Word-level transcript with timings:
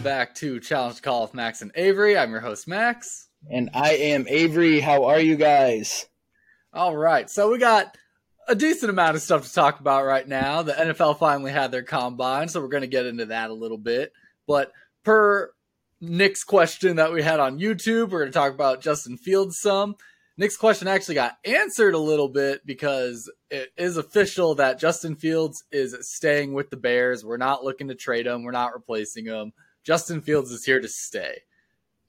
welcome 0.00 0.18
back 0.18 0.34
to 0.34 0.58
Challenge 0.60 1.02
Call 1.02 1.20
with 1.20 1.34
Max 1.34 1.60
and 1.60 1.72
Avery. 1.74 2.16
I'm 2.16 2.30
your 2.30 2.40
host, 2.40 2.66
Max. 2.66 3.28
And 3.50 3.68
I 3.74 3.90
am 3.90 4.24
Avery. 4.28 4.80
How 4.80 5.04
are 5.04 5.20
you 5.20 5.36
guys? 5.36 6.06
All 6.72 6.96
right. 6.96 7.28
So 7.28 7.50
we 7.50 7.58
got 7.58 7.98
a 8.48 8.54
decent 8.54 8.88
amount 8.88 9.16
of 9.16 9.20
stuff 9.20 9.46
to 9.46 9.52
talk 9.52 9.78
about 9.78 10.06
right 10.06 10.26
now. 10.26 10.62
The 10.62 10.72
NFL 10.72 11.18
finally 11.18 11.52
had 11.52 11.70
their 11.70 11.82
combine, 11.82 12.48
so 12.48 12.62
we're 12.62 12.68
going 12.68 12.80
to 12.80 12.86
get 12.86 13.04
into 13.04 13.26
that 13.26 13.50
a 13.50 13.52
little 13.52 13.76
bit. 13.76 14.14
But 14.46 14.72
per 15.04 15.50
Nick's 16.00 16.44
question 16.44 16.96
that 16.96 17.12
we 17.12 17.20
had 17.20 17.38
on 17.38 17.58
YouTube, 17.58 18.08
we're 18.08 18.20
going 18.20 18.32
to 18.32 18.38
talk 18.38 18.54
about 18.54 18.80
Justin 18.80 19.18
Fields 19.18 19.58
some. 19.60 19.96
Nick's 20.38 20.56
question 20.56 20.88
actually 20.88 21.16
got 21.16 21.36
answered 21.44 21.92
a 21.92 21.98
little 21.98 22.30
bit 22.30 22.64
because 22.64 23.30
it 23.50 23.68
is 23.76 23.98
official 23.98 24.54
that 24.54 24.80
Justin 24.80 25.14
Fields 25.14 25.62
is 25.70 25.94
staying 26.00 26.54
with 26.54 26.70
the 26.70 26.78
Bears. 26.78 27.22
We're 27.22 27.36
not 27.36 27.64
looking 27.64 27.88
to 27.88 27.94
trade 27.94 28.26
him, 28.26 28.44
we're 28.44 28.50
not 28.50 28.72
replacing 28.72 29.26
him. 29.26 29.52
Justin 29.84 30.20
Fields 30.20 30.50
is 30.50 30.64
here 30.64 30.80
to 30.80 30.88
stay. 30.88 31.40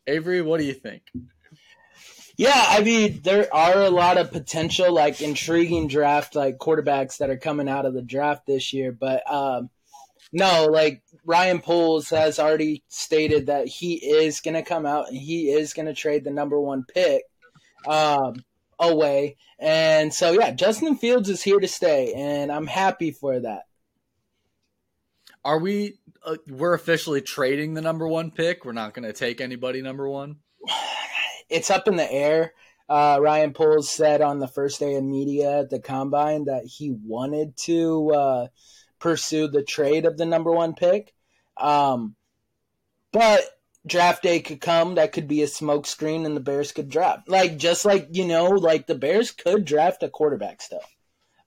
Avery, 0.08 0.42
what 0.42 0.60
do 0.60 0.66
you 0.66 0.74
think? 0.74 1.04
Yeah, 2.38 2.66
I 2.70 2.82
mean, 2.82 3.22
there 3.24 3.54
are 3.54 3.84
a 3.84 3.90
lot 3.90 4.18
of 4.18 4.32
potential, 4.32 4.92
like 4.92 5.22
intriguing 5.22 5.88
draft, 5.88 6.36
like 6.36 6.58
quarterbacks 6.58 7.18
that 7.18 7.30
are 7.30 7.38
coming 7.38 7.70
out 7.70 7.86
of 7.86 7.94
the 7.94 8.02
draft 8.02 8.46
this 8.48 8.74
year. 8.74 8.92
But 8.92 9.30
um, 9.32 9.70
no, 10.34 10.66
like 10.66 11.04
Ryan 11.26 11.60
Poles 11.60 12.10
has 12.10 12.40
already 12.40 12.84
stated 12.88 13.48
that 13.48 13.68
he 13.68 13.96
is 13.96 14.42
going 14.42 14.54
to 14.54 14.64
come 14.64 14.86
out 14.86 15.10
and 15.10 15.18
he 15.18 15.50
is 15.50 15.74
going 15.74 15.88
to 15.88 15.94
trade 15.94 16.24
the 16.24 16.32
number 16.32 16.60
one 16.60 16.86
pick 16.92 17.24
um, 17.88 18.44
away. 18.80 19.38
And 19.60 20.14
so, 20.14 20.32
yeah, 20.32 20.52
Justin 20.52 20.96
Fields 20.96 21.30
is 21.30 21.44
here 21.44 21.60
to 21.60 21.68
stay, 21.68 22.14
and 22.14 22.52
I'm 22.52 22.68
happy 22.68 23.12
for 23.12 23.40
that. 23.40 23.64
Are 25.44 25.60
we? 25.60 26.00
Uh, 26.24 26.36
we're 26.48 26.74
officially 26.74 27.22
trading 27.22 27.74
the 27.74 27.82
number 27.82 28.08
one 28.08 28.32
pick. 28.32 28.64
We're 28.64 28.74
not 28.74 28.94
going 28.94 29.08
to 29.08 29.14
take 29.14 29.42
anybody 29.42 29.82
number 29.82 30.08
one. 30.10 30.38
It's 31.50 31.70
up 31.70 31.90
in 31.90 31.98
the 31.98 32.10
air. 32.10 32.54
Uh, 32.88 33.18
Ryan 33.20 33.52
Poles 33.52 33.90
said 33.90 34.22
on 34.22 34.40
the 34.40 34.48
first 34.48 34.80
day 34.80 34.96
of 34.96 35.04
media 35.04 35.60
at 35.60 35.70
the 35.70 35.82
combine 35.82 36.46
that 36.46 36.64
he 36.64 36.92
wanted 36.92 37.58
to 37.64 38.10
uh, 38.12 38.48
pursue 39.00 39.50
the 39.50 39.62
trade 39.62 40.06
of 40.06 40.18
the 40.18 40.26
number 40.26 40.50
one 40.50 40.76
pick. 40.76 41.14
Um, 41.58 42.16
but 43.12 43.44
draft 43.86 44.24
day 44.24 44.40
could 44.40 44.62
come 44.62 44.96
that 44.96 45.12
could 45.12 45.28
be 45.28 45.42
a 45.42 45.48
smokescreen 45.48 46.26
and 46.26 46.38
the 46.38 46.42
Bears 46.42 46.72
could 46.72 46.90
draft. 46.90 47.28
Like 47.28 47.58
just 47.58 47.84
like 47.84 48.08
you 48.12 48.26
know, 48.26 48.46
like 48.46 48.88
the 48.88 48.96
Bears 48.96 49.32
could 49.32 49.66
draft 49.66 50.04
a 50.04 50.10
quarterback 50.10 50.62
still. 50.62 50.84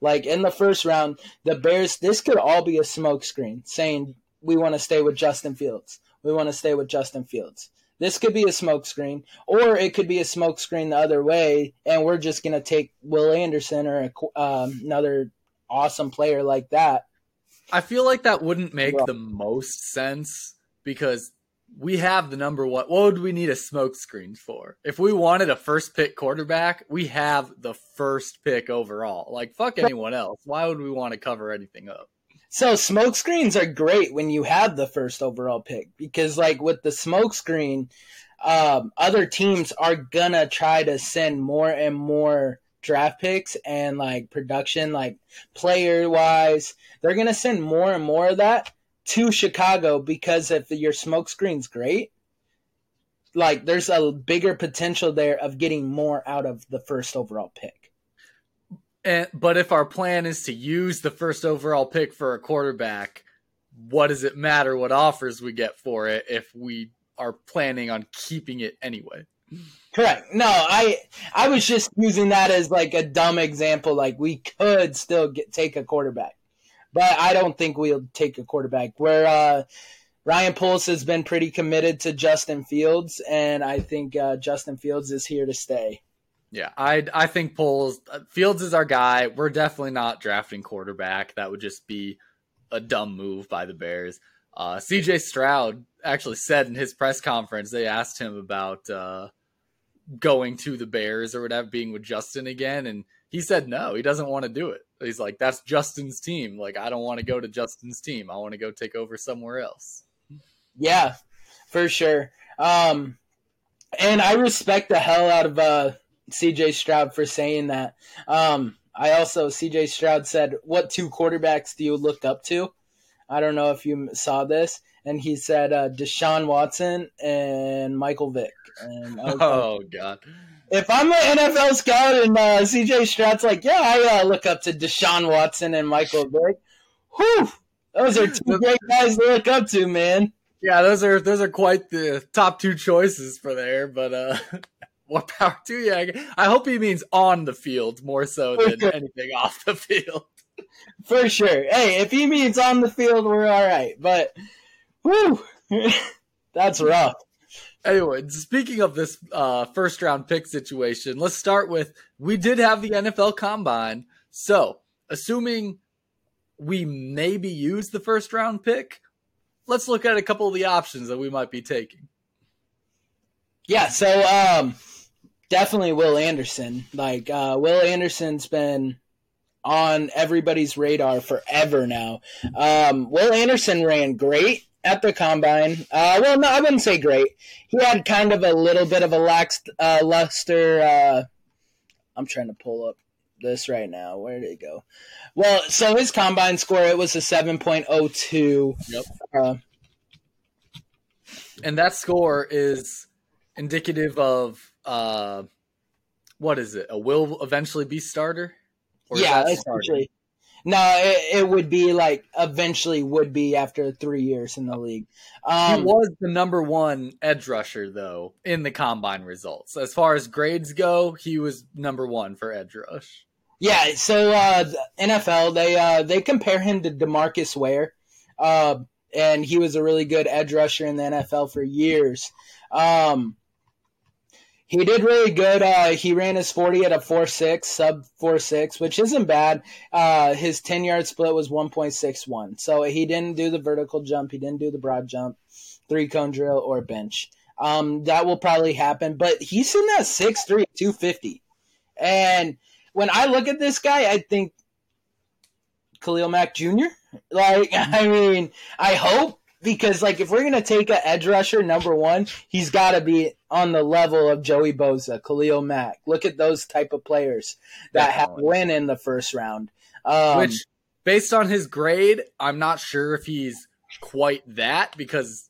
Like 0.00 0.26
in 0.26 0.42
the 0.42 0.50
first 0.50 0.84
round, 0.84 1.18
the 1.44 1.54
Bears 1.54 1.96
this 1.98 2.20
could 2.20 2.36
all 2.36 2.62
be 2.62 2.76
a 2.78 2.82
smokescreen 2.82 3.66
saying 3.66 4.14
we 4.44 4.56
want 4.56 4.74
to 4.74 4.78
stay 4.78 5.02
with 5.02 5.16
Justin 5.16 5.54
Fields. 5.54 6.00
We 6.22 6.32
want 6.32 6.48
to 6.48 6.52
stay 6.52 6.74
with 6.74 6.88
Justin 6.88 7.24
Fields. 7.24 7.70
This 7.98 8.18
could 8.18 8.34
be 8.34 8.42
a 8.42 8.46
smokescreen, 8.46 9.22
or 9.46 9.76
it 9.76 9.94
could 9.94 10.08
be 10.08 10.18
a 10.18 10.24
smokescreen 10.24 10.90
the 10.90 10.98
other 10.98 11.22
way, 11.22 11.74
and 11.86 12.04
we're 12.04 12.18
just 12.18 12.42
gonna 12.42 12.60
take 12.60 12.92
Will 13.02 13.32
Anderson 13.32 13.86
or 13.86 14.10
a, 14.10 14.40
um, 14.40 14.80
another 14.84 15.30
awesome 15.70 16.10
player 16.10 16.42
like 16.42 16.68
that. 16.70 17.04
I 17.72 17.80
feel 17.80 18.04
like 18.04 18.24
that 18.24 18.42
wouldn't 18.42 18.74
make 18.74 18.96
well, 18.96 19.06
the 19.06 19.14
most 19.14 19.90
sense 19.90 20.54
because 20.82 21.32
we 21.78 21.98
have 21.98 22.30
the 22.30 22.36
number 22.36 22.66
one. 22.66 22.86
What 22.86 23.14
would 23.14 23.22
we 23.22 23.32
need 23.32 23.48
a 23.48 23.54
smokescreen 23.54 24.36
for? 24.36 24.76
If 24.84 24.98
we 24.98 25.12
wanted 25.12 25.50
a 25.50 25.56
first 25.56 25.94
pick 25.94 26.16
quarterback, 26.16 26.84
we 26.88 27.06
have 27.06 27.52
the 27.58 27.74
first 27.96 28.44
pick 28.44 28.70
overall. 28.70 29.32
Like 29.32 29.54
fuck 29.54 29.78
anyone 29.78 30.14
else. 30.14 30.40
Why 30.44 30.66
would 30.66 30.80
we 30.80 30.90
want 30.90 31.12
to 31.12 31.18
cover 31.18 31.52
anything 31.52 31.88
up? 31.88 32.08
So 32.54 32.74
smokescreens 32.74 33.60
are 33.60 33.66
great 33.66 34.14
when 34.14 34.30
you 34.30 34.44
have 34.44 34.76
the 34.76 34.86
first 34.86 35.24
overall 35.24 35.60
pick 35.60 35.88
because, 35.96 36.38
like 36.38 36.62
with 36.62 36.84
the 36.84 36.90
smokescreen, 36.90 37.90
um, 38.44 38.92
other 38.96 39.26
teams 39.26 39.72
are 39.72 39.96
gonna 39.96 40.48
try 40.48 40.84
to 40.84 41.00
send 41.00 41.42
more 41.42 41.68
and 41.68 41.96
more 41.96 42.60
draft 42.80 43.20
picks 43.20 43.56
and 43.66 43.98
like 43.98 44.30
production, 44.30 44.92
like 44.92 45.18
player 45.54 46.08
wise, 46.08 46.74
they're 47.02 47.16
gonna 47.16 47.34
send 47.34 47.60
more 47.60 47.92
and 47.92 48.04
more 48.04 48.28
of 48.28 48.36
that 48.36 48.70
to 49.06 49.32
Chicago 49.32 49.98
because 49.98 50.52
if 50.52 50.70
your 50.70 50.92
smoke 50.92 51.28
screen's 51.28 51.66
great, 51.66 52.12
like 53.34 53.66
there's 53.66 53.88
a 53.88 54.12
bigger 54.12 54.54
potential 54.54 55.12
there 55.12 55.36
of 55.36 55.58
getting 55.58 55.88
more 55.88 56.22
out 56.24 56.46
of 56.46 56.64
the 56.70 56.78
first 56.78 57.16
overall 57.16 57.50
pick. 57.56 57.83
And, 59.04 59.26
but 59.34 59.56
if 59.56 59.72
our 59.72 59.84
plan 59.84 60.26
is 60.26 60.44
to 60.44 60.52
use 60.52 61.00
the 61.00 61.10
first 61.10 61.44
overall 61.44 61.86
pick 61.86 62.14
for 62.14 62.34
a 62.34 62.38
quarterback, 62.38 63.24
what 63.88 64.08
does 64.08 64.24
it 64.24 64.36
matter 64.36 64.76
what 64.76 64.92
offers 64.92 65.42
we 65.42 65.52
get 65.52 65.78
for 65.78 66.08
it 66.08 66.24
if 66.28 66.50
we 66.54 66.90
are 67.18 67.32
planning 67.32 67.90
on 67.90 68.06
keeping 68.12 68.60
it 68.60 68.78
anyway? 68.80 69.26
Correct. 69.94 70.28
No, 70.32 70.46
I 70.48 70.98
I 71.34 71.48
was 71.48 71.64
just 71.66 71.90
using 71.96 72.30
that 72.30 72.50
as 72.50 72.70
like 72.70 72.94
a 72.94 73.04
dumb 73.04 73.38
example. 73.38 73.94
Like 73.94 74.18
we 74.18 74.36
could 74.36 74.96
still 74.96 75.30
get 75.30 75.52
take 75.52 75.76
a 75.76 75.84
quarterback 75.84 76.34
but 76.94 77.18
I 77.18 77.32
don't 77.34 77.58
think 77.58 77.76
we'll 77.76 78.06
take 78.14 78.38
a 78.38 78.44
quarterback. 78.44 78.92
Where 78.96 79.26
uh, 79.26 79.64
Ryan 80.24 80.54
Poles 80.54 80.86
has 80.86 81.04
been 81.04 81.24
pretty 81.24 81.50
committed 81.50 82.00
to 82.00 82.12
Justin 82.12 82.64
Fields, 82.64 83.20
and 83.28 83.62
I 83.62 83.80
think 83.80 84.16
uh, 84.16 84.36
Justin 84.36 84.78
Fields 84.78 85.10
is 85.10 85.26
here 85.26 85.44
to 85.44 85.52
stay. 85.52 86.00
Yeah, 86.54 86.70
I 86.76 87.04
I 87.12 87.26
think 87.26 87.56
Poles 87.56 88.00
uh, 88.08 88.20
Fields 88.30 88.62
is 88.62 88.74
our 88.74 88.84
guy. 88.84 89.26
We're 89.26 89.50
definitely 89.50 89.90
not 89.90 90.20
drafting 90.20 90.62
quarterback. 90.62 91.34
That 91.34 91.50
would 91.50 91.60
just 91.60 91.88
be 91.88 92.18
a 92.70 92.78
dumb 92.78 93.16
move 93.16 93.48
by 93.48 93.66
the 93.66 93.74
Bears. 93.74 94.20
Uh, 94.56 94.76
CJ 94.76 95.20
Stroud 95.20 95.84
actually 96.04 96.36
said 96.36 96.68
in 96.68 96.76
his 96.76 96.94
press 96.94 97.20
conference 97.20 97.72
they 97.72 97.88
asked 97.88 98.20
him 98.20 98.36
about 98.36 98.88
uh, 98.88 99.30
going 100.20 100.56
to 100.58 100.76
the 100.76 100.86
Bears 100.86 101.34
or 101.34 101.42
whatever, 101.42 101.68
being 101.68 101.92
with 101.92 102.04
Justin 102.04 102.46
again, 102.46 102.86
and 102.86 103.04
he 103.30 103.40
said 103.40 103.66
no, 103.66 103.96
he 103.96 104.02
doesn't 104.02 104.28
want 104.28 104.44
to 104.44 104.48
do 104.48 104.70
it. 104.70 104.82
He's 105.00 105.18
like, 105.18 105.38
that's 105.38 105.60
Justin's 105.62 106.20
team. 106.20 106.56
Like, 106.56 106.78
I 106.78 106.88
don't 106.88 107.02
want 107.02 107.18
to 107.18 107.26
go 107.26 107.40
to 107.40 107.48
Justin's 107.48 108.00
team. 108.00 108.30
I 108.30 108.36
want 108.36 108.52
to 108.52 108.58
go 108.58 108.70
take 108.70 108.94
over 108.94 109.16
somewhere 109.16 109.58
else. 109.58 110.04
Yeah, 110.78 111.16
for 111.68 111.88
sure. 111.88 112.30
Um, 112.60 113.18
and 113.98 114.22
I 114.22 114.34
respect 114.34 114.88
the 114.88 115.00
hell 115.00 115.28
out 115.28 115.46
of 115.46 115.58
uh, 115.58 115.92
CJ 116.30 116.74
Stroud 116.74 117.14
for 117.14 117.26
saying 117.26 117.68
that. 117.68 117.94
Um, 118.26 118.76
I 118.94 119.12
also, 119.12 119.48
CJ 119.48 119.88
Stroud 119.88 120.26
said, 120.26 120.56
What 120.62 120.90
two 120.90 121.10
quarterbacks 121.10 121.76
do 121.76 121.84
you 121.84 121.96
look 121.96 122.24
up 122.24 122.42
to? 122.44 122.72
I 123.28 123.40
don't 123.40 123.54
know 123.54 123.70
if 123.70 123.86
you 123.86 124.10
saw 124.12 124.44
this. 124.44 124.80
And 125.06 125.20
he 125.20 125.36
said 125.36 125.72
uh, 125.72 125.90
Deshaun 125.90 126.46
Watson 126.46 127.10
and 127.22 127.98
Michael 127.98 128.30
Vick. 128.30 128.52
And 128.80 129.20
oh, 129.20 129.78
like, 129.80 129.90
God 129.90 130.18
if 130.70 130.90
I'm 130.90 131.12
an 131.12 131.38
NFL 131.38 131.74
scout 131.74 132.14
and 132.14 132.36
uh, 132.36 132.60
CJ 132.62 133.06
Stroud's 133.06 133.44
like, 133.44 133.64
yeah, 133.64 133.80
I 133.80 134.20
uh, 134.20 134.24
look 134.24 134.46
up 134.46 134.62
to 134.62 134.72
Deshaun 134.72 135.28
Watson 135.28 135.74
and 135.74 135.88
Michael 135.88 136.24
Vick. 136.28 136.58
Whew, 137.16 137.48
those 137.94 138.18
are 138.18 138.26
two 138.26 138.58
great 138.58 138.78
guys 138.88 139.16
to 139.16 139.24
look 139.24 139.46
up 139.46 139.68
to, 139.68 139.86
man. 139.86 140.32
Yeah, 140.60 140.82
those 140.82 141.04
are 141.04 141.20
those 141.20 141.40
are 141.40 141.48
quite 141.48 141.90
the 141.90 142.24
top 142.32 142.58
two 142.58 142.74
choices 142.74 143.38
for 143.38 143.54
there. 143.54 143.86
But 143.86 144.14
uh, 144.14 144.38
what 145.06 145.28
power 145.28 145.58
to 145.66 145.74
you? 145.74 146.24
I 146.36 146.46
hope 146.46 146.66
he 146.66 146.78
means 146.78 147.04
on 147.12 147.44
the 147.44 147.52
field 147.52 148.02
more 148.02 148.26
so 148.26 148.56
than 148.56 148.78
sure. 148.80 148.94
anything 148.94 149.30
off 149.36 149.64
the 149.64 149.74
field. 149.74 150.24
For 151.04 151.28
sure. 151.28 151.64
Hey, 151.70 152.00
if 152.00 152.10
he 152.10 152.26
means 152.26 152.58
on 152.58 152.80
the 152.80 152.90
field, 152.90 153.24
we're 153.24 153.46
all 153.46 153.66
right. 153.66 153.94
But, 153.98 154.36
whew, 155.02 155.42
that's 156.54 156.80
rough. 156.80 157.14
Anyway, 157.84 158.26
speaking 158.28 158.80
of 158.80 158.94
this 158.94 159.18
uh, 159.30 159.66
first 159.66 160.00
round 160.00 160.26
pick 160.26 160.46
situation, 160.46 161.18
let's 161.18 161.36
start 161.36 161.68
with 161.68 161.92
we 162.18 162.36
did 162.36 162.58
have 162.58 162.80
the 162.80 162.90
NFL 162.90 163.36
combine. 163.36 164.06
So, 164.30 164.80
assuming 165.10 165.78
we 166.58 166.84
maybe 166.84 167.48
use 167.48 167.90
the 167.90 168.00
first 168.00 168.32
round 168.32 168.62
pick, 168.62 169.00
let's 169.66 169.86
look 169.86 170.06
at 170.06 170.16
a 170.16 170.22
couple 170.22 170.48
of 170.48 170.54
the 170.54 170.64
options 170.64 171.08
that 171.08 171.18
we 171.18 171.28
might 171.28 171.50
be 171.50 171.60
taking. 171.60 172.08
Yeah, 173.66 173.88
so 173.88 174.22
um, 174.22 174.74
definitely 175.48 175.92
Will 175.92 176.16
Anderson. 176.16 176.84
Like, 176.92 177.30
uh, 177.30 177.56
Will 177.58 177.80
Anderson's 177.80 178.46
been 178.46 178.98
on 179.64 180.10
everybody's 180.14 180.76
radar 180.76 181.20
forever 181.20 181.86
now. 181.86 182.20
Um, 182.54 183.10
Will 183.10 183.32
Anderson 183.32 183.84
ran 183.84 184.16
great 184.16 184.66
at 184.84 185.02
the 185.02 185.12
combine. 185.12 185.86
Uh, 185.90 186.18
well, 186.20 186.38
no, 186.38 186.48
I 186.48 186.60
wouldn't 186.60 186.82
say 186.82 186.98
great. 186.98 187.28
He 187.68 187.82
had 187.82 188.04
kind 188.04 188.32
of 188.32 188.44
a 188.44 188.52
little 188.52 188.86
bit 188.86 189.02
of 189.02 189.12
a 189.12 189.18
lax 189.18 189.62
uh, 189.78 190.00
luster. 190.02 190.82
Uh, 190.82 191.22
I'm 192.16 192.26
trying 192.26 192.48
to 192.48 192.54
pull 192.54 192.86
up 192.86 192.96
this 193.40 193.68
right 193.68 193.88
now. 193.88 194.18
Where 194.18 194.38
did 194.38 194.50
it 194.50 194.60
go? 194.60 194.84
Well, 195.34 195.62
so 195.68 195.96
his 195.96 196.10
combine 196.10 196.58
score 196.58 196.82
it 196.82 196.98
was 196.98 197.16
a 197.16 197.20
7.02. 197.20 198.74
Yep. 198.88 199.04
Uh, 199.34 199.54
and 201.62 201.78
that 201.78 201.94
score 201.94 202.46
is 202.50 203.06
indicative 203.56 204.18
of 204.18 204.72
uh, 204.84 205.44
what 206.38 206.58
is 206.58 206.74
it? 206.74 206.86
A 206.90 206.98
will 206.98 207.42
eventually 207.42 207.84
be 207.84 208.00
starter? 208.00 208.54
Or 209.10 209.18
yeah, 209.18 209.44
essentially. 209.46 210.10
No, 210.66 210.78
it, 210.96 211.40
it, 211.40 211.48
would 211.48 211.68
be 211.68 211.92
like 211.92 212.24
eventually 212.38 213.02
would 213.02 213.34
be 213.34 213.54
after 213.54 213.92
three 213.92 214.22
years 214.22 214.56
in 214.56 214.64
the 214.64 214.78
league. 214.78 215.06
Um, 215.46 215.80
he 215.80 215.84
was 215.84 216.10
the 216.20 216.30
number 216.30 216.62
one 216.62 217.12
edge 217.20 217.48
rusher 217.48 217.90
though 217.90 218.32
in 218.44 218.62
the 218.62 218.70
combine 218.70 219.24
results. 219.24 219.76
As 219.76 219.92
far 219.92 220.14
as 220.14 220.26
grades 220.26 220.72
go, 220.72 221.12
he 221.12 221.38
was 221.38 221.64
number 221.74 222.06
one 222.06 222.34
for 222.34 222.50
edge 222.50 222.74
rush. 222.74 223.26
Yeah, 223.60 223.94
so 223.94 224.32
uh, 224.32 224.64
NFL 224.98 225.54
they 225.54 225.76
uh, 225.76 226.02
they 226.02 226.22
compare 226.22 226.60
him 226.60 226.82
to 226.82 226.90
Demarcus 226.90 227.54
Ware, 227.54 227.92
uh, 228.38 228.76
and 229.14 229.44
he 229.44 229.58
was 229.58 229.74
a 229.74 229.82
really 229.82 230.06
good 230.06 230.26
edge 230.26 230.52
rusher 230.52 230.86
in 230.86 230.96
the 230.96 231.02
NFL 231.02 231.52
for 231.52 231.62
years. 231.62 232.32
Um, 232.70 233.36
he 234.66 234.84
did 234.84 235.04
really 235.04 235.30
good. 235.30 235.62
Uh, 235.62 235.90
he 235.90 236.14
ran 236.14 236.36
his 236.36 236.50
40 236.50 236.84
at 236.84 236.92
a 236.92 237.00
4 237.00 237.26
6, 237.26 237.68
sub 237.68 238.04
4 238.18 238.38
6, 238.38 238.80
which 238.80 238.98
isn't 238.98 239.26
bad. 239.26 239.62
Uh, 239.92 240.34
his 240.34 240.60
10 240.60 240.84
yard 240.84 241.06
split 241.06 241.34
was 241.34 241.48
1.61. 241.48 242.58
So 242.58 242.82
he 242.82 243.06
didn't 243.06 243.36
do 243.36 243.50
the 243.50 243.58
vertical 243.58 244.02
jump, 244.02 244.32
he 244.32 244.38
didn't 244.38 244.60
do 244.60 244.70
the 244.70 244.78
broad 244.78 245.06
jump, 245.06 245.36
three 245.88 246.08
cone 246.08 246.30
drill, 246.30 246.58
or 246.58 246.80
bench. 246.80 247.30
Um, 247.58 248.04
that 248.04 248.26
will 248.26 248.38
probably 248.38 248.72
happen, 248.72 249.16
but 249.16 249.40
he's 249.40 249.74
in 249.74 249.86
that 249.86 250.02
6'3, 250.02 250.64
250. 250.76 251.40
And 251.96 252.56
when 252.94 253.10
I 253.12 253.26
look 253.26 253.46
at 253.46 253.60
this 253.60 253.78
guy, 253.78 254.10
I 254.10 254.18
think 254.18 254.52
Khalil 256.00 256.28
Mack 256.28 256.54
Jr. 256.54 256.86
Like, 257.30 257.68
I 257.72 258.08
mean, 258.08 258.50
I 258.76 258.94
hope 258.94 259.40
because 259.64 260.02
like 260.02 260.20
if 260.20 260.30
we're 260.30 260.44
gonna 260.44 260.62
take 260.62 260.90
an 260.90 261.00
edge 261.02 261.26
rusher 261.26 261.62
number 261.62 261.94
one, 261.94 262.28
he's 262.48 262.70
got 262.70 262.92
to 262.92 263.00
be 263.00 263.32
on 263.50 263.72
the 263.72 263.82
level 263.82 264.28
of 264.28 264.42
Joey 264.42 264.72
Bosa, 264.72 265.20
Khalil 265.22 265.62
Mack. 265.62 266.00
Look 266.06 266.24
at 266.24 266.36
those 266.36 266.66
type 266.66 266.92
of 266.92 267.02
players 267.02 267.56
that 267.92 268.12
have 268.12 268.34
win 268.36 268.70
in 268.70 268.86
the 268.86 268.96
first 268.96 269.34
round. 269.34 269.70
Um, 270.04 270.38
Which, 270.38 270.64
based 271.02 271.32
on 271.32 271.48
his 271.48 271.66
grade, 271.66 272.22
I'm 272.38 272.58
not 272.58 272.78
sure 272.78 273.14
if 273.14 273.26
he's 273.26 273.66
quite 274.00 274.42
that 274.54 274.96
because 274.96 275.48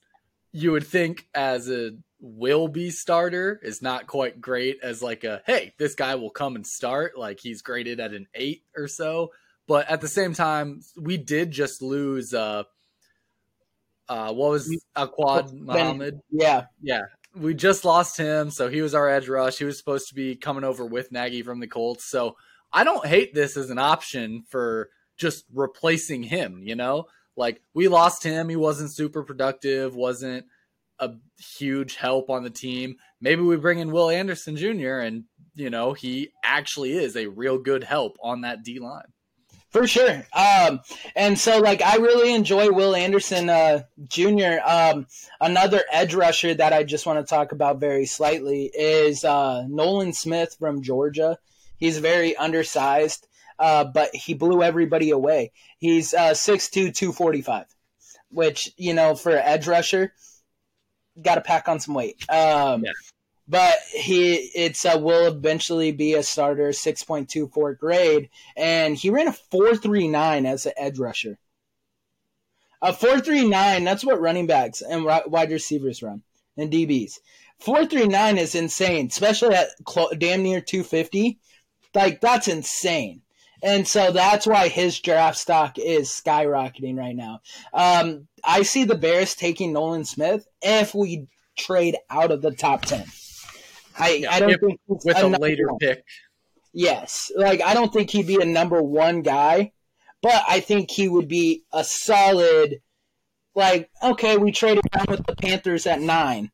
you 0.52 0.72
would 0.72 0.86
think 0.86 1.26
as 1.34 1.68
a 1.68 1.92
will 2.20 2.68
be 2.68 2.90
starter 2.90 3.60
is 3.62 3.82
not 3.82 4.06
quite 4.06 4.40
great 4.40 4.78
as 4.82 5.02
like 5.02 5.24
a 5.24 5.42
hey 5.44 5.74
this 5.76 5.94
guy 5.94 6.14
will 6.14 6.30
come 6.30 6.56
and 6.56 6.66
start 6.66 7.18
like 7.18 7.38
he's 7.38 7.60
graded 7.60 8.00
at 8.00 8.14
an 8.14 8.26
eight 8.34 8.62
or 8.76 8.88
so 8.88 9.30
but 9.66 9.90
at 9.90 10.00
the 10.00 10.08
same 10.08 10.32
time 10.32 10.80
we 10.96 11.18
did 11.18 11.50
just 11.50 11.82
lose 11.82 12.32
uh 12.32 12.62
uh, 14.08 14.32
what 14.32 14.50
was 14.50 14.82
Aquad 14.96 15.52
Muhammad? 15.52 16.20
Yeah, 16.30 16.66
yeah. 16.82 17.02
We 17.36 17.54
just 17.54 17.84
lost 17.84 18.16
him, 18.16 18.50
so 18.50 18.68
he 18.68 18.80
was 18.80 18.94
our 18.94 19.08
edge 19.08 19.28
rush. 19.28 19.58
He 19.58 19.64
was 19.64 19.78
supposed 19.78 20.08
to 20.08 20.14
be 20.14 20.36
coming 20.36 20.64
over 20.64 20.84
with 20.84 21.10
Nagy 21.10 21.42
from 21.42 21.60
the 21.60 21.66
Colts. 21.66 22.04
So 22.04 22.36
I 22.72 22.84
don't 22.84 23.06
hate 23.06 23.34
this 23.34 23.56
as 23.56 23.70
an 23.70 23.78
option 23.78 24.44
for 24.48 24.90
just 25.16 25.44
replacing 25.52 26.22
him. 26.22 26.62
You 26.62 26.76
know, 26.76 27.06
like 27.36 27.60
we 27.72 27.88
lost 27.88 28.22
him. 28.22 28.48
He 28.48 28.56
wasn't 28.56 28.92
super 28.92 29.22
productive. 29.24 29.96
wasn't 29.96 30.46
a 30.98 31.10
huge 31.58 31.96
help 31.96 32.30
on 32.30 32.44
the 32.44 32.50
team. 32.50 32.96
Maybe 33.20 33.42
we 33.42 33.56
bring 33.56 33.78
in 33.78 33.90
Will 33.90 34.10
Anderson 34.10 34.56
Jr. 34.56 34.98
and 34.98 35.24
you 35.54 35.70
know 35.70 35.92
he 35.92 36.30
actually 36.44 36.92
is 36.92 37.16
a 37.16 37.26
real 37.26 37.58
good 37.58 37.84
help 37.84 38.16
on 38.22 38.42
that 38.42 38.62
D 38.62 38.78
line. 38.78 39.12
For 39.74 39.88
sure. 39.88 40.24
Um, 40.32 40.82
and 41.16 41.36
so, 41.36 41.58
like, 41.58 41.82
I 41.82 41.96
really 41.96 42.32
enjoy 42.32 42.70
Will 42.70 42.94
Anderson 42.94 43.50
uh, 43.50 43.82
Jr. 44.06 44.60
Um, 44.64 45.08
another 45.40 45.82
edge 45.90 46.14
rusher 46.14 46.54
that 46.54 46.72
I 46.72 46.84
just 46.84 47.06
want 47.06 47.18
to 47.18 47.28
talk 47.28 47.50
about 47.50 47.80
very 47.80 48.06
slightly 48.06 48.66
is 48.66 49.24
uh, 49.24 49.64
Nolan 49.66 50.12
Smith 50.12 50.54
from 50.60 50.82
Georgia. 50.82 51.38
He's 51.76 51.98
very 51.98 52.36
undersized, 52.36 53.26
uh, 53.58 53.82
but 53.82 54.14
he 54.14 54.34
blew 54.34 54.62
everybody 54.62 55.10
away. 55.10 55.50
He's 55.78 56.14
uh, 56.14 56.34
6'2", 56.34 56.94
245, 56.94 57.66
which, 58.28 58.70
you 58.76 58.94
know, 58.94 59.16
for 59.16 59.32
an 59.32 59.42
edge 59.44 59.66
rusher, 59.66 60.14
got 61.20 61.34
to 61.34 61.40
pack 61.40 61.68
on 61.68 61.80
some 61.80 61.96
weight. 61.96 62.24
Um, 62.30 62.84
yeah 62.84 62.92
but 63.46 63.76
he 63.92 64.34
it's 64.54 64.84
uh, 64.84 64.98
will 65.00 65.26
eventually 65.26 65.92
be 65.92 66.14
a 66.14 66.22
starter 66.22 66.70
6.24 66.70 67.78
grade 67.78 68.30
and 68.56 68.96
he 68.96 69.10
ran 69.10 69.28
a 69.28 69.32
439 69.32 70.46
as 70.46 70.66
an 70.66 70.72
edge 70.76 70.98
rusher. 70.98 71.38
A 72.82 72.92
439 72.92 73.84
that's 73.84 74.04
what 74.04 74.20
running 74.20 74.46
backs 74.46 74.82
and 74.82 75.04
wide 75.04 75.50
receivers 75.50 76.02
run 76.02 76.22
and 76.56 76.72
dbs 76.72 77.18
439 77.60 78.38
is 78.38 78.54
insane 78.54 79.06
especially 79.06 79.54
at 79.54 79.68
damn 80.18 80.42
near 80.42 80.60
250 80.60 81.38
like 81.94 82.20
that's 82.20 82.48
insane. 82.48 83.22
And 83.62 83.88
so 83.88 84.10
that's 84.10 84.46
why 84.46 84.68
his 84.68 85.00
draft 85.00 85.38
stock 85.38 85.78
is 85.78 86.10
skyrocketing 86.10 86.98
right 86.98 87.16
now. 87.16 87.40
Um, 87.72 88.28
i 88.42 88.62
see 88.62 88.84
the 88.84 88.94
bears 88.94 89.34
taking 89.34 89.72
nolan 89.72 90.04
smith 90.04 90.46
if 90.60 90.94
we 90.94 91.28
trade 91.56 91.96
out 92.10 92.30
of 92.30 92.42
the 92.42 92.50
top 92.50 92.84
10 92.84 93.06
I, 93.96 94.10
yeah, 94.10 94.32
I 94.32 94.40
don't 94.40 94.50
if, 94.50 94.60
think 94.60 94.80
with 94.86 95.16
a, 95.16 95.26
a 95.26 95.28
later 95.28 95.68
one. 95.68 95.78
pick. 95.78 96.04
Yes, 96.72 97.30
like 97.36 97.62
I 97.62 97.74
don't 97.74 97.92
think 97.92 98.10
he'd 98.10 98.26
be 98.26 98.40
a 98.40 98.44
number 98.44 98.82
one 98.82 99.22
guy, 99.22 99.72
but 100.22 100.42
I 100.48 100.60
think 100.60 100.90
he 100.90 101.08
would 101.08 101.28
be 101.28 101.62
a 101.72 101.84
solid. 101.84 102.80
Like, 103.54 103.90
okay, 104.02 104.36
we 104.36 104.50
traded 104.50 104.82
down 104.92 105.06
with 105.08 105.24
the 105.26 105.36
Panthers 105.36 105.86
at 105.86 106.00
nine, 106.00 106.50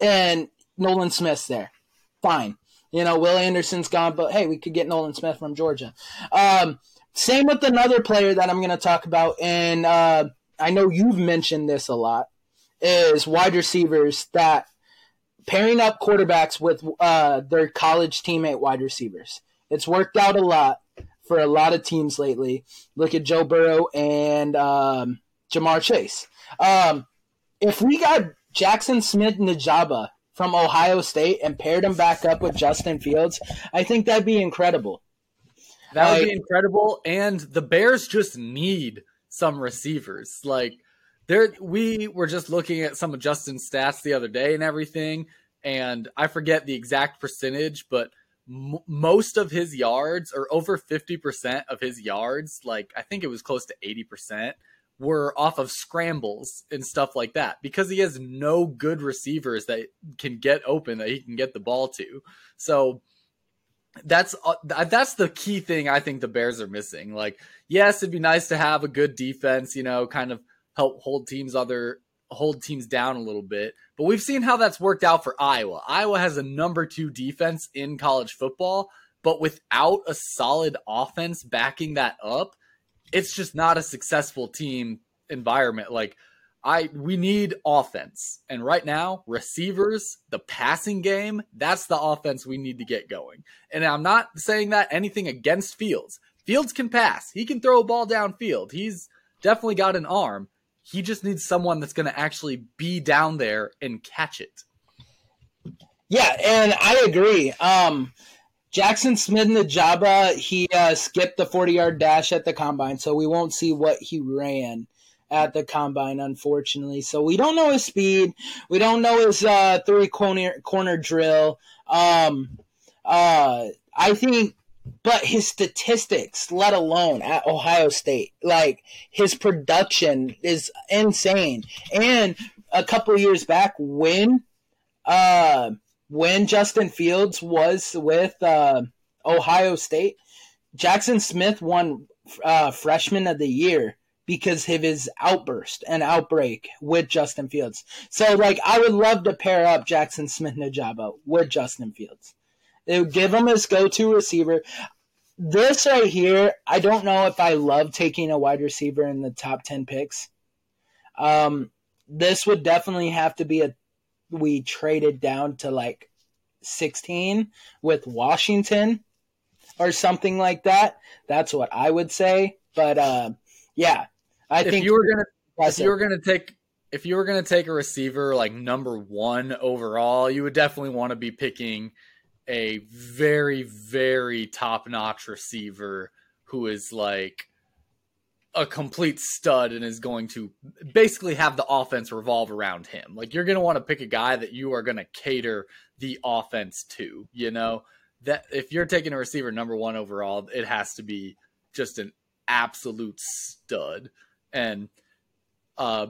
and 0.00 0.48
Nolan 0.76 1.10
Smith's 1.10 1.46
there. 1.46 1.70
Fine, 2.22 2.56
you 2.90 3.04
know, 3.04 3.18
Will 3.18 3.38
Anderson's 3.38 3.86
gone, 3.88 4.16
but 4.16 4.32
hey, 4.32 4.48
we 4.48 4.58
could 4.58 4.74
get 4.74 4.88
Nolan 4.88 5.14
Smith 5.14 5.38
from 5.38 5.54
Georgia. 5.54 5.94
Um, 6.32 6.80
same 7.14 7.46
with 7.46 7.62
another 7.62 8.00
player 8.02 8.34
that 8.34 8.50
I'm 8.50 8.58
going 8.58 8.70
to 8.70 8.76
talk 8.76 9.06
about, 9.06 9.36
and 9.40 9.86
uh, 9.86 10.30
I 10.58 10.70
know 10.70 10.90
you've 10.90 11.18
mentioned 11.18 11.68
this 11.68 11.86
a 11.86 11.94
lot, 11.94 12.26
is 12.80 13.26
wide 13.26 13.54
receivers 13.54 14.26
that 14.32 14.66
pairing 15.48 15.80
up 15.80 15.98
quarterbacks 16.00 16.60
with 16.60 16.84
uh, 17.00 17.40
their 17.40 17.68
college 17.68 18.22
teammate 18.22 18.60
wide 18.60 18.82
receivers. 18.82 19.40
It's 19.70 19.88
worked 19.88 20.16
out 20.16 20.36
a 20.36 20.42
lot 20.44 20.80
for 21.26 21.38
a 21.40 21.46
lot 21.46 21.72
of 21.72 21.82
teams 21.82 22.18
lately. 22.18 22.64
Look 22.94 23.14
at 23.14 23.24
Joe 23.24 23.44
Burrow 23.44 23.88
and 23.94 24.54
um, 24.54 25.20
Ja'Marr 25.52 25.80
Chase. 25.82 26.26
Um, 26.60 27.06
if 27.60 27.82
we 27.82 27.98
got 27.98 28.30
Jaxon 28.54 29.02
Smith-Njigba 29.02 30.08
from 30.34 30.54
Ohio 30.54 31.00
State 31.00 31.40
and 31.42 31.58
paired 31.58 31.84
him 31.84 31.94
back 31.94 32.24
up 32.24 32.40
with 32.40 32.54
Justin 32.54 33.00
Fields, 33.00 33.40
I 33.72 33.82
think 33.84 34.06
that'd 34.06 34.24
be 34.24 34.40
incredible. 34.40 35.02
That 35.94 36.18
would 36.18 36.26
be 36.26 36.32
incredible. 36.32 37.00
And 37.04 37.40
the 37.40 37.62
Bears 37.62 38.06
just 38.06 38.36
need 38.36 39.02
some 39.28 39.58
receivers. 39.58 40.40
Like 40.44 40.74
there 41.28 41.54
we 41.60 42.08
were 42.08 42.26
just 42.26 42.50
looking 42.50 42.80
at 42.80 42.96
some 42.96 43.14
of 43.14 43.20
Justin's 43.20 43.68
stats 43.70 44.02
the 44.02 44.14
other 44.14 44.28
day 44.28 44.54
and 44.54 44.62
everything, 44.62 45.26
and 45.62 46.08
I 46.16 46.26
forget 46.26 46.66
the 46.66 46.74
exact 46.74 47.20
percentage, 47.20 47.86
but 47.88 48.10
m- 48.48 48.78
most 48.86 49.36
of 49.36 49.50
his 49.50 49.76
yards, 49.76 50.32
or 50.32 50.48
over 50.50 50.76
fifty 50.76 51.16
percent 51.16 51.64
of 51.68 51.80
his 51.80 52.00
yards, 52.00 52.60
like 52.64 52.92
I 52.96 53.02
think 53.02 53.22
it 53.22 53.28
was 53.28 53.42
close 53.42 53.66
to 53.66 53.74
eighty 53.82 54.04
percent, 54.04 54.56
were 54.98 55.32
off 55.38 55.58
of 55.58 55.70
scrambles 55.70 56.64
and 56.70 56.84
stuff 56.84 57.14
like 57.14 57.34
that 57.34 57.58
because 57.62 57.88
he 57.88 57.98
has 57.98 58.18
no 58.18 58.66
good 58.66 59.02
receivers 59.02 59.66
that 59.66 59.86
can 60.16 60.38
get 60.38 60.62
open 60.66 60.98
that 60.98 61.08
he 61.08 61.20
can 61.20 61.36
get 61.36 61.52
the 61.52 61.60
ball 61.60 61.88
to. 61.88 62.22
So 62.56 63.02
that's 64.04 64.34
uh, 64.44 64.54
that's 64.64 65.14
the 65.14 65.28
key 65.28 65.60
thing 65.60 65.88
I 65.88 66.00
think 66.00 66.20
the 66.20 66.28
Bears 66.28 66.60
are 66.60 66.66
missing. 66.68 67.14
Like, 67.14 67.38
yes, 67.68 68.02
it'd 68.02 68.12
be 68.12 68.18
nice 68.18 68.48
to 68.48 68.56
have 68.56 68.84
a 68.84 68.88
good 68.88 69.14
defense, 69.14 69.76
you 69.76 69.82
know, 69.82 70.06
kind 70.06 70.32
of 70.32 70.40
help 70.78 71.02
hold 71.02 71.26
teams 71.26 71.56
other 71.56 71.98
hold 72.30 72.62
teams 72.62 72.86
down 72.86 73.16
a 73.16 73.20
little 73.20 73.42
bit. 73.42 73.74
But 73.96 74.04
we've 74.04 74.22
seen 74.22 74.42
how 74.42 74.56
that's 74.56 74.78
worked 74.78 75.02
out 75.02 75.24
for 75.24 75.34
Iowa. 75.40 75.82
Iowa 75.88 76.18
has 76.18 76.36
a 76.36 76.42
number 76.42 76.86
2 76.86 77.10
defense 77.10 77.68
in 77.74 77.98
college 77.98 78.34
football, 78.34 78.90
but 79.24 79.40
without 79.40 80.00
a 80.06 80.14
solid 80.14 80.76
offense 80.86 81.42
backing 81.42 81.94
that 81.94 82.16
up, 82.22 82.54
it's 83.12 83.34
just 83.34 83.54
not 83.54 83.76
a 83.76 83.82
successful 83.82 84.46
team 84.46 85.00
environment. 85.28 85.90
Like 85.90 86.16
I 86.62 86.90
we 86.94 87.16
need 87.16 87.56
offense. 87.66 88.40
And 88.48 88.64
right 88.64 88.84
now, 88.84 89.24
receivers, 89.26 90.18
the 90.28 90.38
passing 90.38 91.02
game, 91.02 91.42
that's 91.56 91.86
the 91.86 91.98
offense 91.98 92.46
we 92.46 92.58
need 92.58 92.78
to 92.78 92.84
get 92.84 93.08
going. 93.08 93.42
And 93.72 93.84
I'm 93.84 94.02
not 94.02 94.28
saying 94.36 94.70
that 94.70 94.88
anything 94.92 95.26
against 95.26 95.76
Fields. 95.76 96.20
Fields 96.46 96.72
can 96.72 96.88
pass. 96.88 97.32
He 97.32 97.44
can 97.44 97.60
throw 97.60 97.80
a 97.80 97.84
ball 97.84 98.06
downfield. 98.06 98.72
He's 98.72 99.08
definitely 99.42 99.74
got 99.74 99.96
an 99.96 100.06
arm. 100.06 100.48
He 100.90 101.02
just 101.02 101.22
needs 101.22 101.44
someone 101.44 101.80
that's 101.80 101.92
going 101.92 102.06
to 102.06 102.18
actually 102.18 102.64
be 102.78 102.98
down 102.98 103.36
there 103.36 103.72
and 103.82 104.02
catch 104.02 104.40
it. 104.40 104.62
Yeah, 106.08 106.34
and 106.42 106.74
I 106.80 107.02
agree. 107.06 107.52
Um, 107.52 108.14
Jaxon 108.72 109.18
Smith-Njigba, 109.18 110.34
he 110.36 110.66
uh, 110.72 110.94
skipped 110.94 111.36
the 111.36 111.44
40 111.44 111.72
yard 111.72 111.98
dash 111.98 112.32
at 112.32 112.46
the 112.46 112.54
combine, 112.54 112.98
so 112.98 113.14
we 113.14 113.26
won't 113.26 113.52
see 113.52 113.70
what 113.70 113.98
he 113.98 114.20
ran 114.20 114.86
at 115.30 115.52
the 115.52 115.62
combine, 115.62 116.20
unfortunately. 116.20 117.02
So 117.02 117.20
we 117.20 117.36
don't 117.36 117.54
know 117.56 117.70
his 117.70 117.84
speed. 117.84 118.32
We 118.70 118.78
don't 118.78 119.02
know 119.02 119.26
his 119.26 119.44
uh, 119.44 119.80
three 119.84 120.08
corner, 120.08 120.58
corner 120.62 120.96
drill. 120.96 121.58
Um, 121.86 122.58
uh, 123.04 123.66
I 123.94 124.14
think 124.14 124.54
but 125.02 125.24
his 125.24 125.48
statistics, 125.48 126.52
let 126.52 126.74
alone 126.74 127.22
at 127.22 127.46
Ohio 127.46 127.88
State, 127.88 128.32
like 128.42 128.82
his 129.10 129.34
production 129.34 130.36
is 130.42 130.70
insane. 130.88 131.64
And 131.92 132.36
a 132.72 132.84
couple 132.84 133.18
years 133.18 133.44
back, 133.44 133.74
when 133.78 134.44
uh, 135.04 135.70
when 136.08 136.46
Justin 136.46 136.88
Fields 136.88 137.42
was 137.42 137.94
with 137.94 138.42
uh, 138.42 138.82
Ohio 139.24 139.76
State, 139.76 140.16
Jaxon 140.76 141.20
Smith 141.20 141.62
won 141.62 142.06
uh, 142.44 142.70
Freshman 142.70 143.26
of 143.26 143.38
the 143.38 143.48
Year 143.48 143.96
because 144.26 144.68
of 144.68 144.82
his 144.82 145.08
outburst 145.18 145.82
and 145.88 146.02
outbreak 146.02 146.68
with 146.82 147.08
Justin 147.08 147.48
Fields. 147.48 147.84
So, 148.10 148.34
like, 148.36 148.60
I 148.64 148.78
would 148.78 148.92
love 148.92 149.24
to 149.24 149.32
pair 149.32 149.66
up 149.66 149.86
Jaxon 149.86 150.28
Smith 150.28 150.54
Njigba 150.54 151.12
with 151.24 151.48
Justin 151.48 151.92
Fields. 151.92 152.34
It 152.88 153.00
would 153.00 153.12
give 153.12 153.32
him 153.32 153.46
his 153.46 153.66
go-to 153.66 154.14
receiver. 154.14 154.62
This 155.36 155.86
right 155.86 156.04
here, 156.04 156.54
I 156.66 156.80
don't 156.80 157.04
know 157.04 157.26
if 157.26 157.38
I 157.38 157.52
love 157.52 157.92
taking 157.92 158.32
a 158.32 158.38
wide 158.38 158.60
receiver 158.60 159.04
in 159.04 159.22
the 159.22 159.30
top 159.30 159.62
ten 159.62 159.86
picks. 159.86 160.28
Um, 161.16 161.70
this 162.08 162.46
would 162.46 162.64
definitely 162.64 163.10
have 163.10 163.36
to 163.36 163.44
be 163.44 163.60
a 163.60 163.74
we 164.30 164.62
traded 164.62 165.20
down 165.20 165.56
to 165.56 165.70
like 165.70 166.10
16 166.62 167.50
with 167.82 168.06
Washington 168.06 169.04
or 169.78 169.92
something 169.92 170.38
like 170.38 170.64
that. 170.64 170.98
That's 171.28 171.54
what 171.54 171.72
I 171.72 171.90
would 171.90 172.10
say. 172.10 172.58
But 172.74 172.98
uh, 172.98 173.30
yeah, 173.76 174.06
I 174.50 174.62
if 174.62 174.70
think 174.70 174.84
you 174.84 174.92
were 174.92 175.06
gonna 175.06 175.68
if 175.68 175.78
you 175.78 175.88
were 175.88 175.98
gonna 175.98 176.20
take 176.20 176.54
if 176.90 177.06
you 177.06 177.16
were 177.16 177.24
gonna 177.24 177.42
take 177.42 177.66
a 177.66 177.72
receiver 177.72 178.34
like 178.34 178.52
number 178.52 178.98
one 178.98 179.56
overall, 179.60 180.30
you 180.30 180.42
would 180.42 180.54
definitely 180.54 180.90
want 180.90 181.10
to 181.10 181.16
be 181.16 181.30
picking 181.30 181.92
a 182.48 182.78
very 182.90 183.62
very 183.62 184.46
top 184.46 184.88
notch 184.88 185.28
receiver 185.28 186.10
who 186.44 186.66
is 186.66 186.92
like 186.92 187.48
a 188.54 188.66
complete 188.66 189.20
stud 189.20 189.72
and 189.72 189.84
is 189.84 190.00
going 190.00 190.26
to 190.26 190.50
basically 190.92 191.34
have 191.34 191.56
the 191.56 191.66
offense 191.66 192.10
revolve 192.10 192.50
around 192.50 192.86
him. 192.86 193.14
Like 193.14 193.34
you're 193.34 193.44
going 193.44 193.56
to 193.56 193.60
want 193.60 193.76
to 193.76 193.84
pick 193.84 194.00
a 194.00 194.06
guy 194.06 194.34
that 194.36 194.52
you 194.52 194.72
are 194.72 194.82
going 194.82 194.96
to 194.96 195.06
cater 195.12 195.66
the 195.98 196.18
offense 196.24 196.84
to, 196.90 197.28
you 197.32 197.50
know? 197.50 197.84
That 198.22 198.46
if 198.50 198.72
you're 198.72 198.86
taking 198.86 199.12
a 199.12 199.18
receiver 199.18 199.52
number 199.52 199.76
1 199.76 199.94
overall, 199.94 200.48
it 200.52 200.64
has 200.64 200.94
to 200.94 201.04
be 201.04 201.36
just 201.72 201.98
an 201.98 202.12
absolute 202.48 203.20
stud. 203.20 204.10
And 204.52 204.88
uh 205.76 206.08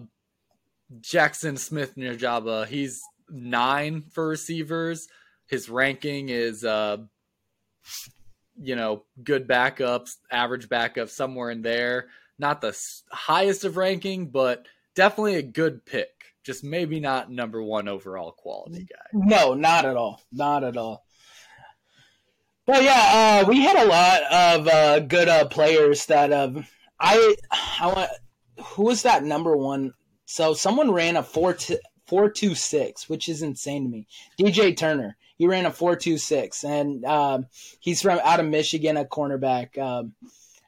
Jaxon 1.01 1.59
Smith 1.59 1.97
Njigba, 1.97 2.67
he's 2.67 2.99
9 3.29 4.05
for 4.11 4.27
receivers. 4.27 5.07
His 5.49 5.69
ranking 5.69 6.29
is 6.29 6.65
uh 6.65 6.99
you 8.61 8.75
know, 8.75 9.05
good 9.23 9.47
backups, 9.47 10.17
average 10.33 10.69
backup 10.69 11.09
somewhere 11.09 11.51
in 11.51 11.63
there 11.63 12.09
not 12.39 12.61
the 12.61 12.79
highest 13.11 13.65
of 13.65 13.77
ranking, 13.77 14.27
but 14.27 14.67
definitely 14.95 15.37
a 15.37 15.43
good 15.43 15.85
pick. 15.85 16.11
Just 16.45 16.65
maybe 16.65 17.01
not 17.01 17.31
number 17.31 17.63
one 17.63 17.89
overall 17.89 18.33
quality 18.33 18.87
guy. 18.89 19.05
No, 19.13 19.55
not 19.55 19.85
at 19.85 19.97
all. 19.97 20.23
Not 20.33 20.65
at 20.65 20.77
all. 20.77 21.05
But 22.65 22.83
yeah, 22.83 23.43
uh, 23.45 23.49
we 23.49 23.63
had 23.63 23.77
a 23.77 23.89
lot 23.89 24.23
of 24.23 24.69
uh, 24.69 25.01
good 25.01 25.29
uh, 25.29 25.47
players 25.47 26.07
that 26.07 26.33
um, 26.33 26.67
I 26.99 27.35
I 27.81 27.87
want. 27.87 28.11
Who 28.69 28.85
was 28.85 29.03
that 29.03 29.25
number 29.25 29.57
one? 29.57 29.95
So 30.27 30.55
someone 30.55 30.91
ran 30.91 31.17
a 31.17 31.23
four 31.23 31.55
t- 31.55 31.79
four 32.07 32.31
two 32.31 32.55
six, 32.55 33.09
which 33.09 33.29
is 33.29 33.43
insane 33.43 33.85
to 33.85 33.91
me. 33.91 34.07
DJ 34.39 34.77
Turner. 34.77 35.17
He 35.39 35.47
ran 35.47 35.67
a 35.67 35.71
four 35.71 35.97
two 35.97 36.19
six, 36.19 36.65
and 36.65 37.05
um, 37.05 37.47
he's 37.81 38.03
from 38.03 38.21
out 38.23 38.41
of 38.41 38.47
Michigan, 38.47 38.97
a 38.97 39.05
cornerback. 39.05 39.79
Um, 39.79 40.15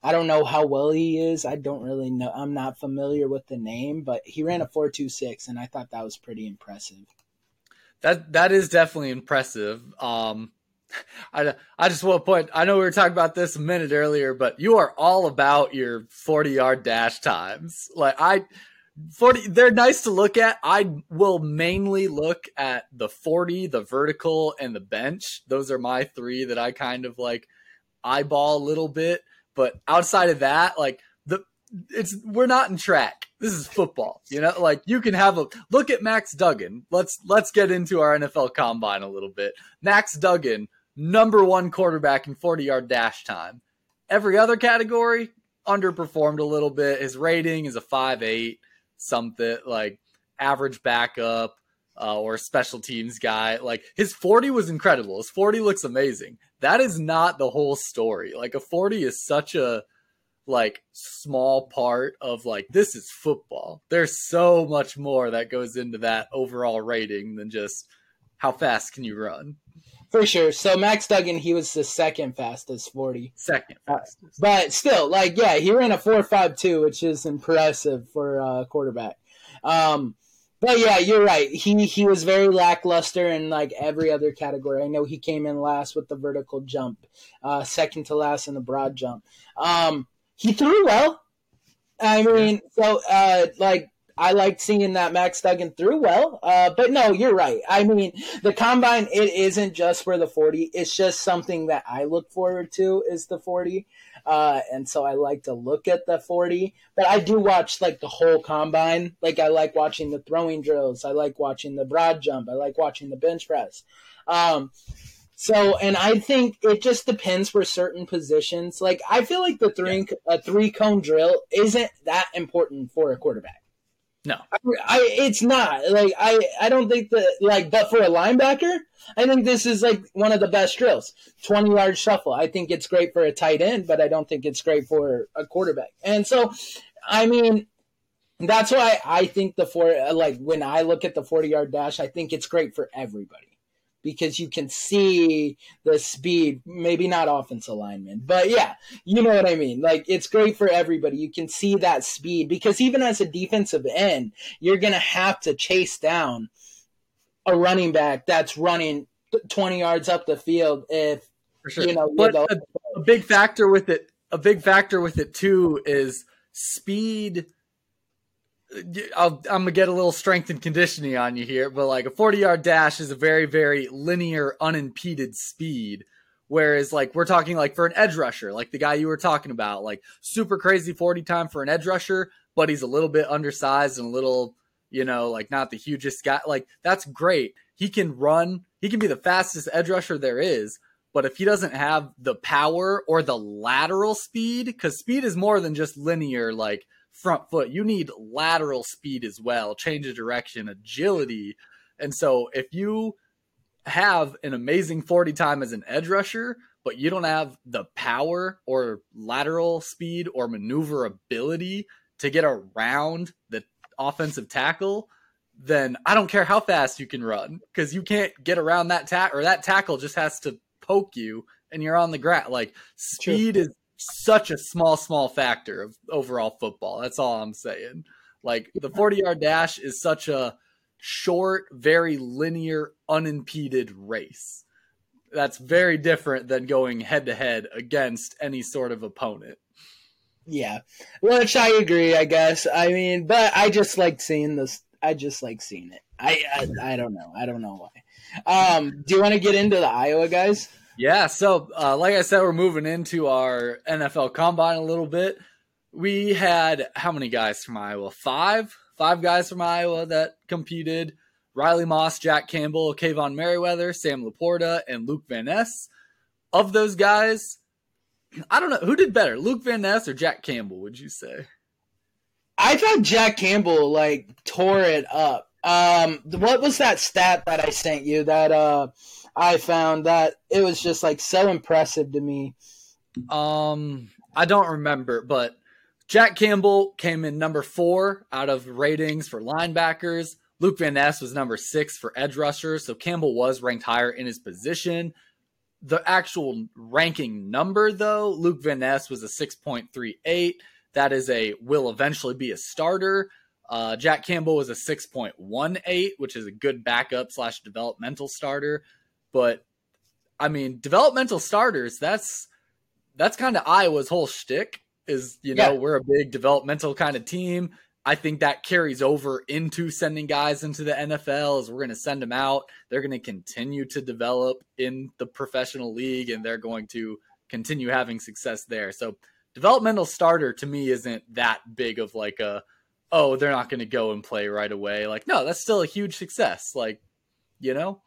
I 0.03 0.13
don't 0.13 0.27
know 0.27 0.45
how 0.45 0.65
well 0.65 0.91
he 0.91 1.19
is. 1.19 1.45
I 1.45 1.57
don't 1.57 1.83
really 1.83 2.11
know. 2.11 2.33
I'm 2.35 2.55
not 2.55 2.79
familiar 2.79 3.29
with 3.29 3.47
the 3.49 3.59
name, 3.59 4.03
but 4.03 4.23
he 4.25 4.43
ran 4.43 4.63
a 4.63 4.67
4.26, 4.67 5.49
and 5.49 5.59
I 5.59 5.67
thought 5.67 5.91
that 5.91 6.05
was 6.05 6.17
pretty 6.17 6.47
impressive. 6.47 7.05
That 8.01 8.33
that 8.33 8.51
is 8.51 8.71
definitely 8.71 9.11
impressive. 9.11 9.83
Um, 10.01 10.53
I 11.35 11.55
I 11.79 11.89
just 11.91 12.03
want 12.03 12.23
to 12.23 12.25
point. 12.25 12.49
I 12.55 12.65
know 12.65 12.77
we 12.77 12.85
were 12.85 12.91
talking 12.91 13.13
about 13.13 13.35
this 13.35 13.57
a 13.57 13.61
minute 13.61 13.93
earlier, 13.93 14.33
but 14.33 14.59
you 14.59 14.79
are 14.79 14.95
all 14.97 15.27
about 15.27 15.75
your 15.75 16.07
40 16.09 16.51
yard 16.51 16.83
dash 16.83 17.21
times. 17.21 17.91
Like 17.95 18.17
I. 18.19 18.45
40 19.17 19.49
they're 19.49 19.71
nice 19.71 20.03
to 20.03 20.11
look 20.11 20.37
at 20.37 20.59
i 20.63 20.91
will 21.09 21.39
mainly 21.39 22.09
look 22.09 22.45
at 22.57 22.85
the 22.93 23.09
40 23.09 23.69
the 23.69 23.83
vertical 23.83 24.55
and 24.61 24.75
the 24.75 24.81
bench 24.81 25.43
those 25.47 25.71
are 25.71 25.79
my 25.79 26.05
three 26.05 26.45
that 26.45 26.59
i 26.59 26.73
kind 26.73 27.05
of 27.05 27.19
like 27.19 27.47
eyeball 28.05 28.59
a 28.59 28.65
little 28.65 28.89
bit 28.89 29.23
but 29.55 29.75
outside 29.87 30.31
of 30.31 30.39
that, 30.41 30.79
like 30.79 31.01
the 31.27 31.45
it's 31.91 32.17
we're 32.25 32.47
not 32.47 32.71
in 32.71 32.77
track. 32.77 33.27
This 33.41 33.53
is 33.53 33.67
football. 33.67 34.23
You 34.31 34.41
know, 34.41 34.55
like 34.59 34.83
you 34.87 35.01
can 35.01 35.15
have 35.15 35.39
a 35.39 35.49
look 35.71 35.91
at 35.91 36.03
Max 36.03 36.33
Duggan. 36.33 36.87
Let's 36.91 37.19
let's 37.27 37.51
get 37.51 37.71
into 37.71 38.01
our 38.01 38.19
NFL 38.19 38.55
combine 38.55 39.03
a 39.03 39.09
little 39.09 39.29
bit. 39.29 39.53
Max 39.83 40.15
Duggan, 40.15 40.69
number 40.97 41.45
one 41.45 41.71
quarterback 41.71 42.27
in 42.27 42.35
40 42.35 42.65
yard 42.65 42.89
dash 42.89 43.25
time. 43.25 43.61
Every 44.09 44.39
other 44.39 44.57
category 44.57 45.31
underperformed 45.67 46.41
a 46.41 46.45
little 46.45 46.71
bit. 46.71 47.03
His 47.03 47.17
rating 47.17 47.67
is 47.67 47.77
a 47.77 47.81
five 47.81 48.23
eight 48.23 48.61
something 49.01 49.59
like 49.67 49.99
average 50.39 50.83
backup 50.83 51.57
uh, 52.01 52.19
or 52.19 52.39
special 52.39 52.81
teams 52.81 53.19
guy. 53.19 53.57
Like 53.57 53.85
his 53.97 54.13
40 54.13 54.51
was 54.51 54.71
incredible. 54.71 55.19
His 55.19 55.31
40 55.31 55.61
looks 55.61 55.85
amazing. 55.85 56.39
That 56.61 56.81
is 56.81 56.99
not 57.01 57.39
the 57.39 57.51
whole 57.51 57.77
story. 57.77 58.33
Like 58.37 58.55
a 58.55 58.61
40 58.61 59.03
is 59.03 59.25
such 59.25 59.55
a 59.55 59.83
like 60.47 60.83
small 60.93 61.69
part 61.69 62.15
of 62.21 62.45
like 62.45 62.67
this 62.71 62.95
is 62.95 63.11
football. 63.11 63.83
There's 63.89 64.27
so 64.29 64.67
much 64.67 64.99
more 64.99 65.31
that 65.31 65.51
goes 65.51 65.77
into 65.77 65.99
that 65.99 66.29
overall 66.33 66.81
rating 66.81 67.37
than 67.37 67.51
just 67.51 67.87
how 68.39 68.53
fast 68.53 68.93
can 68.93 69.05
you 69.05 69.17
run. 69.19 69.57
For 70.11 70.27
sure. 70.27 70.51
So 70.51 70.77
Max 70.77 71.07
Duggan, 71.07 71.39
he 71.39 71.55
was 71.55 71.73
the 71.73 71.85
second 71.85 72.37
fastest 72.37 72.93
40. 72.93 73.33
Second 73.37 73.77
uh, 73.87 73.99
fastest. 73.99 74.41
But 74.41 74.73
still, 74.73 75.09
like, 75.09 75.37
yeah, 75.37 75.57
he 75.57 75.71
ran 75.71 75.93
a 75.93 75.99
4.52, 75.99 76.83
which 76.83 77.03
is 77.03 77.27
impressive 77.27 78.09
for 78.11 78.39
a 78.39 78.67
quarterback. 78.69 79.17
Um, 79.63 80.17
but 80.61 80.79
yeah, 80.79 80.99
you're 80.99 81.25
right. 81.25 81.49
He 81.49 81.87
he 81.87 82.05
was 82.05 82.23
very 82.23 82.49
lackluster 82.49 83.27
in 83.29 83.49
like 83.49 83.73
every 83.81 84.11
other 84.13 84.31
category. 84.31 84.83
I 84.83 84.89
know 84.89 85.05
he 85.05 85.19
came 85.19 85.47
in 85.47 85.59
last 85.61 85.97
with 85.97 86.09
the 86.09 86.17
vertical 86.17 86.61
jump, 86.61 86.99
uh, 87.43 87.65
second 87.65 88.05
to 88.07 88.15
last 88.15 88.47
in 88.47 88.55
the 88.55 88.61
broad 88.61 88.95
jump. 88.95 89.25
Um, 89.57 90.07
he 90.37 90.53
threw 90.53 90.85
well. 90.85 91.23
I 91.99 92.23
mean, 92.23 92.61
so 92.73 93.01
uh, 93.11 93.47
like 93.59 93.89
I 94.21 94.33
liked 94.33 94.61
seeing 94.61 94.93
that 94.93 95.15
Max 95.15 95.41
Duggan 95.41 95.71
threw 95.71 96.03
well. 96.03 96.39
Uh, 96.43 96.71
but 96.77 96.91
no, 96.91 97.11
you're 97.11 97.35
right. 97.35 97.63
I 97.67 97.85
mean, 97.85 98.13
the 98.43 98.53
combine 98.53 99.09
it 99.11 99.33
isn't 99.33 99.73
just 99.73 100.05
for 100.05 100.19
the 100.19 100.27
40. 100.27 100.71
It's 100.75 100.95
just 100.95 101.23
something 101.23 101.69
that 101.69 101.85
I 101.89 102.05
look 102.05 102.31
forward 102.31 102.71
to 102.73 103.03
is 103.11 103.27
the 103.27 103.39
40. 103.39 103.87
Uh, 104.27 104.61
and 104.71 104.87
so 104.87 105.07
I 105.07 105.15
like 105.15 105.45
to 105.45 105.55
look 105.55 105.89
at 105.89 106.05
the 106.05 106.19
40, 106.19 106.75
but 106.95 107.07
I 107.07 107.21
do 107.21 107.39
watch 107.39 107.81
like 107.81 108.01
the 108.01 108.09
whole 108.09 108.43
combine. 108.43 109.17
Like 109.23 109.39
I 109.39 109.49
like 109.49 109.75
watching 109.75 110.11
the 110.11 110.19
throwing 110.19 110.61
drills. 110.61 111.07
I 111.07 111.13
like 111.13 111.39
watching 111.39 111.77
the 111.77 111.87
broad 111.87 112.21
jump. 112.21 112.51
I 112.51 112.55
like 112.55 112.77
watching 112.77 113.09
the 113.09 113.17
bench 113.17 113.49
press. 113.49 113.85
Um, 114.29 114.71
so, 115.35 115.79
and 115.79 115.97
I 115.97 116.19
think 116.19 116.59
it 116.61 116.83
just 116.83 117.07
depends 117.07 117.49
for 117.49 117.65
certain 117.65 118.05
positions. 118.05 118.83
Like 118.83 119.01
I 119.11 119.25
feel 119.25 119.41
like 119.41 119.61
the 119.61 119.71
three 119.71 120.07
a 120.27 120.39
three 120.39 120.71
cone 120.71 121.01
drill 121.01 121.41
isn't 121.51 121.91
that 122.05 122.29
important 122.35 122.93
for 122.93 123.13
a 123.13 123.17
quarterback. 123.17 123.60
No, 124.25 124.37
I, 124.53 124.59
I, 124.85 125.09
it's 125.13 125.41
not 125.41 125.91
like 125.91 126.13
I 126.19 126.41
I 126.61 126.69
don't 126.69 126.91
think 126.91 127.11
that 127.11 127.39
like 127.41 127.71
but 127.71 127.89
for 127.89 127.99
a 127.99 128.09
linebacker, 128.09 128.79
I 129.17 129.27
think 129.27 129.45
this 129.47 129.65
is 129.65 129.83
like 129.83 130.03
one 130.13 130.33
of 130.33 130.41
the 130.41 130.49
best 130.49 130.77
drills. 130.77 131.15
Twenty 131.43 131.71
yard 131.71 131.97
shuffle. 131.97 132.35
I 132.35 132.47
think 132.47 132.71
it's 132.71 132.87
great 132.87 133.15
for 133.15 133.23
a 133.23 133.33
tight 133.33 133.63
end, 133.63 133.87
but 133.87 134.01
I 134.01 134.09
don't 134.09 134.29
think 134.29 134.45
it's 134.45 134.61
great 134.61 134.87
for 134.87 135.29
a 135.35 135.47
quarterback. 135.47 135.93
And 136.03 136.27
so, 136.27 136.53
I 137.09 137.27
mean, 137.27 137.67
that's 138.39 138.71
why 138.73 138.99
I 139.07 139.25
think 139.25 139.57
the 139.57 139.67
four 139.67 139.95
like 140.13 140.39
when 140.39 140.63
I 140.63 140.83
look 140.83 141.07
at 141.07 141.15
the 141.15 141.25
forty 141.25 141.49
yard 141.49 141.73
dash, 141.73 141.99
I 141.99 142.07
think 142.09 142.35
it's 142.35 142.47
great 142.47 142.75
for 142.75 142.91
everybody 142.95 143.50
because 144.03 144.39
you 144.39 144.49
can 144.49 144.69
see 144.69 145.59
the 145.85 145.99
speed, 145.99 146.63
maybe 146.65 147.09
not 147.09 147.29
offensive 147.29 147.75
lineman, 147.75 148.23
but 148.25 148.49
yeah, 148.49 148.75
you 149.05 149.23
know 149.23 149.35
what 149.35 149.49
I 149.49 149.57
mean. 149.57 149.81
Like 149.81 150.05
it's 150.09 150.27
great 150.27 150.57
for 150.57 150.69
everybody. 150.69 151.17
You 151.17 151.31
can 151.31 151.49
see 151.49 151.77
that 151.77 152.05
speed 152.05 152.49
because 152.49 152.81
even 152.81 153.03
as 153.03 153.21
a 153.21 153.27
defensive 153.27 153.87
end, 153.95 154.33
you're 154.59 154.79
going 154.79 154.93
to 154.93 154.99
have 154.99 155.41
to 155.41 155.55
chase 155.55 155.99
down 155.99 156.49
a 157.47 157.57
running 157.57 157.93
back 157.93 158.27
that's 158.27 158.57
running 158.57 159.07
20 159.49 159.79
yards 159.79 160.09
up 160.09 160.27
the 160.27 160.37
field 160.37 160.85
if 160.89 161.29
sure. 161.69 161.87
you 161.87 161.95
know, 161.95 162.13
but 162.17 162.35
a, 162.35 162.61
a 162.97 163.01
big 163.01 163.25
factor 163.25 163.69
with 163.69 163.89
it, 163.89 164.11
a 164.33 164.39
big 164.39 164.63
factor 164.63 165.01
with 165.01 165.19
it 165.19 165.35
too 165.35 165.81
is 165.85 166.25
speed 166.53 167.47
i 169.17 169.27
am 169.27 169.41
gonna 169.43 169.71
get 169.71 169.89
a 169.89 169.93
little 169.93 170.13
strength 170.13 170.51
and 170.51 170.63
conditioning 170.63 171.17
on 171.17 171.37
you 171.37 171.45
here, 171.45 171.71
but 171.71 171.87
like 171.87 172.07
a 172.07 172.11
40 172.11 172.39
yard 172.39 172.63
dash 172.63 173.01
is 173.01 173.11
a 173.11 173.17
very, 173.17 173.47
very 173.47 173.89
linear, 173.89 174.57
unimpeded 174.61 175.35
speed. 175.35 176.05
Whereas 176.49 176.93
like 176.93 177.15
we're 177.15 177.27
talking 177.27 177.57
like 177.57 177.75
for 177.75 177.87
an 177.87 177.93
edge 177.95 178.17
rusher, 178.17 178.53
like 178.53 178.71
the 178.71 178.79
guy 178.79 178.95
you 178.95 179.07
were 179.09 179.17
talking 179.17 179.53
about, 179.53 179.83
like 179.83 180.03
super 180.21 180.59
crazy 180.59 180.93
40 180.93 181.23
time 181.23 181.49
for 181.49 181.63
an 181.63 181.69
edge 181.69 181.87
rusher, 181.87 182.31
but 182.57 182.69
he's 182.69 182.83
a 182.83 182.89
little 182.89 183.09
bit 183.09 183.31
undersized 183.31 183.99
and 183.99 184.09
a 184.09 184.11
little, 184.11 184.55
you 184.91 185.05
know, 185.05 185.31
like 185.31 185.51
not 185.51 185.71
the 185.71 185.77
hugest 185.77 186.25
guy. 186.25 186.41
Like 186.47 186.67
that's 186.83 187.05
great. 187.05 187.55
He 187.75 187.89
can 187.89 188.17
run, 188.17 188.65
he 188.81 188.89
can 188.89 188.99
be 188.99 189.07
the 189.07 189.17
fastest 189.17 189.69
edge 189.73 189.89
rusher 189.89 190.19
there 190.19 190.39
is, 190.39 190.79
but 191.13 191.25
if 191.25 191.37
he 191.37 191.45
doesn't 191.45 191.75
have 191.75 192.11
the 192.19 192.37
power 192.37 193.03
or 193.09 193.23
the 193.23 193.39
lateral 193.39 194.15
speed, 194.15 194.67
because 194.67 194.99
speed 194.99 195.25
is 195.25 195.37
more 195.37 195.61
than 195.61 195.75
just 195.75 195.97
linear, 195.97 196.53
like 196.53 196.87
front 197.13 197.51
foot, 197.51 197.71
you 197.71 197.85
need 197.85 198.11
lateral 198.19 198.83
speed 198.83 199.25
as 199.25 199.41
well, 199.41 199.75
change 199.75 200.07
of 200.07 200.17
direction, 200.17 200.69
agility. 200.69 201.57
And 201.99 202.15
so 202.15 202.49
if 202.53 202.73
you 202.73 203.15
have 203.87 204.37
an 204.43 204.55
amazing 204.55 205.03
40 205.03 205.33
time 205.33 205.63
as 205.63 205.73
an 205.73 205.85
edge 205.87 206.09
rusher, 206.09 206.57
but 206.85 206.97
you 206.97 207.11
don't 207.11 207.25
have 207.25 207.57
the 207.67 207.85
power 207.95 208.59
or 208.67 209.01
lateral 209.15 209.81
speed 209.81 210.29
or 210.35 210.49
maneuverability 210.49 211.87
to 212.21 212.31
get 212.31 212.45
around 212.45 213.33
the 213.51 213.63
offensive 213.99 214.49
tackle, 214.49 215.09
then 215.59 215.97
I 216.07 216.15
don't 216.15 216.31
care 216.31 216.45
how 216.45 216.61
fast 216.61 217.01
you 217.01 217.07
can 217.07 217.23
run 217.23 217.61
because 217.73 217.95
you 217.95 218.03
can't 218.03 218.33
get 218.43 218.59
around 218.59 218.89
that 218.89 219.07
tack 219.07 219.35
or 219.35 219.43
that 219.43 219.63
tackle 219.63 219.99
just 219.99 220.15
has 220.15 220.41
to 220.41 220.59
poke 220.81 221.17
you 221.17 221.45
and 221.71 221.83
you're 221.83 221.97
on 221.97 222.11
the 222.11 222.19
ground. 222.19 222.49
Like 222.49 222.75
speed 222.97 223.55
True. 223.55 223.63
is 223.63 223.75
such 224.01 224.51
a 224.51 224.59
small, 224.59 224.97
small 224.97 225.29
factor 225.29 225.83
of 225.83 225.97
overall 226.11 226.57
football. 226.59 227.01
That's 227.01 227.19
all 227.19 227.43
I'm 227.43 227.55
saying. 227.55 228.05
Like 228.43 228.71
the 228.75 228.91
40 228.91 229.17
yard 229.19 229.41
dash 229.41 229.79
is 229.79 230.01
such 230.01 230.29
a 230.29 230.57
short, 230.97 231.67
very 231.73 232.17
linear, 232.17 232.93
unimpeded 233.09 233.93
race. 233.95 234.65
That's 235.33 235.59
very 235.59 235.99
different 235.99 236.49
than 236.49 236.67
going 236.67 237.01
head 237.01 237.27
to 237.27 237.35
head 237.35 237.67
against 237.75 238.35
any 238.41 238.63
sort 238.63 238.91
of 238.91 239.03
opponent. 239.03 239.59
Yeah, 240.47 240.81
which 241.21 241.55
I 241.55 241.69
agree. 241.69 242.17
I 242.17 242.25
guess. 242.25 242.67
I 242.73 242.89
mean, 242.89 243.27
but 243.27 243.53
I 243.55 243.71
just 243.71 243.99
like 243.99 244.21
seeing 244.21 244.57
this. 244.57 244.81
I 245.03 245.15
just 245.15 245.43
like 245.43 245.63
seeing 245.63 245.93
it. 245.93 246.01
I 246.19 246.43
I, 246.53 246.95
I 246.95 246.97
don't 246.97 247.15
know. 247.15 247.33
I 247.37 247.47
don't 247.47 247.63
know 247.63 247.77
why. 247.77 248.77
Um, 248.77 249.05
do 249.07 249.15
you 249.15 249.23
want 249.23 249.35
to 249.35 249.41
get 249.41 249.55
into 249.55 249.77
the 249.77 249.87
Iowa 249.87 250.27
guys? 250.29 250.69
Yeah. 251.01 251.29
So, 251.29 251.71
uh, 251.75 251.97
like 251.97 252.13
I 252.13 252.21
said, 252.21 252.43
we're 252.43 252.53
moving 252.53 252.85
into 252.85 253.27
our 253.27 253.79
NFL 253.89 254.35
Combine 254.35 254.77
a 254.77 254.83
little 254.83 255.07
bit. 255.07 255.39
We 255.93 256.35
had 256.35 256.89
how 256.95 257.11
many 257.11 257.31
guys 257.31 257.65
from 257.65 257.79
Iowa? 257.79 258.11
Five 258.11 258.77
five 258.99 259.23
guys 259.23 259.49
from 259.49 259.63
Iowa 259.63 260.05
that 260.05 260.37
competed. 260.47 261.15
Riley 261.55 261.87
Moss, 261.87 262.19
Jack 262.19 262.49
Campbell, 262.49 262.95
Kaevon 262.95 263.35
Merriweather, 263.35 263.95
Sam 263.95 264.23
LaPorta, 264.23 264.83
and 264.87 265.09
Luke 265.09 265.25
Van 265.27 265.47
Ness. 265.47 265.89
Of 266.53 266.75
those 266.75 266.97
guys, 266.97 267.57
I 268.51 268.61
don't 268.61 268.69
know 268.69 268.77
who 268.85 268.95
did 268.95 269.15
better, 269.15 269.39
Luke 269.39 269.65
Van 269.65 269.81
Ness 269.81 270.07
or 270.07 270.13
Jack 270.13 270.43
Campbell. 270.43 270.81
Would 270.81 271.01
you 271.01 271.09
say? 271.09 271.47
I 272.59 272.77
thought 272.77 273.01
Jack 273.01 273.39
Campbell 273.39 273.91
like 273.91 274.29
tore 274.45 274.83
it 274.83 275.07
up. 275.11 275.49
Um, 275.65 276.21
what 276.25 276.61
was 276.61 276.77
that 276.77 276.99
stat 276.99 277.45
that 277.47 277.67
I 277.67 277.71
sent 277.71 278.05
you 278.05 278.25
that 278.25 278.53
uh, 278.53 278.89
I 279.37 279.59
found 279.59 280.07
that 280.07 280.35
it 280.51 280.63
was 280.63 280.81
just 280.81 281.03
like 281.03 281.21
so 281.21 281.49
impressive 281.49 282.13
to 282.13 282.21
me? 282.21 282.55
Um, 283.29 284.09
I 284.35 284.45
don't 284.45 284.69
remember, 284.69 285.23
but 285.23 285.57
Jack 286.09 286.37
Campbell 286.37 286.93
came 286.99 287.25
in 287.25 287.39
number 287.39 287.63
four 287.63 288.27
out 288.33 288.49
of 288.49 288.67
ratings 288.67 289.29
for 289.29 289.41
linebackers. 289.41 290.37
Luke 290.59 290.79
Van 290.79 290.95
Ness 290.95 291.21
was 291.21 291.33
number 291.33 291.57
six 291.57 291.97
for 291.97 292.13
edge 292.17 292.37
rushers. 292.37 292.85
So 292.85 292.95
Campbell 292.95 293.35
was 293.35 293.63
ranked 293.63 293.85
higher 293.85 294.11
in 294.11 294.27
his 294.27 294.39
position. 294.39 295.15
The 295.83 296.03
actual 296.05 296.67
ranking 296.77 297.51
number, 297.51 297.93
though, 297.93 298.31
Luke 298.31 298.63
Van 298.63 298.81
Ness 298.81 299.09
was 299.09 299.23
a 299.23 299.27
6.38. 299.27 300.55
That 300.93 301.13
is 301.13 301.31
a 301.31 301.55
will 301.63 301.89
eventually 301.89 302.35
be 302.35 302.51
a 302.51 302.57
starter. 302.57 303.31
Uh, 303.71 303.97
Jack 303.97 304.27
Campbell 304.27 304.57
was 304.57 304.69
a 304.69 304.75
6.18, 304.75 306.11
which 306.19 306.37
is 306.37 306.47
a 306.47 306.51
good 306.51 306.85
backup 306.85 307.31
slash 307.31 307.61
developmental 307.61 308.29
starter. 308.29 308.83
But 309.33 309.65
I 310.39 310.49
mean, 310.49 310.79
developmental 310.81 311.39
starters, 311.39 311.99
that's 311.99 312.49
that's 313.17 313.37
kind 313.37 313.57
of 313.57 313.63
Iowa's 313.67 314.09
whole 314.09 314.27
shtick 314.27 314.81
is 315.07 315.39
you 315.43 315.55
know 315.55 315.73
yeah. 315.73 315.79
we're 315.79 315.97
a 315.97 316.05
big 316.05 316.31
developmental 316.31 316.95
kind 316.95 317.17
of 317.17 317.25
team. 317.25 317.71
I 318.05 318.15
think 318.15 318.41
that 318.41 318.63
carries 318.63 319.03
over 319.03 319.43
into 319.47 319.91
sending 319.91 320.27
guys 320.27 320.65
into 320.65 320.85
the 320.85 320.93
NFL 320.93 321.61
as 321.61 321.71
we're 321.71 321.81
going 321.81 321.91
to 321.91 321.97
send 321.97 322.23
them 322.23 322.33
out. 322.33 322.65
They're 322.89 323.03
going 323.03 323.11
to 323.11 323.19
continue 323.19 323.85
to 323.87 324.01
develop 324.01 324.65
in 324.79 325.11
the 325.19 325.27
professional 325.27 325.93
league 325.93 326.31
and 326.31 326.43
they're 326.43 326.57
going 326.57 326.87
to 326.89 327.19
continue 327.51 327.89
having 327.89 328.19
success 328.19 328.65
there. 328.65 328.91
So 328.93 329.17
developmental 329.53 330.07
starter 330.07 330.55
to 330.55 330.67
me 330.67 330.89
isn't 330.89 331.23
that 331.35 331.61
big 331.77 331.99
of 331.99 332.15
like 332.15 332.41
a 332.41 332.63
oh, 333.13 333.37
they're 333.37 333.51
not 333.51 333.69
going 333.69 333.81
to 333.81 333.87
go 333.87 334.13
and 334.13 334.25
play 334.25 334.49
right 334.49 334.73
away. 334.73 335.07
Like 335.07 335.27
no, 335.27 335.45
that's 335.45 335.61
still 335.61 335.83
a 335.83 335.87
huge 335.87 336.17
success. 336.17 336.73
Like, 336.75 337.03
you 337.59 337.75
know? 337.75 338.01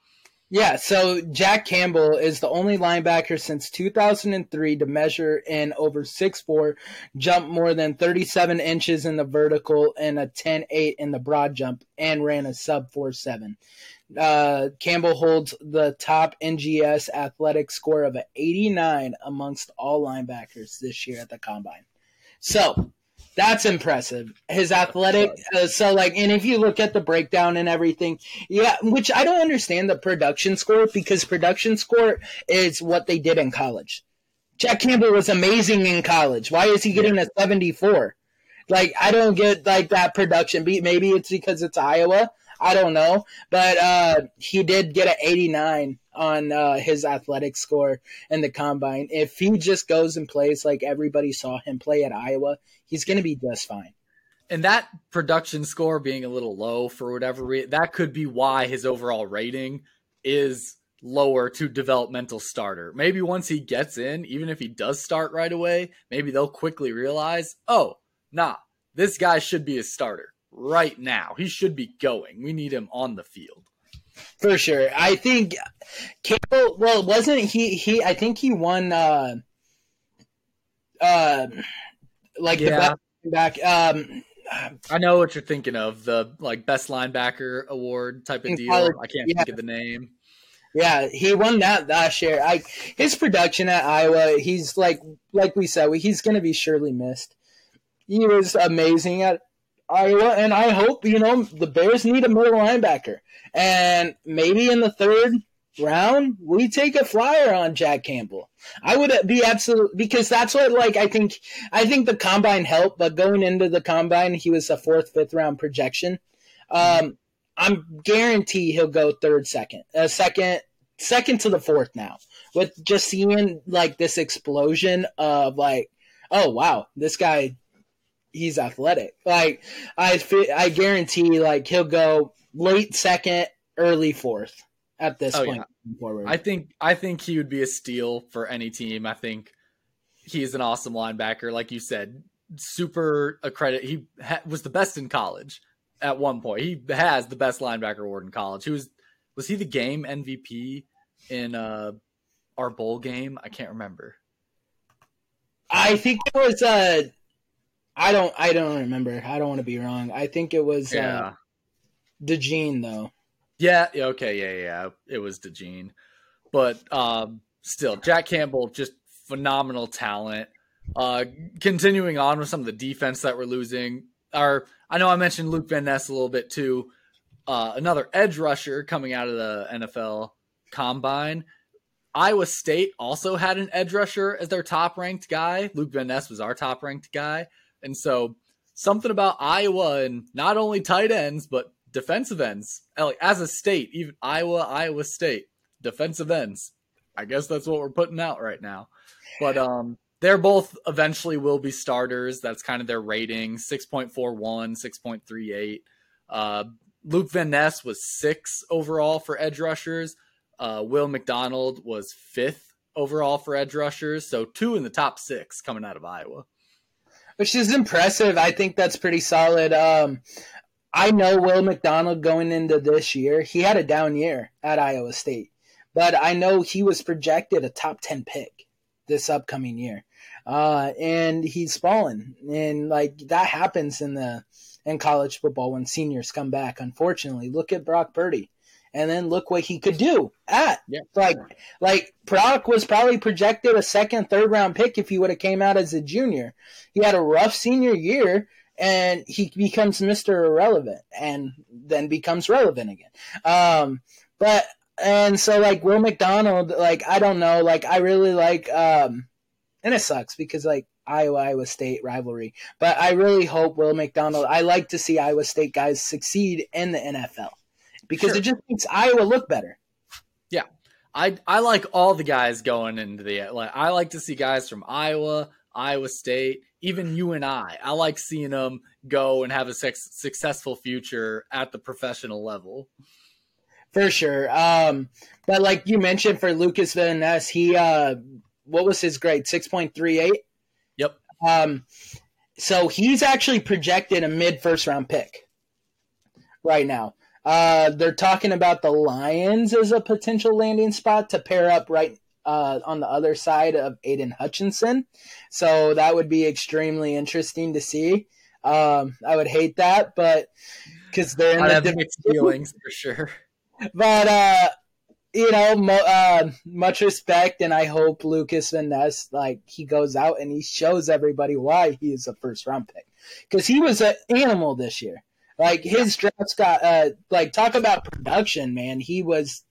Yeah, 0.54 0.76
so 0.76 1.20
Jack 1.20 1.66
Campbell 1.66 2.16
is 2.16 2.39
the 2.39 2.48
only 2.48 2.78
linebacker 2.78 3.42
since 3.42 3.72
2003 3.72 4.76
to 4.76 4.86
measure 4.86 5.42
in 5.48 5.74
over 5.80 6.04
6'4, 6.04 6.76
jump 7.18 7.48
more 7.48 7.74
than 7.74 7.96
37 7.96 8.60
inches 8.60 9.08
in 9.08 9.16
the 9.16 9.24
vertical 9.24 9.96
and 10.00 10.20
a 10.20 10.28
10'8 10.28 10.94
in 11.00 11.10
the 11.10 11.18
broad 11.18 11.56
jump, 11.56 11.84
and 11.98 12.24
ran 12.24 12.46
a 12.46 12.54
sub 12.54 12.92
4'7. 12.92 13.56
Uh, 14.16 14.70
Campbell 14.80 15.16
holds 15.16 15.56
the 15.60 15.96
top 15.98 16.36
NGS 16.39 17.10
athletic 17.10 17.72
score 17.72 18.04
of 18.04 18.13
an 18.13 18.26
89 18.36 19.16
amongst 19.26 19.72
all 19.76 20.06
linebackers 20.06 20.78
this 20.78 21.08
year 21.08 21.20
at 21.20 21.30
the 21.30 21.39
combine. 21.39 21.86
So, 22.42 22.92
that's 23.36 23.65
impressive. 23.65 24.32
His 24.48 24.72
athletic, 24.72 25.32
uh, 25.56 25.67
so 25.67 25.93
like, 25.93 26.15
and 26.15 26.32
if 26.32 26.46
you 26.46 26.60
look 26.60 26.80
at 26.80 26.93
the 26.93 27.02
breakdown 27.02 27.58
and 27.58 27.67
everything, 27.67 28.19
yeah, 28.50 28.78
which 28.82 29.12
I 29.13 29.24
don't 29.24 29.41
understand 29.41 29.89
the 29.89 29.98
production 29.98 30.56
score 30.56 30.88
because 30.93 31.24
production 31.24 31.78
score 31.78 32.19
is 32.48 32.82
what 32.82 33.08
they 33.08 33.19
did 33.19 33.38
in 33.38 33.52
college. 33.52 34.04
Jack 34.58 34.82
Campbell 34.82 35.12
was 35.12 35.30
amazing 35.30 35.86
in 35.86 36.04
college. 36.04 36.52
Why 36.52 36.67
is 36.67 36.84
he 36.84 36.93
getting 36.93 37.17
a 37.17 37.26
74? 37.38 38.15
Like, 38.69 38.93
I 39.00 39.12
don't 39.12 39.36
get 39.36 39.65
like 39.65 39.89
that 39.89 40.13
production 40.13 40.63
beat. 40.63 40.84
Maybe 40.84 41.10
it's 41.10 41.30
because 41.30 41.63
it's 41.63 41.78
Iowa. 41.78 42.30
I 42.60 42.76
don't 42.76 42.93
know, 42.93 43.26
but 43.50 43.78
uh, 43.78 44.22
he 44.38 44.63
did 44.63 44.93
get 44.93 45.08
an 45.08 45.15
89 45.22 46.00
on 46.13 46.52
uh, 46.52 46.76
his 46.76 47.04
athletic 47.04 47.58
score 47.58 48.00
in 48.30 48.39
the 48.39 48.50
combine. 48.50 49.10
If 49.12 49.38
he 49.38 49.58
just 49.58 49.88
goes 49.88 50.15
and 50.15 50.30
plays 50.30 50.63
like 50.63 50.82
everybody 50.82 51.34
saw 51.34 51.60
him 51.60 51.80
play 51.80 52.06
at 52.06 52.13
Iowa, 52.13 52.58
he's 52.94 53.06
going 53.06 53.18
to 53.18 53.24
be 53.24 53.36
just 53.36 53.68
fine. 53.68 53.96
And 54.52 54.66
that 54.66 54.88
production 55.10 55.66
score 55.66 56.00
being 56.00 56.26
a 56.26 56.30
little 56.30 56.56
low 56.56 56.90
for 56.90 57.12
whatever 57.12 57.44
reason, 57.44 57.72
that 57.72 57.92
could 57.92 58.14
be 58.14 58.28
why 58.28 58.68
his 58.68 58.86
overall 58.86 59.26
rating 59.26 59.82
is 60.24 60.76
lower 61.02 61.50
to 61.50 61.68
developmental 61.68 62.40
starter. 62.40 62.94
Maybe 62.96 63.20
once 63.20 63.48
he 63.48 63.60
gets 63.60 63.98
in, 63.98 64.26
even 64.26 64.48
if 64.48 64.60
he 64.60 64.68
does 64.68 65.02
start 65.02 65.34
right 65.34 65.52
away, 65.52 65.90
maybe 66.12 66.30
they'll 66.30 66.48
quickly 66.48 66.92
realize, 66.92 67.56
oh, 67.68 67.96
nah, 68.32 68.58
this 68.94 69.18
guy 69.18 69.40
should 69.40 69.66
be 69.66 69.80
a 69.80 69.84
starter 69.84 70.36
right 70.52 71.00
now. 71.00 71.34
He 71.36 71.48
should 71.48 71.76
be 71.76 71.96
going. 72.00 72.44
We 72.44 72.54
need 72.54 72.74
him 72.74 72.90
on 72.92 73.16
the 73.16 73.24
field. 73.24 73.66
For 74.38 74.60
sure. 74.60 74.90
I 74.96 75.16
think 75.16 75.56
Campbell 76.24 76.78
well 76.78 77.04
wasn't 77.04 77.40
he 77.40 77.76
he 77.76 78.04
I 78.04 78.14
think 78.14 78.38
he 78.38 78.54
won 78.54 78.94
uh 78.94 79.38
uh 81.02 81.48
like 82.39 82.60
yeah. 82.60 82.69
the 82.69 82.78
best 82.78 83.00
back 83.32 83.58
um 83.63 84.24
I 84.89 84.98
know 84.98 85.17
what 85.17 85.36
you're 85.36 85.41
thinking 85.41 85.76
of 85.76 86.04
the 86.04 86.36
like 86.39 86.65
best 86.65 86.89
linebacker 86.89 87.65
award 87.67 88.26
type 88.26 88.46
of 88.46 88.58
deal. 88.58 88.72
College, 88.72 88.93
I 89.02 89.08
can't 89.08 89.30
yeah. 89.30 89.38
think 89.38 89.50
of 89.50 89.56
the 89.56 89.63
name. 89.63 90.10
Yeah, 90.76 91.08
he 91.08 91.34
won 91.34 91.60
that 91.60 91.88
last 91.88 92.22
year. 92.22 92.41
I 92.43 92.63
his 92.98 93.15
production 93.15 93.69
at 93.69 93.86
Iowa, 93.86 94.39
he's 94.39 94.76
like 94.76 95.00
like 95.32 95.56
we 95.56 95.67
said, 95.67 95.93
he's 95.93 96.22
going 96.22 96.36
to 96.36 96.41
be 96.41 96.54
surely 96.54 96.91
missed. 96.91 97.36
He 98.08 98.26
was 98.26 98.56
amazing 98.56 99.22
at 99.22 99.41
Iowa, 99.89 100.34
and 100.34 100.54
I 100.54 100.72
hope 100.72 101.06
you 101.06 101.19
know 101.19 101.43
the 101.43 101.67
Bears 101.67 102.06
need 102.06 102.24
a 102.24 102.30
middle 102.30 102.54
linebacker, 102.54 103.17
and 103.54 104.15
maybe 104.26 104.69
in 104.69 104.80
the 104.80 104.91
third 104.91 105.34
round 105.80 106.38
we 106.42 106.70
take 106.70 106.96
a 106.96 107.06
flyer 107.06 107.54
on 107.54 107.76
Jack 107.76 108.04
Campbell. 108.04 108.50
I 108.84 108.96
would 108.98 109.12
be 109.26 109.44
absolute 109.44 109.96
because 109.96 110.30
that's 110.30 110.54
what 110.54 110.72
like 110.72 110.96
I 110.96 111.08
think 111.08 111.40
I 111.72 111.86
think 111.86 112.06
the 112.06 112.16
combine 112.16 112.66
helped, 112.66 112.98
but 112.98 113.16
going 113.16 113.44
into 113.44 113.70
the 113.70 113.82
combine 113.82 114.34
he 114.34 114.50
was 114.50 114.70
a 114.70 114.78
fourth, 114.78 115.12
fifth 115.14 115.34
round 115.34 115.60
projection. 115.60 116.20
Um, 116.70 117.18
I'm 117.58 117.86
guarantee 118.04 118.72
he'll 118.72 118.88
go 118.88 119.12
third, 119.12 119.48
second, 119.48 119.84
uh, 119.96 120.08
second, 120.08 120.62
second 120.98 121.42
to 121.42 121.50
the 121.50 121.60
fourth 121.60 121.90
now. 121.96 122.18
With 122.56 122.74
just 122.84 123.08
seeing 123.08 123.62
like 123.68 123.98
this 123.98 124.18
explosion 124.18 125.06
of 125.18 125.56
like, 125.58 125.90
oh 126.32 126.50
wow, 126.50 126.88
this 126.96 127.18
guy 127.18 127.58
he's 128.32 128.58
athletic. 128.58 129.16
Like 129.26 129.64
I 129.98 130.22
I 130.56 130.70
guarantee 130.70 131.40
like 131.40 131.68
he'll 131.68 131.84
go 131.84 132.34
late 132.54 132.96
second, 132.96 133.48
early 133.78 134.12
fourth 134.12 134.64
at 135.00 135.20
this 135.20 135.36
oh, 135.36 135.46
point. 135.46 135.64
forward. 136.00 136.28
I 136.28 136.38
think 136.38 136.74
I 136.80 136.96
think 136.96 137.22
he 137.22 137.38
would 137.38 137.50
be 137.50 137.62
a 137.62 137.68
steal 137.68 138.22
for 138.32 138.48
any 138.48 138.70
team. 138.70 139.06
I 139.06 139.14
think 139.14 139.52
he's 140.16 140.56
an 140.56 140.62
awesome 140.62 140.94
linebacker, 140.94 141.52
like 141.52 141.72
you 141.72 141.80
said, 141.80 142.24
super 142.56 143.40
accredited. 143.44 143.90
He 143.90 144.06
ha- 144.22 144.42
was 144.46 144.62
the 144.62 144.70
best 144.70 144.98
in 144.98 145.10
college 145.10 145.62
at 146.02 146.18
one 146.18 146.42
point. 146.42 146.62
He 146.62 146.84
has 146.90 147.28
the 147.28 147.36
best 147.36 147.60
linebacker 147.60 148.00
award 148.00 148.24
in 148.26 148.32
college. 148.32 148.64
He 148.64 148.72
was 148.72 148.90
was 149.36 149.48
he 149.48 149.56
the 149.56 149.66
game 149.66 150.06
MVP 150.08 150.84
in 151.30 151.56
uh, 151.56 151.94
our 152.58 152.70
bowl 152.70 153.00
game? 153.00 153.40
I 153.44 153.50
can't 153.50 153.70
remember. 153.70 154.16
I 155.70 155.98
think 155.98 156.20
it 156.28 156.36
was. 156.36 156.62
Uh, 156.62 157.04
I 157.96 158.12
don't. 158.12 158.34
I 158.38 158.54
don't 158.54 158.80
remember. 158.80 159.22
I 159.26 159.40
don't 159.40 159.50
want 159.50 159.60
to 159.60 159.66
be 159.66 159.80
wrong. 159.80 160.12
I 160.12 160.28
think 160.28 160.54
it 160.54 160.64
was. 160.64 160.94
Yeah. 160.94 161.20
Uh, 161.20 161.34
DeJean 162.24 162.82
though. 162.82 163.12
Yeah. 163.63 163.88
Okay. 163.95 164.39
Yeah. 164.39 164.62
Yeah. 164.62 164.89
It 165.08 165.19
was 165.19 165.39
DeJean, 165.39 165.91
but 166.52 166.78
um, 166.91 167.39
still, 167.62 167.95
Jack 167.95 168.26
Campbell 168.26 168.67
just 168.67 168.91
phenomenal 169.28 169.88
talent. 169.88 170.49
Uh, 170.97 171.23
continuing 171.62 172.17
on 172.17 172.39
with 172.39 172.49
some 172.49 172.60
of 172.60 172.65
the 172.65 172.73
defense 172.73 173.21
that 173.21 173.38
we're 173.38 173.45
losing. 173.45 174.04
Our 174.34 174.65
I 174.89 174.97
know 174.97 175.08
I 175.08 175.15
mentioned 175.15 175.49
Luke 175.49 175.69
Van 175.69 175.86
Ness 175.86 176.10
a 176.10 176.13
little 176.13 176.28
bit 176.28 176.49
too. 176.49 176.89
Uh, 177.47 177.71
another 177.78 178.10
edge 178.12 178.38
rusher 178.38 178.84
coming 178.84 179.13
out 179.13 179.30
of 179.30 179.36
the 179.36 179.67
NFL 179.71 180.32
combine. 180.71 181.45
Iowa 182.13 182.45
State 182.45 182.91
also 182.99 183.38
had 183.38 183.58
an 183.58 183.69
edge 183.71 183.93
rusher 183.93 184.38
as 184.39 184.49
their 184.49 184.62
top 184.62 184.97
ranked 184.97 185.30
guy. 185.30 185.69
Luke 185.73 185.93
Van 185.93 186.08
Ness 186.08 186.30
was 186.30 186.41
our 186.41 186.54
top 186.54 186.84
ranked 186.84 187.13
guy. 187.13 187.47
And 187.82 187.95
so 187.95 188.36
something 188.73 189.10
about 189.10 189.38
Iowa 189.39 190.04
and 190.04 190.28
not 190.34 190.58
only 190.58 190.82
tight 190.82 191.12
ends, 191.12 191.47
but 191.47 191.73
defensive 191.94 192.42
ends. 192.42 192.82
Like 192.98 193.18
as 193.22 193.40
a 193.40 193.48
state, 193.48 193.92
even 193.94 194.16
Iowa, 194.22 194.62
Iowa 194.62 195.04
State, 195.06 195.46
defensive 195.82 196.32
ends. 196.32 196.74
I 197.16 197.26
guess 197.26 197.48
that's 197.48 197.68
what 197.68 197.80
we're 197.80 197.90
putting 197.90 198.20
out 198.20 198.42
right 198.42 198.62
now. 198.62 198.90
But 199.40 199.58
um 199.58 199.98
they're 200.24 200.38
both 200.38 200.78
eventually 200.88 201.36
will 201.36 201.60
be 201.60 201.70
starters. 201.70 202.40
That's 202.40 202.64
kind 202.64 202.80
of 202.80 202.88
their 202.88 203.02
rating 203.02 203.58
6.41, 203.58 204.14
6.38. 204.14 205.80
Uh, 206.30 206.64
Luke 207.04 207.30
Van 207.30 207.50
Ness 207.50 207.84
was 207.84 208.06
six 208.06 208.64
overall 208.70 209.20
for 209.20 209.38
edge 209.38 209.60
rushers. 209.60 210.16
Uh, 210.58 210.82
Will 210.86 211.10
McDonald 211.10 211.84
was 211.84 212.14
fifth 212.14 212.74
overall 212.96 213.38
for 213.38 213.54
edge 213.54 213.76
rushers. 213.76 214.26
So 214.26 214.46
two 214.46 214.78
in 214.78 214.84
the 214.84 214.90
top 214.90 215.20
six 215.20 215.60
coming 215.60 215.84
out 215.84 215.98
of 215.98 216.06
Iowa. 216.06 216.46
Which 217.36 217.54
is 217.54 217.74
impressive. 217.74 218.38
I 218.38 218.52
think 218.52 218.78
that's 218.78 218.96
pretty 218.96 219.20
solid. 219.20 219.74
Um, 219.74 220.22
I 220.94 221.12
know 221.12 221.38
Will 221.38 221.64
McDonald 221.64 222.22
going 222.22 222.52
into 222.52 222.80
this 222.80 223.16
year, 223.16 223.42
he 223.42 223.62
had 223.62 223.78
a 223.78 223.84
down 223.84 224.16
year 224.16 224.52
at 224.62 224.80
Iowa 224.80 225.14
State, 225.14 225.52
but 225.94 226.16
I 226.16 226.34
know 226.34 226.62
he 226.62 226.84
was 226.84 227.02
projected 227.02 227.66
a 227.66 227.70
top 227.70 228.00
10 228.02 228.26
pick 228.26 228.68
this 229.08 229.30
upcoming 229.30 229.78
year 229.78 230.06
uh, 230.46 230.92
and 231.00 231.44
he's 231.44 231.78
fallen. 231.78 232.36
And 232.50 232.90
like 232.90 233.18
that 233.28 233.48
happens 233.48 234.02
in 234.02 234.14
the 234.14 234.44
in 234.86 235.00
college 235.00 235.40
football 235.40 235.72
when 235.72 235.86
seniors 235.86 236.32
come 236.32 236.52
back. 236.52 236.80
Unfortunately, 236.80 237.50
look 237.50 237.72
at 237.72 237.86
Brock 237.86 238.14
Purdy, 238.14 238.50
and 238.94 239.10
then 239.10 239.30
look 239.30 239.50
what 239.50 239.64
he 239.64 239.80
could 239.80 239.98
do 239.98 240.32
at 240.48 240.82
yeah. 240.88 241.02
like 241.16 241.38
like 241.80 242.14
Brock 242.26 242.68
was 242.68 242.86
probably 242.86 243.18
projected 243.18 243.76
a 243.76 243.84
second, 243.84 244.30
third 244.30 244.52
round 244.52 244.76
pick 244.76 244.98
if 244.98 245.10
he 245.10 245.18
would 245.20 245.30
have 245.30 245.40
came 245.40 245.62
out 245.62 245.78
as 245.78 245.94
a 245.94 246.02
junior. 246.02 246.54
He 246.94 247.04
had 247.04 247.16
a 247.16 247.22
rough 247.22 247.54
senior 247.54 247.94
year. 247.94 248.50
And 248.78 249.24
he 249.28 249.52
becomes 249.56 250.02
Mr. 250.02 250.46
Irrelevant 250.46 251.02
and 251.18 251.52
then 251.72 252.08
becomes 252.08 252.50
relevant 252.50 252.90
again. 252.90 253.12
Um, 253.46 254.02
but 254.40 254.66
and 255.02 255.40
so 255.40 255.60
like 255.60 255.84
Will 255.84 256.00
McDonald, 256.00 256.70
like 256.70 257.04
I 257.08 257.20
don't 257.20 257.40
know, 257.40 257.62
like 257.62 257.86
I 257.86 257.98
really 257.98 258.34
like 258.34 258.70
um 258.72 259.28
and 259.84 259.94
it 259.94 260.00
sucks 260.00 260.36
because 260.36 260.66
like 260.66 260.88
Iowa 261.06 261.40
Iowa 261.40 261.66
State 261.66 262.02
rivalry. 262.04 262.54
But 262.80 262.98
I 262.98 263.12
really 263.12 263.46
hope 263.46 263.78
Will 263.78 263.94
McDonald. 263.94 264.46
I 264.46 264.62
like 264.62 264.90
to 264.90 264.98
see 264.98 265.20
Iowa 265.20 265.44
State 265.44 265.74
guys 265.74 266.02
succeed 266.02 266.68
in 266.74 266.92
the 266.92 267.00
NFL 267.00 267.50
because 268.08 268.30
sure. 268.30 268.38
it 268.38 268.42
just 268.42 268.62
makes 268.70 268.86
Iowa 268.90 269.22
look 269.22 269.48
better. 269.48 269.78
Yeah, 270.50 270.64
I 271.14 271.38
I 271.48 271.60
like 271.60 271.86
all 271.92 272.14
the 272.14 272.24
guys 272.24 272.62
going 272.62 272.98
into 272.98 273.24
the 273.24 273.50
like. 273.50 273.72
I 273.74 273.90
like 273.90 274.12
to 274.12 274.20
see 274.20 274.36
guys 274.36 274.70
from 274.70 274.84
Iowa, 274.88 275.50
Iowa 275.76 276.10
State, 276.10 276.62
even 276.82 277.16
you 277.16 277.34
and 277.34 277.44
I. 277.44 277.78
I 277.84 277.92
like 277.92 278.20
seeing 278.20 278.52
them 278.52 278.82
go 279.08 279.44
and 279.44 279.52
have 279.52 279.68
a 279.68 279.74
successful 279.74 280.76
future 280.76 281.46
at 281.52 281.72
the 281.72 281.80
professional 281.80 282.44
level. 282.44 282.88
For 283.94 284.10
sure. 284.10 284.50
Um, 284.50 285.10
but 285.46 285.62
like 285.62 285.84
you 285.86 286.00
mentioned 286.00 286.40
for 286.40 286.52
Lukas 286.54 286.94
Van 286.94 287.20
Ness, 287.20 287.48
he 287.48 287.76
uh, 287.76 288.16
what 288.66 288.86
was 288.86 289.00
his 289.00 289.18
grade? 289.18 289.48
Six 289.48 289.68
point 289.68 289.94
three 289.94 290.20
eight. 290.20 290.42
Yep. 290.98 291.16
Um, 291.48 291.86
so 292.58 292.88
he's 292.88 293.22
actually 293.22 293.60
projected 293.60 294.24
a 294.24 294.30
mid 294.30 294.62
first 294.62 294.88
round 294.88 295.10
pick 295.10 295.48
right 296.64 296.88
now. 296.88 297.14
Uh, 297.46 297.90
they're 297.90 298.16
talking 298.16 298.54
about 298.54 298.82
the 298.82 298.92
Lions 298.92 299.74
as 299.74 299.92
a 299.92 300.00
potential 300.00 300.56
landing 300.56 300.92
spot 300.92 301.30
to 301.32 301.40
pair 301.40 301.70
up 301.70 301.90
right 301.90 302.18
uh, 302.46 302.80
on 302.86 303.00
the 303.00 303.10
other 303.10 303.36
side 303.36 303.76
of 303.76 303.98
Aidan 304.04 304.32
Hutchinson. 304.32 305.06
So 305.50 305.94
that 305.94 306.16
would 306.16 306.30
be 306.30 306.46
extremely 306.46 307.16
interesting 307.16 307.74
to 307.74 307.82
see. 307.82 308.28
Um, 308.64 309.18
I 309.28 309.36
would 309.36 309.48
hate 309.48 309.78
that, 309.78 310.16
but 310.16 310.48
because 311.10 311.36
they're 311.36 311.58
in 311.58 311.64
I 311.64 311.80
the 311.80 311.90
have 311.90 311.96
mixed 311.96 312.20
feelings 312.30 312.74
for 312.84 312.92
sure. 312.92 313.30
But 313.94 314.28
uh, 314.28 314.70
you 315.34 315.52
know, 315.52 315.76
mo- 315.76 316.06
uh, 316.08 316.52
much 316.64 317.02
respect, 317.02 317.60
and 317.62 317.74
I 317.74 317.86
hope 317.86 318.24
Lukas 318.24 318.70
Van 318.70 318.90
Ness 318.90 319.28
like 319.32 319.62
he 319.66 319.84
goes 319.84 320.16
out 320.16 320.40
and 320.40 320.52
he 320.52 320.62
shows 320.62 321.10
everybody 321.10 321.58
why 321.58 321.98
he 322.00 322.14
is 322.14 322.28
a 322.28 322.36
first 322.36 322.68
round 322.68 322.88
pick 322.88 323.06
because 323.50 323.66
he 323.66 323.82
was 323.82 324.00
an 324.00 324.14
animal 324.30 324.76
this 324.76 325.02
year. 325.02 325.24
Like 325.58 325.84
his 325.84 326.16
drafts 326.16 326.56
got 326.56 326.84
uh, 326.84 327.10
like 327.30 327.52
talk 327.52 327.76
about 327.76 328.06
production, 328.06 328.74
man. 328.74 329.00
He 329.00 329.24
was 329.24 329.64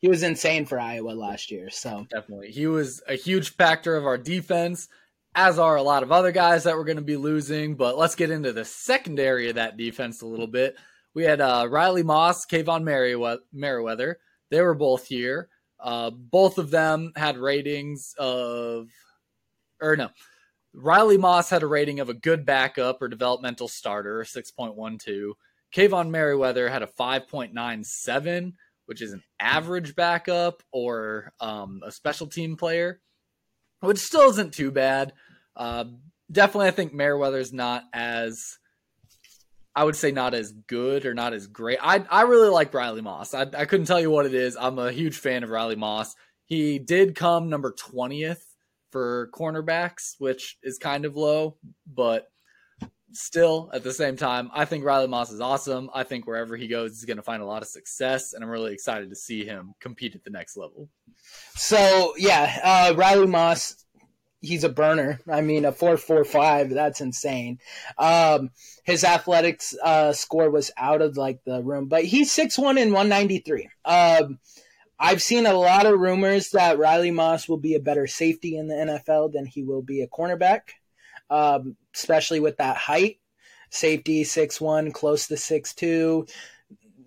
he 0.00 0.08
was 0.08 0.22
insane 0.22 0.66
for 0.66 0.78
Iowa 0.78 1.10
last 1.10 1.50
year. 1.50 1.70
So 1.70 2.06
definitely, 2.10 2.50
he 2.50 2.66
was 2.66 3.02
a 3.06 3.14
huge 3.14 3.54
factor 3.56 3.96
of 3.96 4.06
our 4.06 4.18
defense, 4.18 4.88
as 5.34 5.58
are 5.58 5.76
a 5.76 5.82
lot 5.82 6.02
of 6.02 6.12
other 6.12 6.32
guys 6.32 6.64
that 6.64 6.76
we're 6.76 6.84
going 6.84 6.96
to 6.96 7.02
be 7.02 7.16
losing. 7.16 7.74
But 7.74 7.98
let's 7.98 8.14
get 8.14 8.30
into 8.30 8.52
the 8.52 8.64
secondary 8.64 9.48
of 9.48 9.56
that 9.56 9.76
defense 9.76 10.22
a 10.22 10.26
little 10.26 10.46
bit. 10.46 10.76
We 11.14 11.24
had 11.24 11.40
uh, 11.40 11.66
Riley 11.68 12.02
Moss, 12.02 12.46
Kaevon 12.46 12.84
Merriweather, 13.52 14.18
they 14.50 14.60
were 14.60 14.74
both 14.74 15.06
here. 15.06 15.48
Uh, 15.80 16.10
both 16.10 16.58
of 16.58 16.70
them 16.70 17.12
had 17.16 17.38
ratings 17.38 18.14
of, 18.18 18.88
or 19.80 19.96
no, 19.96 20.10
Riley 20.74 21.18
Moss 21.18 21.50
had 21.50 21.62
a 21.62 21.68
rating 21.68 22.00
of 22.00 22.08
a 22.08 22.14
good 22.14 22.44
backup 22.44 23.00
or 23.00 23.08
developmental 23.08 23.68
starter, 23.68 24.24
6.12. 24.24 25.32
Kaevon 25.74 26.10
Merriweather 26.10 26.68
had 26.68 26.82
a 26.82 26.86
5.97, 26.86 28.54
which 28.88 29.02
is 29.02 29.12
an 29.12 29.22
average 29.38 29.94
backup 29.94 30.62
or 30.72 31.34
um, 31.40 31.82
a 31.84 31.92
special 31.92 32.26
team 32.26 32.56
player, 32.56 33.02
which 33.80 33.98
still 33.98 34.30
isn't 34.30 34.54
too 34.54 34.70
bad. 34.70 35.12
Uh, 35.54 35.84
definitely, 36.32 36.68
I 36.68 36.70
think 36.70 36.94
Merriweather's 36.94 37.52
not 37.52 37.84
as 37.92 38.56
I 39.76 39.84
would 39.84 39.94
say 39.94 40.10
not 40.10 40.32
as 40.32 40.52
good 40.52 41.04
or 41.04 41.12
not 41.12 41.34
as 41.34 41.46
great. 41.48 41.78
I 41.82 42.02
I 42.10 42.22
really 42.22 42.48
like 42.48 42.72
Riley 42.72 43.02
Moss. 43.02 43.34
I, 43.34 43.42
I 43.42 43.66
couldn't 43.66 43.84
tell 43.84 44.00
you 44.00 44.10
what 44.10 44.24
it 44.24 44.32
is. 44.32 44.56
I'm 44.58 44.78
a 44.78 44.90
huge 44.90 45.18
fan 45.18 45.44
of 45.44 45.50
Riley 45.50 45.76
Moss. 45.76 46.16
He 46.46 46.78
did 46.78 47.14
come 47.14 47.50
number 47.50 47.74
20th 47.74 48.40
for 48.90 49.28
cornerbacks, 49.34 50.14
which 50.18 50.56
is 50.62 50.78
kind 50.78 51.04
of 51.04 51.14
low, 51.14 51.58
but 51.86 52.26
still 53.12 53.70
at 53.72 53.82
the 53.82 53.92
same 53.92 54.16
time, 54.16 54.50
I 54.52 54.64
think 54.64 54.84
Riley 54.84 55.08
Moss 55.08 55.30
is 55.30 55.40
awesome. 55.40 55.90
I 55.94 56.04
think 56.04 56.26
wherever 56.26 56.56
he 56.56 56.68
goes, 56.68 56.92
he's 56.92 57.04
going 57.04 57.16
to 57.16 57.22
find 57.22 57.42
a 57.42 57.46
lot 57.46 57.62
of 57.62 57.68
success, 57.68 58.32
and 58.32 58.42
I'm 58.42 58.50
really 58.50 58.72
excited 58.72 59.10
to 59.10 59.16
see 59.16 59.44
him 59.44 59.74
compete 59.80 60.14
at 60.14 60.24
the 60.24 60.30
next 60.30 60.56
level. 60.56 60.88
So 61.54 62.14
yeah, 62.16 62.60
uh, 62.62 62.94
Riley 62.96 63.26
Moss 63.26 63.84
he's 64.40 64.64
a 64.64 64.68
burner. 64.68 65.20
I 65.30 65.40
mean, 65.40 65.64
a 65.64 65.72
four 65.72 65.96
four 65.96 66.24
five. 66.24 66.70
That's 66.70 67.00
insane. 67.00 67.58
Um, 67.96 68.50
his 68.84 69.04
athletics 69.04 69.74
uh, 69.82 70.12
score 70.12 70.50
was 70.50 70.70
out 70.76 71.02
of 71.02 71.16
like 71.16 71.40
the 71.44 71.62
room, 71.62 71.86
but 71.86 72.04
he's 72.04 72.32
six 72.32 72.58
one 72.58 72.78
and 72.78 72.92
one 72.92 73.08
ninety 73.08 73.38
three. 73.38 73.68
Um, 73.84 74.38
I've 74.98 75.22
seen 75.22 75.46
a 75.46 75.54
lot 75.54 75.86
of 75.86 76.00
rumors 76.00 76.50
that 76.50 76.78
Riley 76.78 77.12
Moss 77.12 77.48
will 77.48 77.58
be 77.58 77.74
a 77.74 77.80
better 77.80 78.06
safety 78.06 78.56
in 78.56 78.66
the 78.66 78.74
NFL 78.74 79.32
than 79.32 79.46
he 79.46 79.62
will 79.62 79.82
be 79.82 80.02
a 80.02 80.08
cornerback, 80.08 80.60
um, 81.30 81.76
especially 81.98 82.40
with 82.40 82.56
that 82.58 82.76
height. 82.76 83.18
Safety 83.70 84.24
six 84.24 84.60
one, 84.60 84.92
close 84.92 85.28
to 85.28 85.36
six 85.36 85.74
two 85.74 86.26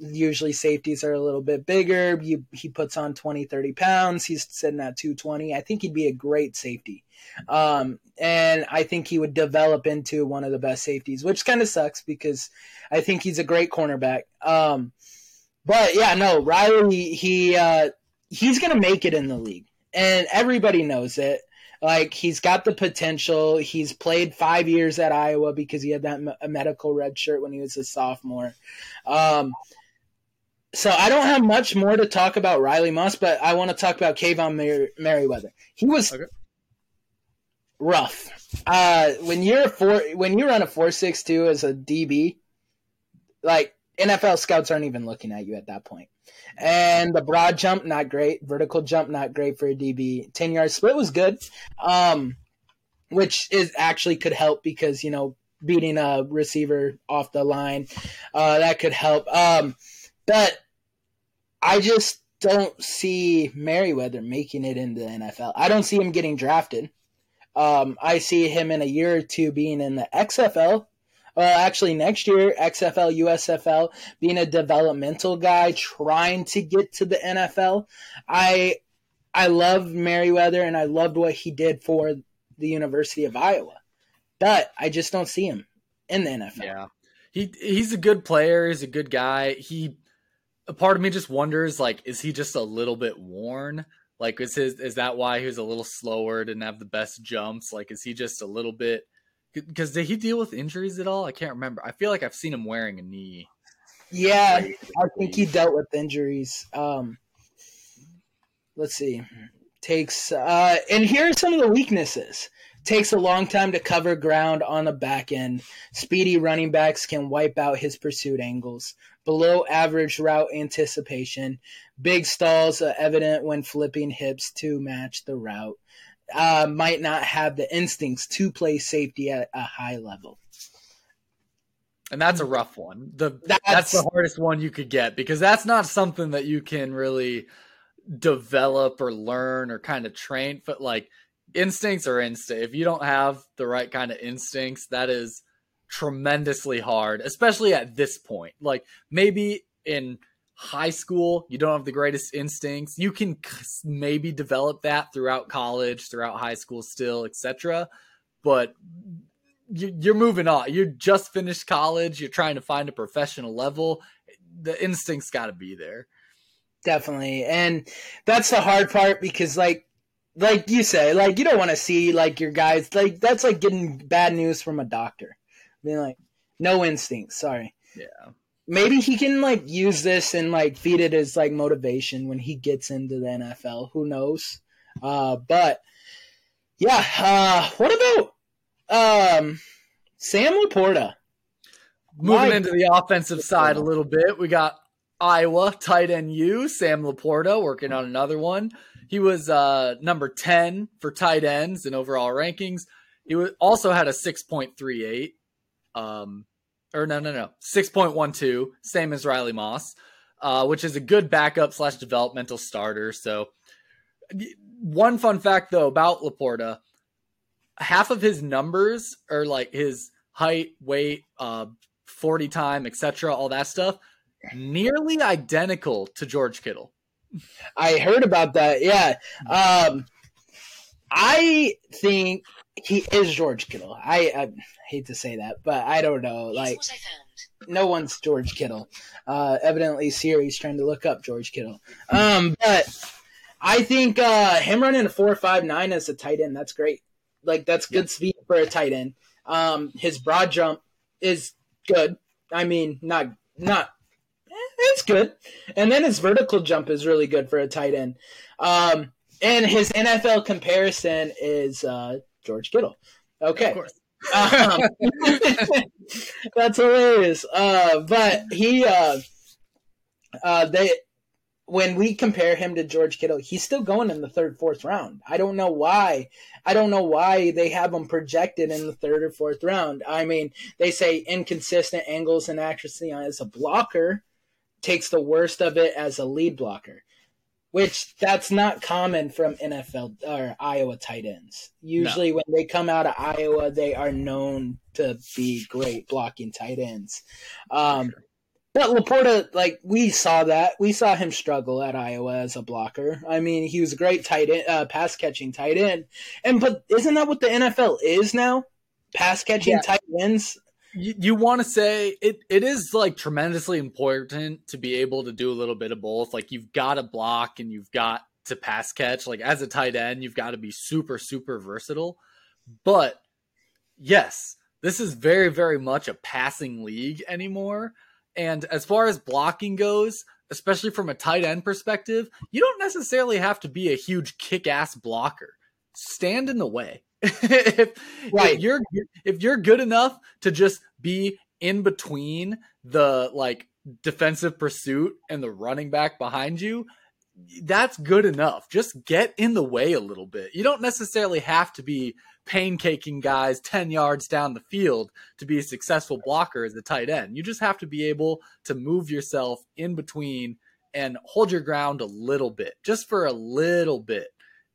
usually 0.02 0.52
safeties 0.52 1.04
are 1.04 1.14
a 1.14 1.20
little 1.20 1.42
bit 1.42 1.66
bigger. 1.66 2.20
You, 2.22 2.46
he 2.52 2.70
puts 2.70 2.98
on 2.98 3.14
20, 3.14 3.46
30 3.46 3.74
pounds. 3.74 4.26
He's 4.26 4.48
sitting 4.50 4.80
at 4.80 4.98
220. 4.98 5.54
I 5.54 5.62
think 5.62 5.82
he'd 5.82 5.94
be 5.94 6.08
a 6.08 6.14
great 6.14 6.56
safety. 6.56 7.04
Um, 7.48 8.00
and 8.18 8.66
I 8.70 8.84
think 8.84 9.08
he 9.08 9.20
would 9.20 9.34
develop 9.34 9.86
into 9.86 10.26
one 10.26 10.44
of 10.44 10.52
the 10.52 10.60
best 10.60 10.84
safeties, 10.84 11.24
which 11.24 11.46
kind 11.46 11.62
of 11.62 11.68
sucks 11.68 12.02
because 12.02 12.50
I 12.92 13.02
think 13.02 13.22
he's 13.22 13.40
a 13.40 13.44
great 13.44 13.70
cornerback. 13.70 14.24
Um, 14.42 14.92
but 15.66 15.94
yeah, 15.94 16.16
no, 16.16 16.42
Riley 16.42 17.14
he 17.14 17.56
uh, 17.56 17.92
he's 18.30 18.60
gonna 18.60 18.80
make 18.80 19.06
it 19.06 19.14
in 19.14 19.28
the 19.28 19.38
league, 19.38 19.68
and 19.94 20.26
everybody 20.34 20.82
knows 20.82 21.20
it. 21.20 21.42
Like 21.82 22.14
he's 22.14 22.40
got 22.40 22.64
the 22.64 22.74
potential. 22.74 23.58
He's 23.58 23.92
played 23.92 24.36
five 24.36 24.68
years 24.68 25.00
at 25.00 25.12
Iowa 25.12 25.52
because 25.54 25.82
he 25.82 25.90
had 25.90 26.04
that 26.04 26.22
me- 26.22 26.34
medical 26.48 26.94
red 26.94 27.18
shirt 27.18 27.42
when 27.42 27.52
he 27.52 27.60
was 27.60 27.76
a 27.76 27.84
sophomore. 27.84 28.54
Um, 29.06 29.54
so 30.74 30.92
I 30.92 31.10
don't 31.10 31.26
have 31.26 31.44
much 31.44 31.76
more 31.76 31.98
to 31.98 32.06
talk 32.06 32.38
about 32.38 32.62
Riley 32.62 32.92
Moss, 32.92 33.16
but 33.16 33.42
I 33.42 33.56
want 33.56 33.72
to 33.72 33.76
talk 33.76 33.98
about 33.98 34.16
Kaevon 34.16 34.56
Mer- 34.56 34.90
Merriweather. 34.98 35.52
He 35.74 35.88
was 35.88 36.14
okay. 36.14 36.26
rough. 37.80 38.30
Uh, 38.68 39.14
when 39.22 39.42
you're 39.42 39.64
a 39.64 39.70
four, 39.70 40.02
when 40.14 40.38
you 40.38 40.48
run 40.48 40.62
a 40.62 40.68
four 40.68 40.92
six 40.92 41.24
two 41.24 41.48
as 41.48 41.64
a 41.64 41.74
DB, 41.74 42.38
like 43.42 43.76
NFL 44.02 44.40
scouts 44.40 44.72
aren't 44.72 44.86
even 44.86 45.06
looking 45.06 45.32
at 45.32 45.46
you 45.46 45.56
at 45.56 45.68
that 45.68 45.86
point. 45.86 46.10
And 46.58 47.14
the 47.14 47.22
broad 47.22 47.58
jump, 47.58 47.86
not 47.86 48.10
great. 48.10 48.42
Vertical 48.44 48.82
jump, 48.82 49.10
not 49.10 49.34
great 49.34 49.58
for 49.58 49.68
a 49.68 49.76
DB. 49.76 50.32
10 50.34 50.52
yard 50.52 50.72
split 50.72 50.96
was 50.96 51.12
good, 51.12 51.40
um, 51.82 52.36
which 53.10 53.48
is 53.52 53.74
actually 53.78 54.18
could 54.18 54.34
help 54.34 54.64
because, 54.64 55.04
you 55.04 55.12
know, 55.12 55.36
beating 55.64 55.98
a 55.98 56.24
receiver 56.28 56.98
off 57.08 57.32
the 57.32 57.44
line, 57.44 57.88
uh, 58.34 58.60
that 58.60 58.80
could 58.80 58.94
help. 58.94 59.28
Um, 59.34 59.76
but 60.26 60.58
I 61.62 61.80
just 61.80 62.22
don't 62.40 62.82
see 62.84 63.52
Merriweather 63.54 64.22
making 64.22 64.66
it 64.66 64.78
into 64.78 65.02
the 65.02 65.08
NFL. 65.08 65.54
I 65.56 65.70
don't 65.70 65.84
see 65.84 65.98
him 65.98 66.12
getting 66.12 66.36
drafted. 66.36 66.90
Um, 67.56 67.98
I 68.02 68.18
see 68.18 68.48
him 68.48 68.72
in 68.72 68.82
a 68.82 68.86
year 68.86 69.18
or 69.18 69.22
two 69.22 69.52
being 69.52 69.82
in 69.82 69.96
the 69.96 70.08
XFL 70.14 70.88
well, 71.36 71.66
actually, 71.66 71.94
next 71.94 72.28
year, 72.28 72.54
XFL, 72.60 73.18
USFL, 73.20 73.90
being 74.20 74.38
a 74.38 74.46
developmental 74.46 75.38
guy, 75.38 75.72
trying 75.72 76.46
to 76.46 76.62
get 76.62 76.94
to 76.94 77.06
the 77.06 77.16
NFL. 77.16 77.86
I 78.28 78.78
I 79.34 79.48
love 79.48 79.88
Merriweather 79.88 80.62
and 80.62 80.76
I 80.76 80.86
loved 80.86 81.16
what 81.16 81.34
he 81.34 81.52
did 81.52 81.84
for 81.84 82.16
the 82.58 82.68
University 82.68 83.26
of 83.26 83.36
Iowa, 83.36 83.76
but 84.40 84.72
I 84.78 84.90
just 84.90 85.14
don't 85.14 85.28
see 85.28 85.46
him 85.46 85.68
in 86.10 86.26
the 86.26 86.32
NFL. 86.32 86.64
Yeah, 86.64 86.86
he 87.32 87.54
he's 87.60 87.94
a 87.94 87.98
good 87.98 88.26
player. 88.26 88.68
He's 88.68 88.84
a 88.84 88.88
good 88.88 89.10
guy. 89.10 89.54
He 89.54 89.96
a 90.68 90.74
part 90.74 90.98
of 90.98 91.02
me 91.02 91.10
just 91.10 91.30
wonders 91.30 91.80
like, 91.80 92.02
is 92.06 92.20
he 92.20 92.34
just 92.34 92.56
a 92.56 92.62
little 92.62 92.98
bit 92.98 93.18
worn? 93.18 93.86
Like, 94.20 94.40
is 94.42 94.56
his 94.56 94.80
is 94.80 94.96
that 94.96 95.18
why 95.18 95.40
he 95.40 95.46
was 95.46 95.58
a 95.58 95.64
little 95.64 95.86
slower, 95.86 96.44
didn't 96.44 96.64
have 96.64 96.80
the 96.80 96.86
best 96.86 97.24
jumps? 97.24 97.72
Like, 97.72 97.90
is 97.90 98.04
he 98.04 98.14
just 98.14 98.42
a 98.42 98.46
little 98.46 98.74
bit? 98.74 99.08
Because 99.54 99.92
did 99.92 100.06
he 100.06 100.16
deal 100.16 100.38
with 100.38 100.54
injuries 100.54 101.00
at 101.00 101.08
all? 101.08 101.26
I 101.26 101.32
can't 101.32 101.54
remember. 101.54 101.82
I 101.86 101.92
feel 101.92 102.10
like 102.10 102.24
I've 102.24 102.36
seen 102.36 102.54
him 102.54 102.66
wearing 102.66 103.00
a 103.00 103.02
knee. 103.02 103.48
Yeah, 104.12 104.66
I 104.98 105.08
think 105.18 105.36
he 105.36 105.46
dealt 105.46 105.74
with 105.74 105.94
injuries. 105.94 106.68
Um, 106.74 107.18
let's 108.76 108.96
see. 108.96 109.24
Takes 109.82 110.32
uh, 110.32 110.78
and 110.90 111.06
here 111.06 111.30
are 111.30 111.34
some 111.34 111.54
of 111.54 111.62
the 111.62 111.68
weaknesses. 111.68 112.50
Takes 112.84 113.14
a 113.14 113.20
long 113.20 113.48
time 113.48 113.72
to 113.74 113.80
cover 113.80 114.16
ground 114.16 114.64
on 114.64 114.86
the 114.86 114.92
back 114.92 115.32
end. 115.32 115.62
Speedy 115.94 116.38
running 116.38 116.72
backs 116.72 117.06
can 117.06 117.30
wipe 117.30 117.58
out 117.58 117.78
his 117.78 117.98
pursuit 117.98 118.40
angles. 118.40 118.96
Below 119.24 119.66
average 119.70 120.20
route 120.20 120.48
anticipation. 120.54 121.60
Big 122.02 122.26
stalls 122.26 122.82
are 122.82 122.96
evident 122.98 123.44
when 123.44 123.64
flipping 123.64 124.10
hips 124.10 124.52
to 124.54 124.82
match 124.82 125.26
the 125.26 125.36
route 125.36 125.78
uh, 126.34 126.68
might 126.68 127.02
not 127.02 127.24
have 127.24 127.56
the 127.56 127.76
instincts 127.76 128.28
to 128.28 128.52
play 128.52 128.78
safety 128.78 129.30
at 129.30 129.50
a 129.54 129.62
high 129.62 129.98
level. 129.98 130.40
And 132.12 132.22
that's 132.22 132.42
a 132.42 132.46
rough 132.46 132.78
one. 132.78 133.12
The 133.16 133.40
that's, 133.46 133.62
that's, 133.66 133.92
the 133.94 134.10
hardest 134.12 134.38
one 134.38 134.60
you 134.60 134.70
could 134.70 134.90
get 134.90 135.16
because 135.16 135.40
that's 135.40 135.66
not 135.66 135.86
something 135.86 136.32
that 136.32 136.44
you 136.44 136.62
can 136.62 136.94
really 136.94 137.48
develop 138.20 139.00
or 139.00 139.14
learn 139.14 139.72
or 139.72 139.80
kind 139.80 140.06
of 140.06 140.14
train. 140.14 140.62
But 140.66 140.82
like 140.82 141.08
instincts 141.54 142.08
are 142.08 142.20
instinct. 142.20 142.64
If 142.64 142.76
you 142.76 142.84
don't 142.84 143.04
have 143.04 143.42
the 143.56 143.66
right 143.66 143.90
kind 143.90 144.12
of 144.12 144.18
instincts, 144.18 144.88
that 144.88 145.10
is 145.10 145.42
tremendously 145.90 146.80
hard, 146.80 147.22
especially 147.22 147.74
at 147.74 147.96
this 147.96 148.18
point. 148.18 148.56
Like 148.60 148.84
maybe 149.10 149.62
in 149.86 150.20
high 150.62 150.92
school, 150.92 151.48
you 151.50 151.58
don't 151.58 151.74
have 151.74 151.86
the 151.86 151.92
greatest 151.92 152.36
instincts. 152.36 153.00
You 153.00 153.12
can 153.12 153.38
maybe 153.84 154.32
develop 154.32 154.84
that 154.84 155.12
throughout 155.12 155.50
college, 155.50 156.08
throughout 156.08 156.40
high 156.40 156.54
school, 156.54 156.84
still, 156.84 157.26
etc. 157.26 157.90
But 158.44 158.76
you're 159.74 160.14
moving 160.14 160.48
on. 160.48 160.72
You 160.72 160.86
just 160.86 161.34
finished 161.34 161.66
college. 161.66 162.22
You're 162.22 162.30
trying 162.30 162.56
to 162.56 162.62
find 162.62 162.88
a 162.88 162.92
professional 162.92 163.56
level. 163.56 164.04
The 164.62 164.82
instincts 164.84 165.32
got 165.32 165.48
to 165.48 165.54
be 165.54 165.74
there. 165.74 166.06
Definitely, 166.84 167.44
and 167.44 167.88
that's 168.26 168.52
the 168.52 168.62
hard 168.62 168.92
part 168.92 169.20
because, 169.20 169.58
like, 169.58 169.88
like 170.36 170.70
you 170.70 170.84
say, 170.84 171.14
like 171.14 171.40
you 171.40 171.46
don't 171.46 171.58
want 171.58 171.72
to 171.72 171.76
see 171.76 172.12
like 172.12 172.40
your 172.40 172.52
guys 172.52 172.94
like 172.94 173.20
that's 173.20 173.44
like 173.44 173.62
getting 173.62 173.98
bad 173.98 174.36
news 174.36 174.62
from 174.62 174.80
a 174.80 174.86
doctor. 174.86 175.38
Being 175.84 175.98
like, 175.98 176.18
no 176.60 176.86
instincts. 176.86 177.40
Sorry. 177.40 177.74
Yeah 177.96 178.32
maybe 178.68 179.00
he 179.00 179.18
can 179.18 179.42
like 179.42 179.64
use 179.68 180.04
this 180.04 180.34
and 180.34 180.52
like 180.52 180.78
feed 180.78 181.00
it 181.00 181.14
as 181.14 181.36
like 181.36 181.52
motivation 181.52 182.28
when 182.28 182.40
he 182.40 182.56
gets 182.56 182.90
into 182.90 183.20
the 183.20 183.28
NFL. 183.28 183.90
Who 183.94 184.06
knows? 184.06 184.62
Uh, 185.02 185.38
but 185.38 185.82
yeah, 186.78 187.04
uh, 187.20 187.70
what 187.78 187.94
about 187.94 189.40
um, 189.40 189.60
Sam 190.18 190.54
LaPorta? 190.54 191.14
Moving 192.18 192.50
My 192.50 192.56
into 192.56 192.72
the 192.72 192.90
offensive 192.92 193.42
side 193.42 193.78
a 193.78 193.82
little 193.82 194.04
bit, 194.04 194.38
we 194.38 194.48
got 194.48 194.78
Iowa 195.20 195.74
tight 195.80 196.10
end 196.10 196.34
U 196.34 196.68
Sam 196.68 197.04
LaPorta 197.04 197.62
working 197.62 197.94
on 197.94 198.06
another 198.06 198.38
one. 198.38 198.72
He 199.08 199.20
was 199.20 199.50
uh, 199.50 199.96
number 200.02 200.28
ten 200.28 200.90
for 201.00 201.12
tight 201.12 201.44
ends 201.44 201.86
in 201.86 201.94
overall 201.94 202.30
rankings. 202.30 202.86
He 203.26 203.36
was, 203.36 203.52
also 203.60 203.92
had 203.92 204.08
a 204.08 204.14
six 204.14 204.44
point 204.44 204.78
three 204.78 205.06
eight. 205.06 205.36
Um, 205.96 206.46
or 206.94 207.08
no, 207.08 207.20
no, 207.20 207.32
no, 207.32 207.50
six 207.60 207.90
point 207.90 208.14
one 208.14 208.32
two, 208.32 208.74
same 208.82 209.14
as 209.14 209.26
Riley 209.26 209.54
Moss, 209.54 209.96
uh, 210.42 210.66
which 210.66 210.84
is 210.84 210.96
a 210.96 211.02
good 211.02 211.30
backup 211.30 211.74
slash 211.74 211.96
developmental 211.96 212.58
starter. 212.58 213.12
So, 213.14 213.50
one 214.82 215.18
fun 215.18 215.40
fact 215.40 215.72
though 215.72 215.88
about 215.88 216.22
LaPorta, 216.22 216.80
half 217.78 218.12
of 218.12 218.22
his 218.22 218.42
numbers 218.42 219.18
are 219.30 219.46
like 219.46 219.74
his 219.74 220.12
height, 220.32 220.70
weight, 220.82 221.24
uh, 221.40 221.68
forty 222.06 222.48
time, 222.48 222.86
etc., 222.86 223.34
all 223.34 223.50
that 223.50 223.68
stuff, 223.68 223.98
nearly 224.54 225.22
identical 225.22 226.08
to 226.16 226.26
George 226.26 226.62
Kittle. 226.62 226.92
I 227.78 227.98
heard 227.98 228.24
about 228.24 228.54
that. 228.54 228.82
Yeah. 228.82 229.16
Um, 229.50 230.06
I 231.12 231.76
think 231.94 232.44
he 232.84 233.06
is 233.12 233.34
George 233.34 233.68
Kittle. 233.68 233.94
I, 233.94 234.32
I, 234.36 234.52
hate 234.88 235.06
to 235.08 235.16
say 235.16 235.38
that, 235.38 235.58
but 235.64 235.86
I 235.86 236.02
don't 236.02 236.22
know. 236.22 236.48
Like, 236.48 236.80
no 237.68 237.88
one's 237.88 238.20
George 238.20 238.56
Kittle. 238.56 238.90
Uh, 239.26 239.58
evidently, 239.62 240.10
Siri's 240.10 240.58
trying 240.58 240.78
to 240.78 240.86
look 240.86 241.06
up 241.06 241.24
George 241.24 241.52
Kittle. 241.52 241.80
Um, 242.10 242.56
but 242.60 243.14
I 243.62 243.84
think 243.84 244.20
uh, 244.20 244.56
him 244.56 244.82
running 244.82 245.06
a 245.06 245.10
four 245.10 245.34
five 245.36 245.64
nine 245.64 245.94
as 245.94 246.10
a 246.10 246.14
tight 246.14 246.40
end, 246.40 246.56
that's 246.56 246.74
great. 246.74 247.02
Like, 247.44 247.66
that's 247.66 247.86
good 247.86 248.10
speed 248.10 248.36
for 248.48 248.58
a 248.58 248.66
tight 248.66 248.94
end. 248.94 249.14
Um, 249.46 249.92
his 249.96 250.20
broad 250.20 250.52
jump 250.52 250.82
is 251.22 251.54
good. 251.88 252.18
I 252.52 252.66
mean, 252.66 253.00
not 253.02 253.32
not. 253.58 253.90
Eh, 254.50 254.54
it's 254.92 255.04
good, 255.04 255.34
and 255.76 255.92
then 255.92 256.04
his 256.04 256.20
vertical 256.20 256.60
jump 256.60 256.90
is 256.90 257.08
really 257.08 257.28
good 257.28 257.50
for 257.50 257.60
a 257.60 257.68
tight 257.68 257.94
end. 257.94 258.18
Um, 258.60 259.14
and 259.42 259.66
his 259.66 259.90
NFL 259.92 260.46
comparison 260.46 261.32
is 261.42 261.84
uh, 261.84 262.20
George 262.44 262.72
Kittle. 262.72 262.96
Okay. 263.42 263.80
Um, 264.36 264.80
that's 266.56 266.78
hilarious. 266.78 267.44
Uh, 267.52 268.02
but 268.02 268.44
he, 268.52 268.86
uh, 268.86 269.18
uh, 270.44 270.66
they, 270.68 270.92
when 271.66 271.96
we 271.96 272.14
compare 272.14 272.56
him 272.56 272.76
to 272.76 272.84
George 272.84 273.18
Kittle, 273.18 273.40
he's 273.40 273.64
still 273.64 273.82
going 273.82 274.12
in 274.12 274.22
the 274.22 274.30
third, 274.30 274.60
fourth 274.60 274.84
round. 274.84 275.22
I 275.28 275.38
don't 275.38 275.56
know 275.56 275.72
why. 275.72 276.30
I 276.66 276.76
don't 276.76 276.92
know 276.92 277.02
why 277.02 277.50
they 277.50 277.70
have 277.70 277.96
him 277.96 278.08
projected 278.08 278.70
in 278.70 278.86
the 278.86 278.94
third 278.94 279.24
or 279.24 279.32
fourth 279.32 279.64
round. 279.64 280.04
I 280.08 280.26
mean, 280.26 280.52
they 280.78 280.92
say 280.92 281.18
inconsistent 281.18 282.04
angles 282.08 282.48
and 282.48 282.60
accuracy 282.60 283.12
as 283.12 283.42
a 283.42 283.46
blocker 283.46 284.24
takes 284.82 285.10
the 285.10 285.22
worst 285.22 285.62
of 285.62 285.78
it 285.78 285.96
as 285.96 286.20
a 286.20 286.26
lead 286.26 286.58
blocker 286.58 287.04
which 287.72 288.16
that's 288.18 288.52
not 288.52 288.82
common 288.82 289.30
from 289.30 289.56
NFL 289.56 290.18
or 290.28 290.56
Iowa 290.60 290.98
tight 290.98 291.26
ends. 291.26 291.72
Usually, 291.82 292.32
no. 292.32 292.36
when 292.36 292.56
they 292.56 292.66
come 292.66 292.90
out 292.90 293.08
of 293.08 293.16
Iowa, 293.18 293.72
they 293.72 293.96
are 293.96 294.12
known 294.12 294.78
to 294.96 295.18
be 295.36 295.66
great 295.70 296.08
blocking 296.08 296.52
tight 296.52 296.80
ends. 296.80 297.24
Um, 297.70 298.14
but 298.74 298.90
LaPorta, 298.90 299.54
like 299.54 299.80
we 299.84 300.10
saw 300.10 300.46
that, 300.46 300.74
we 300.80 300.94
saw 300.94 301.16
him 301.16 301.32
struggle 301.32 301.82
at 301.84 301.96
Iowa 301.96 302.38
as 302.38 302.56
a 302.56 302.62
blocker. 302.62 303.22
I 303.28 303.42
mean, 303.42 303.68
he 303.68 303.82
was 303.82 303.94
a 303.94 303.98
great 303.98 304.26
tight 304.26 304.50
end, 304.50 304.64
uh, 304.68 304.86
pass 304.86 305.16
catching 305.16 305.52
tight 305.52 305.78
end, 305.78 306.06
and 306.44 306.62
but 306.62 306.84
isn't 306.90 307.14
that 307.16 307.28
what 307.28 307.42
the 307.42 307.48
NFL 307.48 307.98
is 308.04 308.34
now? 308.34 308.64
Pass 309.14 309.44
catching 309.44 309.74
yeah. 309.74 309.82
tight 309.82 310.00
ends. 310.20 310.58
You, 310.94 311.14
you 311.18 311.36
want 311.36 311.62
to 311.62 311.70
say 311.70 312.16
it, 312.22 312.40
it 312.50 312.64
is 312.64 312.92
like 312.94 313.18
tremendously 313.18 313.78
important 313.78 314.68
to 314.68 314.78
be 314.78 314.96
able 314.96 315.24
to 315.24 315.32
do 315.32 315.52
a 315.52 315.54
little 315.54 315.76
bit 315.76 315.92
of 315.92 316.02
both. 316.02 316.34
Like 316.34 316.52
you've 316.52 316.72
got 316.72 316.96
to 316.96 317.04
block 317.04 317.60
and 317.60 317.72
you've 317.72 317.92
got 317.92 318.22
to 318.46 318.56
pass 318.56 318.92
catch. 318.92 319.28
Like 319.28 319.42
as 319.42 319.62
a 319.62 319.68
tight 319.68 319.96
end, 319.96 320.24
you've 320.24 320.36
got 320.36 320.52
to 320.52 320.58
be 320.58 320.72
super, 320.72 321.18
super 321.18 321.60
versatile. 321.60 322.18
But 322.84 323.22
yes, 323.98 324.56
this 324.82 325.00
is 325.00 325.14
very, 325.14 325.50
very 325.50 325.80
much 325.80 326.08
a 326.08 326.14
passing 326.14 326.84
league 326.84 327.24
anymore. 327.28 327.94
And 328.36 328.66
as 328.66 328.86
far 328.86 329.08
as 329.08 329.20
blocking 329.20 329.76
goes, 329.76 330.26
especially 330.50 330.90
from 330.90 331.10
a 331.10 331.14
tight 331.14 331.44
end 331.44 331.64
perspective, 331.64 332.30
you 332.52 332.62
don't 332.62 332.80
necessarily 332.80 333.38
have 333.38 333.60
to 333.62 333.70
be 333.70 333.92
a 333.92 333.98
huge 333.98 334.38
kick 334.38 334.68
ass 334.68 334.96
blocker. 334.96 335.56
Stand 335.96 336.50
in 336.50 336.58
the 336.58 336.68
way. 336.68 337.04
if, 337.42 337.92
right. 338.32 338.56
if 338.56 338.60
you're 338.62 338.80
if 339.26 339.44
you're 339.44 339.58
good 339.58 339.80
enough 339.80 340.18
to 340.42 340.52
just 340.52 340.82
be 341.00 341.38
in 341.60 341.84
between 341.84 342.58
the 342.84 343.30
like 343.34 343.68
defensive 344.04 344.58
pursuit 344.58 345.14
and 345.30 345.42
the 345.42 345.52
running 345.52 345.90
back 345.90 346.18
behind 346.18 346.60
you, 346.60 346.86
that's 347.64 347.98
good 347.98 348.26
enough. 348.26 348.70
Just 348.70 349.06
get 349.06 349.34
in 349.38 349.54
the 349.54 349.64
way 349.64 349.94
a 349.94 350.00
little 350.00 350.26
bit. 350.26 350.54
You 350.54 350.64
don't 350.64 350.82
necessarily 350.82 351.40
have 351.40 351.72
to 351.74 351.84
be 351.84 352.16
pancaking 352.46 353.22
guys 353.22 353.60
10 353.62 353.92
yards 353.92 354.28
down 354.28 354.54
the 354.54 354.64
field 354.72 355.12
to 355.38 355.46
be 355.46 355.60
a 355.60 355.64
successful 355.64 356.20
blocker 356.24 356.64
as 356.64 356.76
a 356.76 356.82
tight 356.82 357.10
end. 357.10 357.38
You 357.38 357.44
just 357.44 357.60
have 357.60 357.78
to 357.80 357.88
be 357.88 358.06
able 358.06 358.42
to 358.66 358.76
move 358.76 359.10
yourself 359.10 359.64
in 359.78 359.96
between 359.96 360.58
and 360.94 361.18
hold 361.24 361.52
your 361.52 361.62
ground 361.62 362.02
a 362.02 362.06
little 362.06 362.50
bit, 362.50 362.74
just 362.84 363.08
for 363.08 363.26
a 363.26 363.32
little 363.32 364.00
bit, 364.00 364.28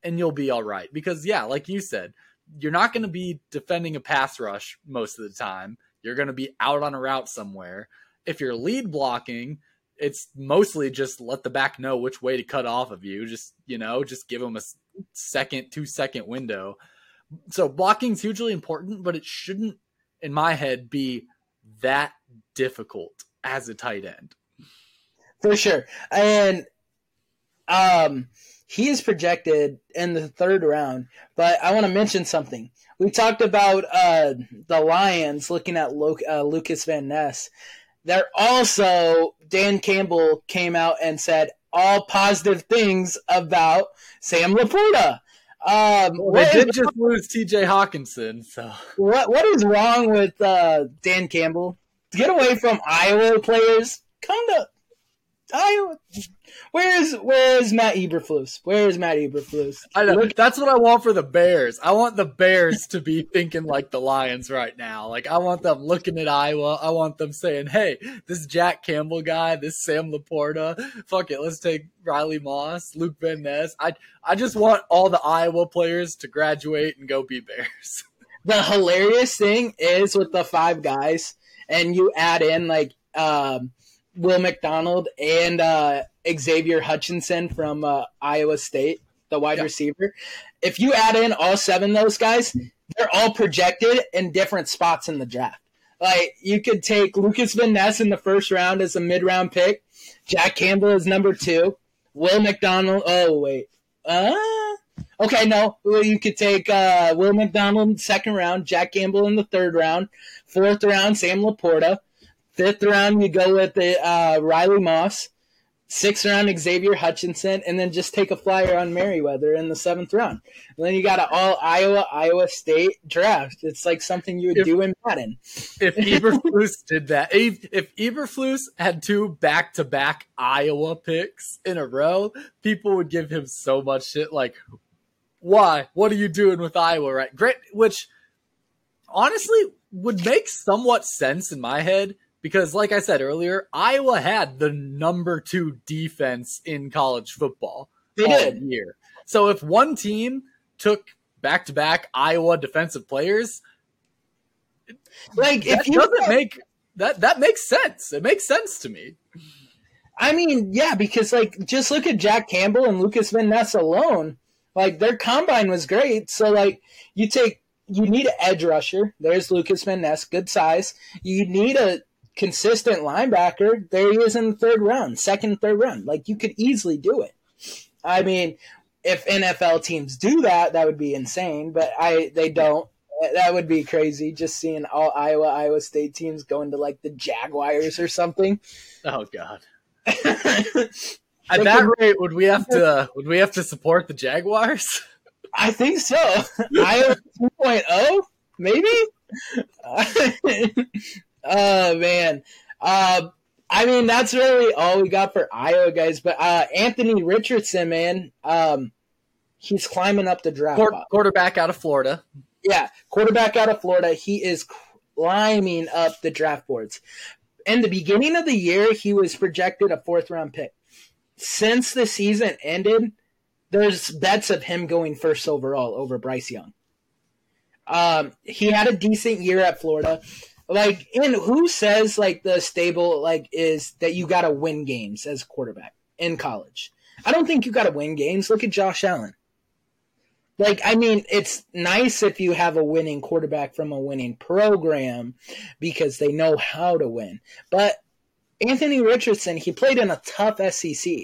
and 0.02 0.18
you'll 0.18 0.32
be 0.32 0.50
all 0.50 0.62
right. 0.62 0.88
Because, 0.92 1.26
yeah, 1.26 1.42
like 1.42 1.68
you 1.68 1.80
said, 1.80 2.14
you're 2.58 2.72
not 2.72 2.92
going 2.92 3.02
to 3.02 3.08
be 3.08 3.40
defending 3.50 3.96
a 3.96 4.00
pass 4.00 4.38
rush 4.40 4.78
most 4.86 5.18
of 5.18 5.24
the 5.24 5.34
time. 5.34 5.78
You're 6.02 6.14
going 6.14 6.28
to 6.28 6.32
be 6.32 6.54
out 6.60 6.82
on 6.82 6.94
a 6.94 7.00
route 7.00 7.28
somewhere. 7.28 7.88
If 8.24 8.40
you're 8.40 8.54
lead 8.54 8.90
blocking, 8.90 9.58
it's 9.96 10.28
mostly 10.36 10.90
just 10.90 11.20
let 11.20 11.42
the 11.42 11.50
back 11.50 11.78
know 11.78 11.96
which 11.96 12.22
way 12.22 12.36
to 12.36 12.42
cut 12.42 12.66
off 12.66 12.90
of 12.90 13.04
you. 13.04 13.26
Just, 13.26 13.54
you 13.66 13.78
know, 13.78 14.04
just 14.04 14.28
give 14.28 14.40
them 14.40 14.56
a 14.56 14.60
second, 15.12 15.70
two 15.70 15.86
second 15.86 16.26
window. 16.26 16.76
So 17.50 17.68
blocking 17.68 18.12
is 18.12 18.22
hugely 18.22 18.52
important, 18.52 19.02
but 19.02 19.16
it 19.16 19.24
shouldn't, 19.24 19.78
in 20.20 20.32
my 20.32 20.54
head, 20.54 20.90
be 20.90 21.26
that 21.80 22.12
difficult 22.54 23.24
as 23.42 23.68
a 23.68 23.74
tight 23.74 24.04
end. 24.04 24.34
For 25.42 25.56
sure. 25.56 25.86
And 26.10 26.64
um 27.68 28.28
he 28.66 28.88
is 28.88 29.00
projected 29.00 29.78
in 29.94 30.14
the 30.14 30.28
third 30.28 30.62
round, 30.62 31.06
but 31.36 31.62
I 31.62 31.72
want 31.72 31.86
to 31.86 31.92
mention 31.92 32.24
something. 32.24 32.70
We 32.98 33.10
talked 33.10 33.40
about 33.40 33.84
uh, 33.92 34.34
the 34.66 34.80
Lions 34.80 35.50
looking 35.50 35.76
at 35.76 35.94
Lo- 35.94 36.16
uh, 36.28 36.42
Lukas 36.42 36.84
Van 36.84 37.08
Ness. 37.08 37.50
They're 38.04 38.26
also 38.34 39.34
Dan 39.48 39.78
Campbell 39.78 40.42
came 40.46 40.74
out 40.74 40.96
and 41.02 41.20
said 41.20 41.50
all 41.72 42.06
positive 42.06 42.62
things 42.62 43.18
about 43.28 43.86
Sam 44.20 44.54
LaPorta. 44.54 45.20
Um, 45.66 46.18
well, 46.18 46.32
they 46.32 46.52
did 46.52 46.68
is, 46.68 46.76
just 46.76 46.96
lose 46.96 47.28
T.J. 47.28 47.64
Hockenson, 47.64 48.44
So 48.44 48.72
what 48.96 49.28
what 49.28 49.44
is 49.44 49.64
wrong 49.64 50.10
with 50.10 50.40
uh, 50.40 50.84
Dan 51.02 51.28
Campbell? 51.28 51.76
Get 52.12 52.30
away 52.30 52.54
from 52.56 52.80
Iowa 52.86 53.40
players. 53.40 54.02
Come 54.22 54.46
to 54.48 54.68
Iowa. 55.54 55.98
Where's 56.72 57.12
Where's 57.14 57.72
Matt 57.72 57.96
Eberflus? 57.96 58.60
Where's 58.64 58.98
Matt 58.98 59.16
Eberflus? 59.16 59.78
I 59.94 60.04
know 60.04 60.14
Look- 60.14 60.34
that's 60.34 60.58
what 60.58 60.68
I 60.68 60.76
want 60.76 61.02
for 61.02 61.12
the 61.12 61.22
Bears. 61.22 61.78
I 61.82 61.92
want 61.92 62.16
the 62.16 62.24
Bears 62.24 62.86
to 62.88 63.00
be 63.00 63.22
thinking 63.22 63.64
like 63.64 63.90
the 63.90 64.00
Lions 64.00 64.50
right 64.50 64.76
now. 64.76 65.08
Like 65.08 65.26
I 65.26 65.38
want 65.38 65.62
them 65.62 65.78
looking 65.84 66.18
at 66.18 66.28
Iowa. 66.28 66.78
I 66.82 66.90
want 66.90 67.18
them 67.18 67.32
saying, 67.32 67.68
"Hey, 67.68 67.98
this 68.26 68.46
Jack 68.46 68.82
Campbell 68.84 69.22
guy, 69.22 69.56
this 69.56 69.82
Sam 69.82 70.10
LaPorta, 70.12 70.80
fuck 71.06 71.30
it, 71.30 71.40
let's 71.40 71.60
take 71.60 71.86
Riley 72.04 72.38
Moss, 72.38 72.94
Luke 72.96 73.16
Van 73.20 73.42
Ness." 73.42 73.74
I 73.78 73.92
I 74.24 74.34
just 74.34 74.56
want 74.56 74.82
all 74.88 75.10
the 75.10 75.20
Iowa 75.22 75.66
players 75.66 76.16
to 76.16 76.28
graduate 76.28 76.96
and 76.98 77.08
go 77.08 77.22
be 77.22 77.40
Bears. 77.40 78.04
The 78.44 78.62
hilarious 78.62 79.36
thing 79.36 79.74
is 79.76 80.14
with 80.14 80.30
the 80.30 80.44
five 80.44 80.80
guys, 80.80 81.34
and 81.68 81.96
you 81.96 82.12
add 82.16 82.42
in 82.42 82.68
like. 82.68 82.92
Um, 83.12 83.72
Will 84.16 84.38
McDonald 84.38 85.08
and 85.18 85.60
uh, 85.60 86.02
Xavier 86.28 86.80
Hutchinson 86.80 87.48
from 87.48 87.84
uh, 87.84 88.04
Iowa 88.20 88.58
State, 88.58 89.02
the 89.30 89.38
wide 89.38 89.60
receiver. 89.60 90.14
If 90.62 90.78
you 90.78 90.92
add 90.92 91.16
in 91.16 91.32
all 91.32 91.56
seven 91.56 91.94
of 91.94 92.02
those 92.02 92.18
guys, 92.18 92.56
they're 92.96 93.08
all 93.12 93.32
projected 93.32 94.00
in 94.12 94.32
different 94.32 94.68
spots 94.68 95.08
in 95.08 95.18
the 95.18 95.26
draft. 95.26 95.60
Like 96.00 96.34
you 96.42 96.60
could 96.60 96.82
take 96.82 97.16
Lukas 97.16 97.54
Van 97.54 97.72
Ness 97.72 98.00
in 98.00 98.10
the 98.10 98.16
first 98.16 98.50
round 98.50 98.82
as 98.82 98.96
a 98.96 99.00
mid 99.00 99.22
round 99.22 99.52
pick, 99.52 99.82
Jack 100.26 100.56
Campbell 100.56 100.90
is 100.90 101.06
number 101.06 101.32
two, 101.32 101.78
Will 102.12 102.40
McDonald. 102.40 103.02
Oh 103.06 103.38
wait, 103.38 103.68
uh, 104.04 104.34
okay, 105.20 105.46
no, 105.46 105.78
well, 105.84 106.04
you 106.04 106.20
could 106.20 106.36
take 106.36 106.68
uh, 106.68 107.14
Will 107.16 107.32
McDonald 107.32 107.98
second 107.98 108.34
round, 108.34 108.66
Jack 108.66 108.92
Campbell 108.92 109.26
in 109.26 109.36
the 109.36 109.44
third 109.44 109.74
round, 109.74 110.08
fourth 110.46 110.84
round 110.84 111.16
Sam 111.16 111.40
LaPorta, 111.40 111.98
Fifth 112.56 112.82
round, 112.82 113.22
you 113.22 113.28
go 113.28 113.54
with 113.54 113.74
the 113.74 114.04
uh, 114.04 114.40
Riley 114.40 114.80
Moss. 114.80 115.28
Sixth 115.88 116.24
round, 116.24 116.58
Xavier 116.58 116.94
Hutchinson, 116.94 117.62
and 117.64 117.78
then 117.78 117.92
just 117.92 118.12
take 118.12 118.32
a 118.32 118.36
flyer 118.36 118.76
on 118.76 118.92
Merriweather 118.92 119.54
in 119.54 119.68
the 119.68 119.76
seventh 119.76 120.12
round. 120.12 120.40
And 120.76 120.84
then 120.84 120.94
you 120.94 121.02
got 121.02 121.20
an 121.20 121.26
all 121.30 121.56
Iowa, 121.62 122.04
Iowa 122.10 122.48
State 122.48 122.96
draft. 123.06 123.58
It's 123.62 123.86
like 123.86 124.02
something 124.02 124.40
you 124.40 124.48
would 124.48 124.58
if, 124.58 124.64
do 124.64 124.80
in 124.80 124.94
Madden. 125.06 125.38
If 125.80 125.94
Eberflus 125.94 126.84
did 126.88 127.06
that, 127.08 127.32
if, 127.32 127.64
if 127.70 127.94
Eberflus 127.94 128.62
had 128.78 129.00
two 129.00 129.38
back 129.40 129.74
to 129.74 129.84
back 129.84 130.26
Iowa 130.36 130.96
picks 130.96 131.60
in 131.64 131.78
a 131.78 131.86
row, 131.86 132.32
people 132.62 132.96
would 132.96 133.08
give 133.08 133.30
him 133.30 133.46
so 133.46 133.80
much 133.80 134.10
shit. 134.10 134.32
Like, 134.32 134.56
why? 135.38 135.86
What 135.94 136.10
are 136.10 136.16
you 136.16 136.26
doing 136.26 136.58
with 136.58 136.76
Iowa? 136.76 137.14
Right? 137.14 137.36
Great. 137.36 137.56
Which 137.72 138.08
honestly 139.08 139.66
would 139.92 140.24
make 140.24 140.48
somewhat 140.48 141.04
sense 141.04 141.52
in 141.52 141.60
my 141.60 141.82
head 141.82 142.16
because, 142.46 142.76
like 142.76 142.92
I 142.92 143.00
said 143.00 143.22
earlier, 143.22 143.66
Iowa 143.72 144.20
had 144.20 144.60
the 144.60 144.72
number 144.72 145.40
two 145.40 145.80
defense 145.84 146.60
in 146.64 146.92
college 146.92 147.32
football 147.32 147.90
they 148.16 148.22
all 148.22 148.38
did. 148.52 148.62
year. 148.62 148.94
So 149.24 149.48
if 149.48 149.64
one 149.64 149.96
team 149.96 150.44
took 150.78 151.08
back 151.42 151.66
to 151.66 151.72
back 151.72 152.06
Iowa 152.14 152.56
defensive 152.56 153.08
players, 153.08 153.62
like 155.34 155.64
that 155.64 155.88
if 155.88 155.92
doesn't 155.92 156.28
make 156.28 156.60
that 156.94 157.22
that 157.22 157.40
makes 157.40 157.68
sense. 157.68 158.12
It 158.12 158.22
makes 158.22 158.46
sense 158.46 158.78
to 158.78 158.90
me. 158.90 159.16
I 160.16 160.30
mean, 160.30 160.72
yeah, 160.72 160.94
because 160.94 161.32
like 161.32 161.58
just 161.66 161.90
look 161.90 162.06
at 162.06 162.18
Jack 162.18 162.48
Campbell 162.48 162.84
and 162.84 163.00
Lukas 163.00 163.32
Van 163.32 163.48
Ness 163.48 163.74
alone. 163.74 164.36
Like 164.76 165.00
their 165.00 165.16
combine 165.16 165.68
was 165.68 165.84
great. 165.84 166.30
So 166.30 166.48
like 166.52 166.80
you 167.16 167.28
take 167.28 167.60
you 167.88 168.06
need 168.06 168.26
an 168.26 168.34
edge 168.38 168.62
rusher. 168.62 169.16
There's 169.18 169.50
Lukas 169.50 169.82
Van 169.82 170.00
Ness, 170.00 170.24
good 170.24 170.48
size. 170.48 170.94
You 171.24 171.44
need 171.44 171.74
a 171.74 172.02
consistent 172.36 173.00
linebacker, 173.00 173.88
there 173.90 174.12
he 174.12 174.18
is 174.18 174.36
in 174.36 174.50
the 174.50 174.56
third 174.56 174.80
round, 174.82 175.18
second, 175.18 175.60
third 175.60 175.80
round. 175.80 176.06
Like 176.06 176.28
you 176.28 176.36
could 176.36 176.54
easily 176.56 176.98
do 176.98 177.22
it. 177.22 177.34
I 178.04 178.22
mean, 178.22 178.58
if 179.02 179.26
NFL 179.26 179.82
teams 179.82 180.16
do 180.16 180.42
that, 180.42 180.74
that 180.74 180.86
would 180.86 180.98
be 180.98 181.14
insane. 181.14 181.72
But 181.72 181.92
I, 181.98 182.30
they 182.34 182.50
don't. 182.50 182.88
That 183.34 183.54
would 183.54 183.66
be 183.66 183.82
crazy. 183.82 184.30
Just 184.32 184.56
seeing 184.58 184.84
all 184.84 185.10
Iowa, 185.16 185.46
Iowa 185.46 185.80
State 185.80 186.14
teams 186.14 186.42
going 186.42 186.72
to 186.72 186.76
like 186.76 187.00
the 187.02 187.10
Jaguars 187.10 187.98
or 187.98 188.08
something. 188.08 188.60
Oh 189.04 189.24
God. 189.32 189.60
At 191.48 191.62
that 191.62 191.88
rate, 191.98 192.20
would 192.20 192.32
we 192.32 192.44
have 192.44 192.68
to? 192.68 193.08
Would 193.16 193.26
we 193.26 193.38
have 193.38 193.52
to 193.52 193.62
support 193.62 194.08
the 194.08 194.14
Jaguars? 194.14 195.02
I 195.54 195.70
think 195.70 196.00
so. 196.00 196.16
Iowa 196.78 197.16
2.0, 197.40 198.22
maybe. 198.58 198.88
Oh 201.48 201.96
man. 201.96 202.42
Uh, 202.80 203.28
I 203.68 203.86
mean, 203.86 204.06
that's 204.06 204.32
really 204.32 204.72
all 204.74 205.02
we 205.02 205.08
got 205.08 205.32
for 205.32 205.48
Iowa 205.52 205.92
guys. 205.92 206.20
But 206.20 206.36
uh, 206.38 206.66
Anthony 206.74 207.22
Richardson, 207.22 207.88
man, 207.88 208.32
um, 208.44 208.92
he's 209.58 209.86
climbing 209.86 210.28
up 210.28 210.42
the 210.42 210.52
draft. 210.52 210.80
quarterback 211.10 211.58
out 211.58 211.70
of 211.70 211.76
Florida. 211.76 212.22
Yeah, 212.62 212.88
quarterback 213.10 213.56
out 213.56 213.68
of 213.68 213.80
Florida. 213.80 214.14
He 214.14 214.44
is 214.44 214.66
climbing 215.16 215.88
up 215.92 216.20
the 216.20 216.30
draft 216.30 216.66
boards. 216.66 217.00
In 217.66 217.80
the 217.80 217.88
beginning 217.88 218.36
of 218.36 218.44
the 218.44 218.56
year, 218.56 218.92
he 218.92 219.12
was 219.12 219.34
projected 219.34 219.90
a 219.90 220.00
fourth 220.00 220.30
round 220.30 220.52
pick. 220.52 220.72
Since 221.36 221.92
the 221.92 222.06
season 222.06 222.56
ended, 222.62 223.12
there's 223.70 224.10
bets 224.10 224.50
of 224.50 224.62
him 224.62 224.86
going 224.86 225.16
first 225.16 225.48
overall 225.48 225.94
over 225.94 226.18
Bryce 226.18 226.50
Young. 226.50 226.72
Um, 227.86 228.32
he 228.42 228.70
had 228.70 228.88
a 228.88 228.96
decent 228.96 229.40
year 229.40 229.60
at 229.60 229.80
Florida. 229.80 230.20
Like, 230.68 231.06
and 231.14 231.34
who 231.34 231.68
says 231.68 232.18
like 232.18 232.42
the 232.42 232.60
stable 232.60 233.22
like 233.22 233.48
is 233.52 233.92
that 234.00 234.14
you 234.14 234.26
got 234.26 234.42
to 234.42 234.50
win 234.50 234.84
games 234.84 235.26
as 235.26 235.44
quarterback 235.44 235.94
in 236.18 236.36
college? 236.36 236.92
I 237.24 237.32
don't 237.32 237.46
think 237.46 237.66
you 237.66 237.72
got 237.72 237.84
to 237.84 237.92
win 237.92 238.14
games. 238.14 238.50
Look 238.50 238.64
at 238.64 238.70
Josh 238.70 239.04
Allen. 239.04 239.34
Like, 240.58 240.80
I 240.84 240.94
mean, 240.94 241.24
it's 241.30 241.64
nice 241.74 242.22
if 242.22 242.40
you 242.40 242.52
have 242.52 242.76
a 242.76 242.84
winning 242.84 243.20
quarterback 243.20 243.74
from 243.74 243.92
a 243.92 244.00
winning 244.00 244.36
program 244.36 245.34
because 245.80 246.18
they 246.18 246.32
know 246.32 246.56
how 246.56 246.96
to 246.96 247.08
win. 247.08 247.40
But 247.70 247.96
Anthony 248.60 249.02
Richardson, 249.02 249.58
he 249.58 249.72
played 249.72 249.98
in 249.98 250.10
a 250.10 250.20
tough 250.24 250.58
SEC. 250.72 251.14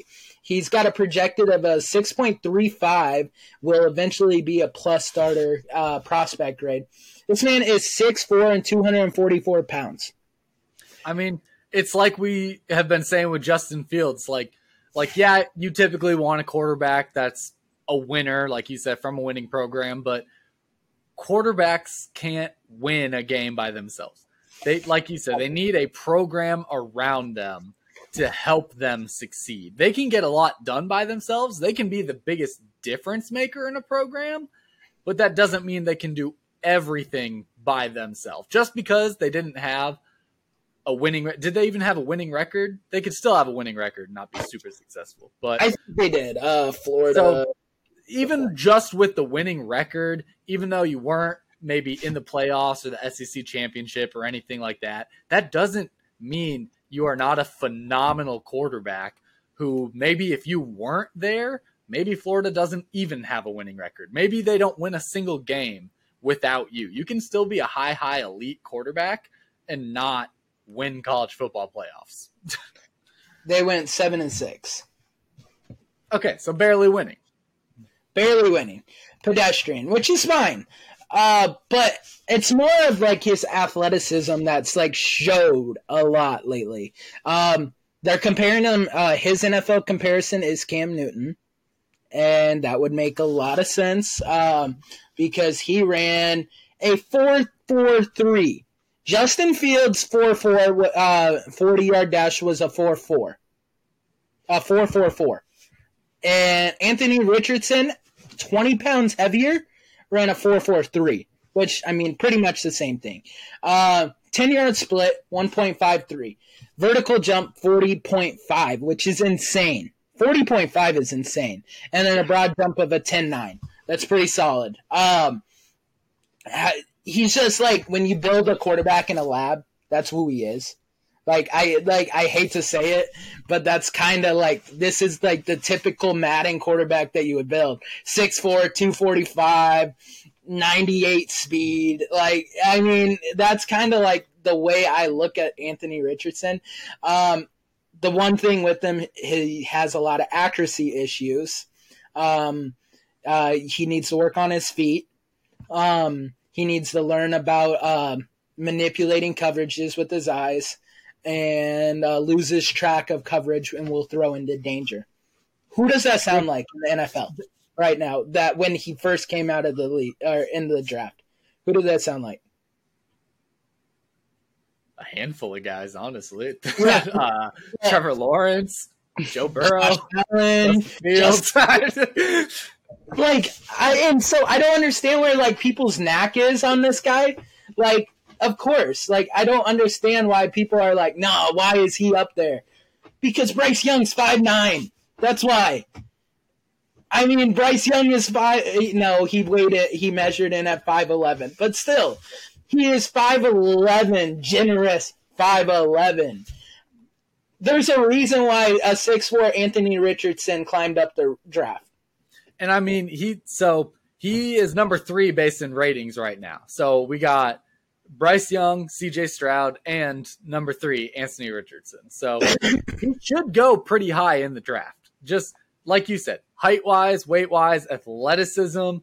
He's 0.43 0.69
got 0.69 0.87
a 0.87 0.93
projected 0.93 1.49
of 1.49 1.65
a 1.65 1.77
6.35, 1.77 3.31
will 3.63 3.85
eventually 3.85 4.43
be 4.43 4.61
a 4.61 4.69
plus 4.69 5.07
starter 5.07 5.63
uh, 5.73 6.01
prospect 6.01 6.61
grade. 6.61 6.85
This 7.29 7.43
man 7.43 7.63
is 7.63 7.85
6'4 7.99 8.55
and 8.55 8.65
244 8.65 9.63
pounds. 9.63 10.13
I 11.05 11.13
mean, 11.13 11.41
it's 11.73 11.95
like 11.95 12.19
we 12.19 12.61
have 12.69 12.89
been 12.89 13.05
saying 13.05 13.31
with 13.31 13.43
Justin 13.43 13.85
Fields. 13.85 14.29
Like, 14.29 14.53
like 14.95 15.17
yeah, 15.17 15.45
you 15.57 15.71
typically 15.71 16.15
want 16.15 16.41
a 16.41 16.45
quarterback 16.45 17.15
that's 17.15 17.53
a 17.89 17.97
winner, 17.97 18.49
like 18.49 18.71
you 18.71 18.79
said, 18.79 19.01
from 19.01 19.19
a 19.19 19.23
winning 19.23 19.49
program, 19.49 20.03
but 20.03 20.25
quarterbacks 21.19 22.09
can't 22.15 22.53
win 22.69 23.15
a 23.15 23.23
game 23.23 23.55
by 23.55 23.71
themselves. 23.71 24.27
They, 24.65 24.81
like 24.81 25.11
you 25.11 25.19
said, 25.19 25.39
they 25.39 25.49
need 25.49 25.75
a 25.75 25.89
program 25.89 26.65
around 26.71 27.35
them 27.35 27.75
to 28.13 28.29
help 28.29 28.75
them 28.75 29.09
succeed. 29.09 29.77
They 29.77 29.93
can 29.93 30.09
get 30.09 30.25
a 30.25 30.29
lot 30.29 30.65
done 30.65 30.87
by 30.87 31.05
themselves. 31.05 31.59
They 31.59 31.73
can 31.73 31.89
be 31.89 32.03
the 32.03 32.15
biggest 32.15 32.61
difference 32.83 33.33
maker 33.33 33.69
in 33.69 33.77
a 33.77 33.83
program, 33.83 34.49
but 35.05 35.17
that 35.17 35.35
doesn't 35.35 35.65
mean 35.65 35.85
they 35.85 35.97
can 35.97 36.15
do 36.15 36.35
everything 36.63 37.47
by 37.63 37.89
themselves. 37.89 38.49
Just 38.49 38.75
because 38.75 39.17
they 39.17 39.31
didn't 39.31 39.59
have 39.59 39.99
a 40.85 40.93
winning 40.93 41.31
did 41.39 41.55
they 41.55 41.67
even 41.67 41.81
have 41.81 41.97
a 41.97 42.01
winning 42.01 42.33
record? 42.33 42.81
They 42.91 43.01
could 43.01 43.15
still 43.15 43.37
have 43.37 43.49
a 43.49 43.53
winning 43.53 43.77
record 43.77 44.09
and 44.09 44.15
not 44.15 44.33
be 44.33 44.41
super 44.41 44.71
successful. 44.71 45.31
But 45.41 45.63
I 45.63 45.67
think 45.67 45.97
they 45.97 46.09
did. 46.09 46.37
Uh 46.39 46.73
Florida 46.73 47.15
so 47.15 47.55
even 48.09 48.57
just 48.57 48.93
with 48.93 49.15
the 49.15 49.25
winning 49.25 49.63
record, 49.63 50.25
even 50.47 50.69
though 50.69 50.83
you 50.83 50.99
weren't 50.99 51.39
maybe 51.61 51.99
in 52.05 52.15
the 52.15 52.21
playoffs 52.21 52.85
or 52.85 52.91
the 52.91 53.11
SEC 53.11 53.45
championship 53.45 54.15
or 54.17 54.25
anything 54.25 54.61
like 54.61 54.81
that, 54.81 55.09
that 55.29 55.53
doesn't 55.53 55.91
mean 56.21 56.69
you 56.91 57.07
are 57.07 57.17
not 57.17 57.39
a 57.39 57.45
phenomenal 57.45 58.41
quarterback 58.41 59.17
who 59.55 59.91
maybe 59.95 60.33
if 60.33 60.47
you 60.47 60.61
weren't 60.61 61.11
there, 61.15 61.63
maybe 61.89 62.15
Florida 62.15 62.51
doesn't 62.51 62.87
even 62.93 63.25
have 63.25 63.47
a 63.47 63.51
winning 63.51 63.77
record. 63.77 64.11
Maybe 64.13 64.43
they 64.43 64.59
don't 64.59 64.79
win 64.79 64.95
a 64.95 65.01
single 65.01 65.39
game 65.39 65.91
without 66.23 66.73
you. 66.73 66.89
You 66.89 67.05
can 67.05 67.21
still 67.21 67.45
be 67.45 67.59
a 67.59 67.67
high, 67.67 67.93
high 67.93 68.23
elite 68.23 68.63
quarterback 68.63 69.29
and 69.69 69.93
not 69.93 70.31
win 70.67 71.03
college 71.03 71.35
football 71.35 71.71
playoffs. 71.75 72.29
they 73.47 73.63
went 73.63 73.89
seven 73.89 74.21
and 74.21 74.33
six. 74.33 74.85
Okay, 76.13 76.37
so 76.39 76.53
barely 76.53 76.89
winning. 76.89 77.17
Barely 78.15 78.51
winning. 78.51 78.83
Pedestrian, 79.23 79.89
which 79.89 80.11
is 80.11 80.25
fine. 80.25 80.67
Uh, 81.11 81.55
but 81.69 81.99
it's 82.29 82.53
more 82.53 82.69
of 82.89 83.01
like 83.01 83.23
his 83.23 83.45
athleticism 83.45 84.45
that's 84.45 84.77
like 84.77 84.95
showed 84.95 85.79
a 85.89 86.05
lot 86.05 86.47
lately. 86.49 86.95
Um, 87.25 87.75
they're 88.03 88.19
comparing 88.19 88.65
him. 88.65 88.89
Uh, 88.93 89.15
his 89.17 89.43
NFL 89.43 89.87
comparison 89.87 90.43
is 90.43 90.65
Cam 90.65 90.97
Newton, 90.97 91.37
and 92.11 92.65
that 92.65 92.81
would 92.81 92.93
make 92.93 93.19
a 93.19 93.25
lot 93.25 93.59
of 93.59 93.67
sense 93.67 94.21
um, 94.23 94.79
because 95.23 95.61
he 95.61 95.85
ran 95.85 96.49
a 96.81 96.97
four 96.97 97.43
four 97.69 98.03
three. 98.03 98.65
Justin 99.05 99.55
Fields 99.55 100.03
four 100.03 100.35
four 100.35 100.91
uh, 100.97 101.41
forty 101.53 101.87
yard 101.87 102.11
dash 102.11 102.43
was 102.43 102.61
a 102.61 102.69
four 102.69 102.97
four, 102.97 103.39
a 104.49 104.61
four 104.61 104.87
four 104.89 105.11
four, 105.11 105.45
and 106.25 106.75
Anthony 106.81 107.21
Richardson 107.21 107.93
twenty 108.37 108.77
pounds 108.77 109.15
heavier 109.15 109.65
ran 110.11 110.29
a 110.29 110.35
4.43, 110.35 111.27
which, 111.55 111.83
I 111.87 111.93
mean, 111.93 112.17
pretty 112.17 112.37
much 112.37 112.63
the 112.63 112.71
same 112.71 112.99
thing. 112.99 113.23
Uh, 113.63 114.11
10 114.33 114.51
yard 114.51 114.77
split, 114.77 115.25
1.53. 115.33 116.37
Vertical 116.79 117.19
jump, 117.19 117.57
40.5, 117.57 118.81
which 118.81 119.07
is 119.07 119.21
insane. 119.21 119.93
40.5 120.21 121.01
is 121.01 121.13
insane. 121.13 121.65
And 121.93 122.07
then 122.07 122.19
a 122.19 122.25
broad 122.25 122.55
jump 122.61 122.79
of 122.79 122.93
a 122.93 123.01
10.9. 123.01 123.59
That's 123.93 124.07
pretty 124.07 124.29
solid. 124.29 124.79
Um, 124.91 125.43
he's 127.05 127.35
just 127.35 127.61
like 127.61 127.91
when 127.91 128.07
you 128.07 128.17
build 128.17 128.49
a 128.49 128.57
quarterback 128.57 129.11
in 129.11 129.19
a 129.19 129.23
lab, 129.23 129.65
that's 129.91 130.09
who 130.09 130.31
he 130.31 130.47
is. 130.47 130.77
Like 131.27 131.51
I 131.53 131.77
like 131.85 132.09
I 132.15 132.25
hate 132.25 132.53
to 132.53 132.63
say 132.63 132.95
it, 133.01 133.11
but 133.49 133.65
that's 133.65 133.91
kind 133.91 134.25
of 134.25 134.35
like 134.35 134.65
this 134.69 135.03
is 135.03 135.23
like 135.23 135.45
the 135.45 135.59
typical 135.59 136.15
Madden 136.15 136.59
quarterback 136.59 137.13
that 137.13 137.27
you 137.27 137.37
would 137.37 137.49
build. 137.49 137.83
6'4", 138.07 138.73
245, 138.73 139.93
98 140.49 141.31
speed. 141.31 142.07
Like 142.11 142.47
I 142.65 142.81
mean, 142.81 143.19
that's 143.35 143.67
kind 143.67 143.93
of 143.93 144.01
like 144.01 144.27
the 144.43 144.57
way 144.57 144.87
I 144.87 145.09
look 145.09 145.37
at 145.37 145.53
Anthony 145.61 146.01
Richardson. 146.01 146.63
Um, 147.03 147.47
the 148.01 148.11
one 148.11 148.39
thing 148.39 148.63
with 148.63 148.83
him, 148.83 149.05
he 149.13 149.65
has 149.65 149.93
a 149.93 150.01
lot 150.01 150.23
of 150.23 150.29
accuracy 150.33 150.97
issues. 150.97 151.67
Um, 152.17 152.75
uh, 153.27 153.53
he 153.53 153.87
needs 153.87 154.09
to 154.09 154.17
work 154.17 154.37
on 154.37 154.51
his 154.51 154.71
feet. 154.71 155.09
Um, 155.71 156.35
he 156.51 156.65
needs 156.65 156.93
to 156.93 157.03
learn 157.03 157.35
about 157.35 157.83
uh, 157.83 158.17
manipulating 158.57 159.35
coverages 159.35 159.97
with 159.97 160.11
his 160.11 160.29
eyes 160.29 160.77
and 161.25 162.05
uh, 162.05 162.19
loses 162.19 162.69
track 162.69 163.11
of 163.11 163.25
coverage 163.25 163.73
and 163.73 163.89
will 163.89 164.05
throw 164.05 164.35
into 164.35 164.59
danger. 164.59 165.07
Who 165.71 165.89
does 165.89 166.03
that 166.03 166.21
sound 166.21 166.47
like 166.47 166.67
in 166.75 166.99
the 166.99 167.03
NFL 167.03 167.37
right 167.79 167.99
now? 167.99 168.25
That 168.29 168.59
when 168.59 168.75
he 168.75 168.95
first 168.95 169.29
came 169.29 169.49
out 169.49 169.65
of 169.65 169.77
the 169.77 169.89
league 169.89 170.17
or 170.21 170.45
in 170.53 170.69
the 170.69 170.83
draft, 170.83 171.23
who 171.65 171.73
does 171.73 171.85
that 171.85 172.03
sound 172.03 172.23
like? 172.23 172.43
A 174.99 175.05
handful 175.05 175.57
of 175.57 175.63
guys, 175.63 175.95
honestly. 175.95 176.55
Yeah. 176.79 177.07
uh, 177.13 177.51
yeah. 177.83 177.91
Trevor 177.91 178.15
Lawrence, 178.15 178.89
Joe 179.21 179.49
Burrow, 179.49 179.97
Allen, 180.31 180.83
Fields. 180.83 181.53
like 183.17 183.53
I 183.79 184.09
and 184.11 184.23
so 184.23 184.45
I 184.47 184.59
don't 184.59 184.75
understand 184.75 185.21
where 185.21 185.37
like 185.37 185.59
people's 185.59 185.99
knack 185.99 186.37
is 186.37 186.65
on 186.65 186.83
this 186.83 187.01
guy. 187.01 187.37
Like 187.77 188.13
of 188.43 188.59
course. 188.59 189.09
Like, 189.09 189.29
I 189.35 189.45
don't 189.45 189.67
understand 189.67 190.29
why 190.29 190.49
people 190.49 190.81
are 190.81 190.95
like, 190.95 191.17
no, 191.17 191.51
why 191.55 191.77
is 191.77 191.97
he 191.97 192.15
up 192.15 192.35
there? 192.35 192.63
Because 193.21 193.53
Bryce 193.53 193.85
Young's 193.85 194.13
five 194.13 194.43
nine. 194.43 194.91
That's 195.19 195.45
why. 195.45 195.87
I 197.11 197.27
mean, 197.27 197.53
Bryce 197.53 197.87
Young 197.87 198.11
is 198.11 198.29
five. 198.29 198.65
No, 198.95 199.25
he 199.25 199.45
weighed 199.45 199.73
it. 199.73 199.93
He 199.93 200.11
measured 200.11 200.53
in 200.53 200.67
at 200.67 200.85
five 200.85 201.09
eleven, 201.11 201.53
but 201.59 201.77
still, 201.77 202.19
he 202.67 202.87
is 202.87 203.07
five 203.07 203.45
eleven. 203.45 204.43
Generous 204.43 205.13
five 205.37 205.69
eleven. 205.69 206.47
There's 207.61 207.89
a 207.89 208.05
reason 208.05 208.45
why 208.45 208.81
a 208.83 208.97
six 208.97 209.29
four 209.29 209.53
Anthony 209.57 209.99
Richardson 210.01 210.65
climbed 210.65 210.99
up 210.99 211.15
the 211.15 211.37
draft. 211.49 211.87
And 212.63 212.71
I 212.71 212.79
mean, 212.79 213.09
he 213.09 213.41
so 213.45 213.93
he 214.19 214.55
is 214.55 214.73
number 214.73 214.97
three 214.97 215.33
based 215.33 215.63
in 215.63 215.75
ratings 215.75 216.17
right 216.17 216.39
now. 216.39 216.61
So 216.69 217.03
we 217.03 217.19
got 217.19 217.61
Bryce 218.09 218.53
Young, 218.53 218.87
CJ 218.87 219.31
Stroud, 219.31 219.81
and 219.85 220.31
number 220.47 220.73
three, 220.73 221.11
Anthony 221.11 221.51
Richardson. 221.51 222.09
So 222.09 222.39
he 223.01 223.15
should 223.21 223.53
go 223.53 223.77
pretty 223.77 224.11
high 224.11 224.37
in 224.37 224.55
the 224.55 224.61
draft. 224.61 225.11
Just 225.25 225.57
like 225.85 226.09
you 226.09 226.19
said, 226.19 226.39
height 226.55 226.87
wise, 226.87 227.27
weight 227.27 227.51
wise, 227.51 227.89
athleticism. 227.89 228.99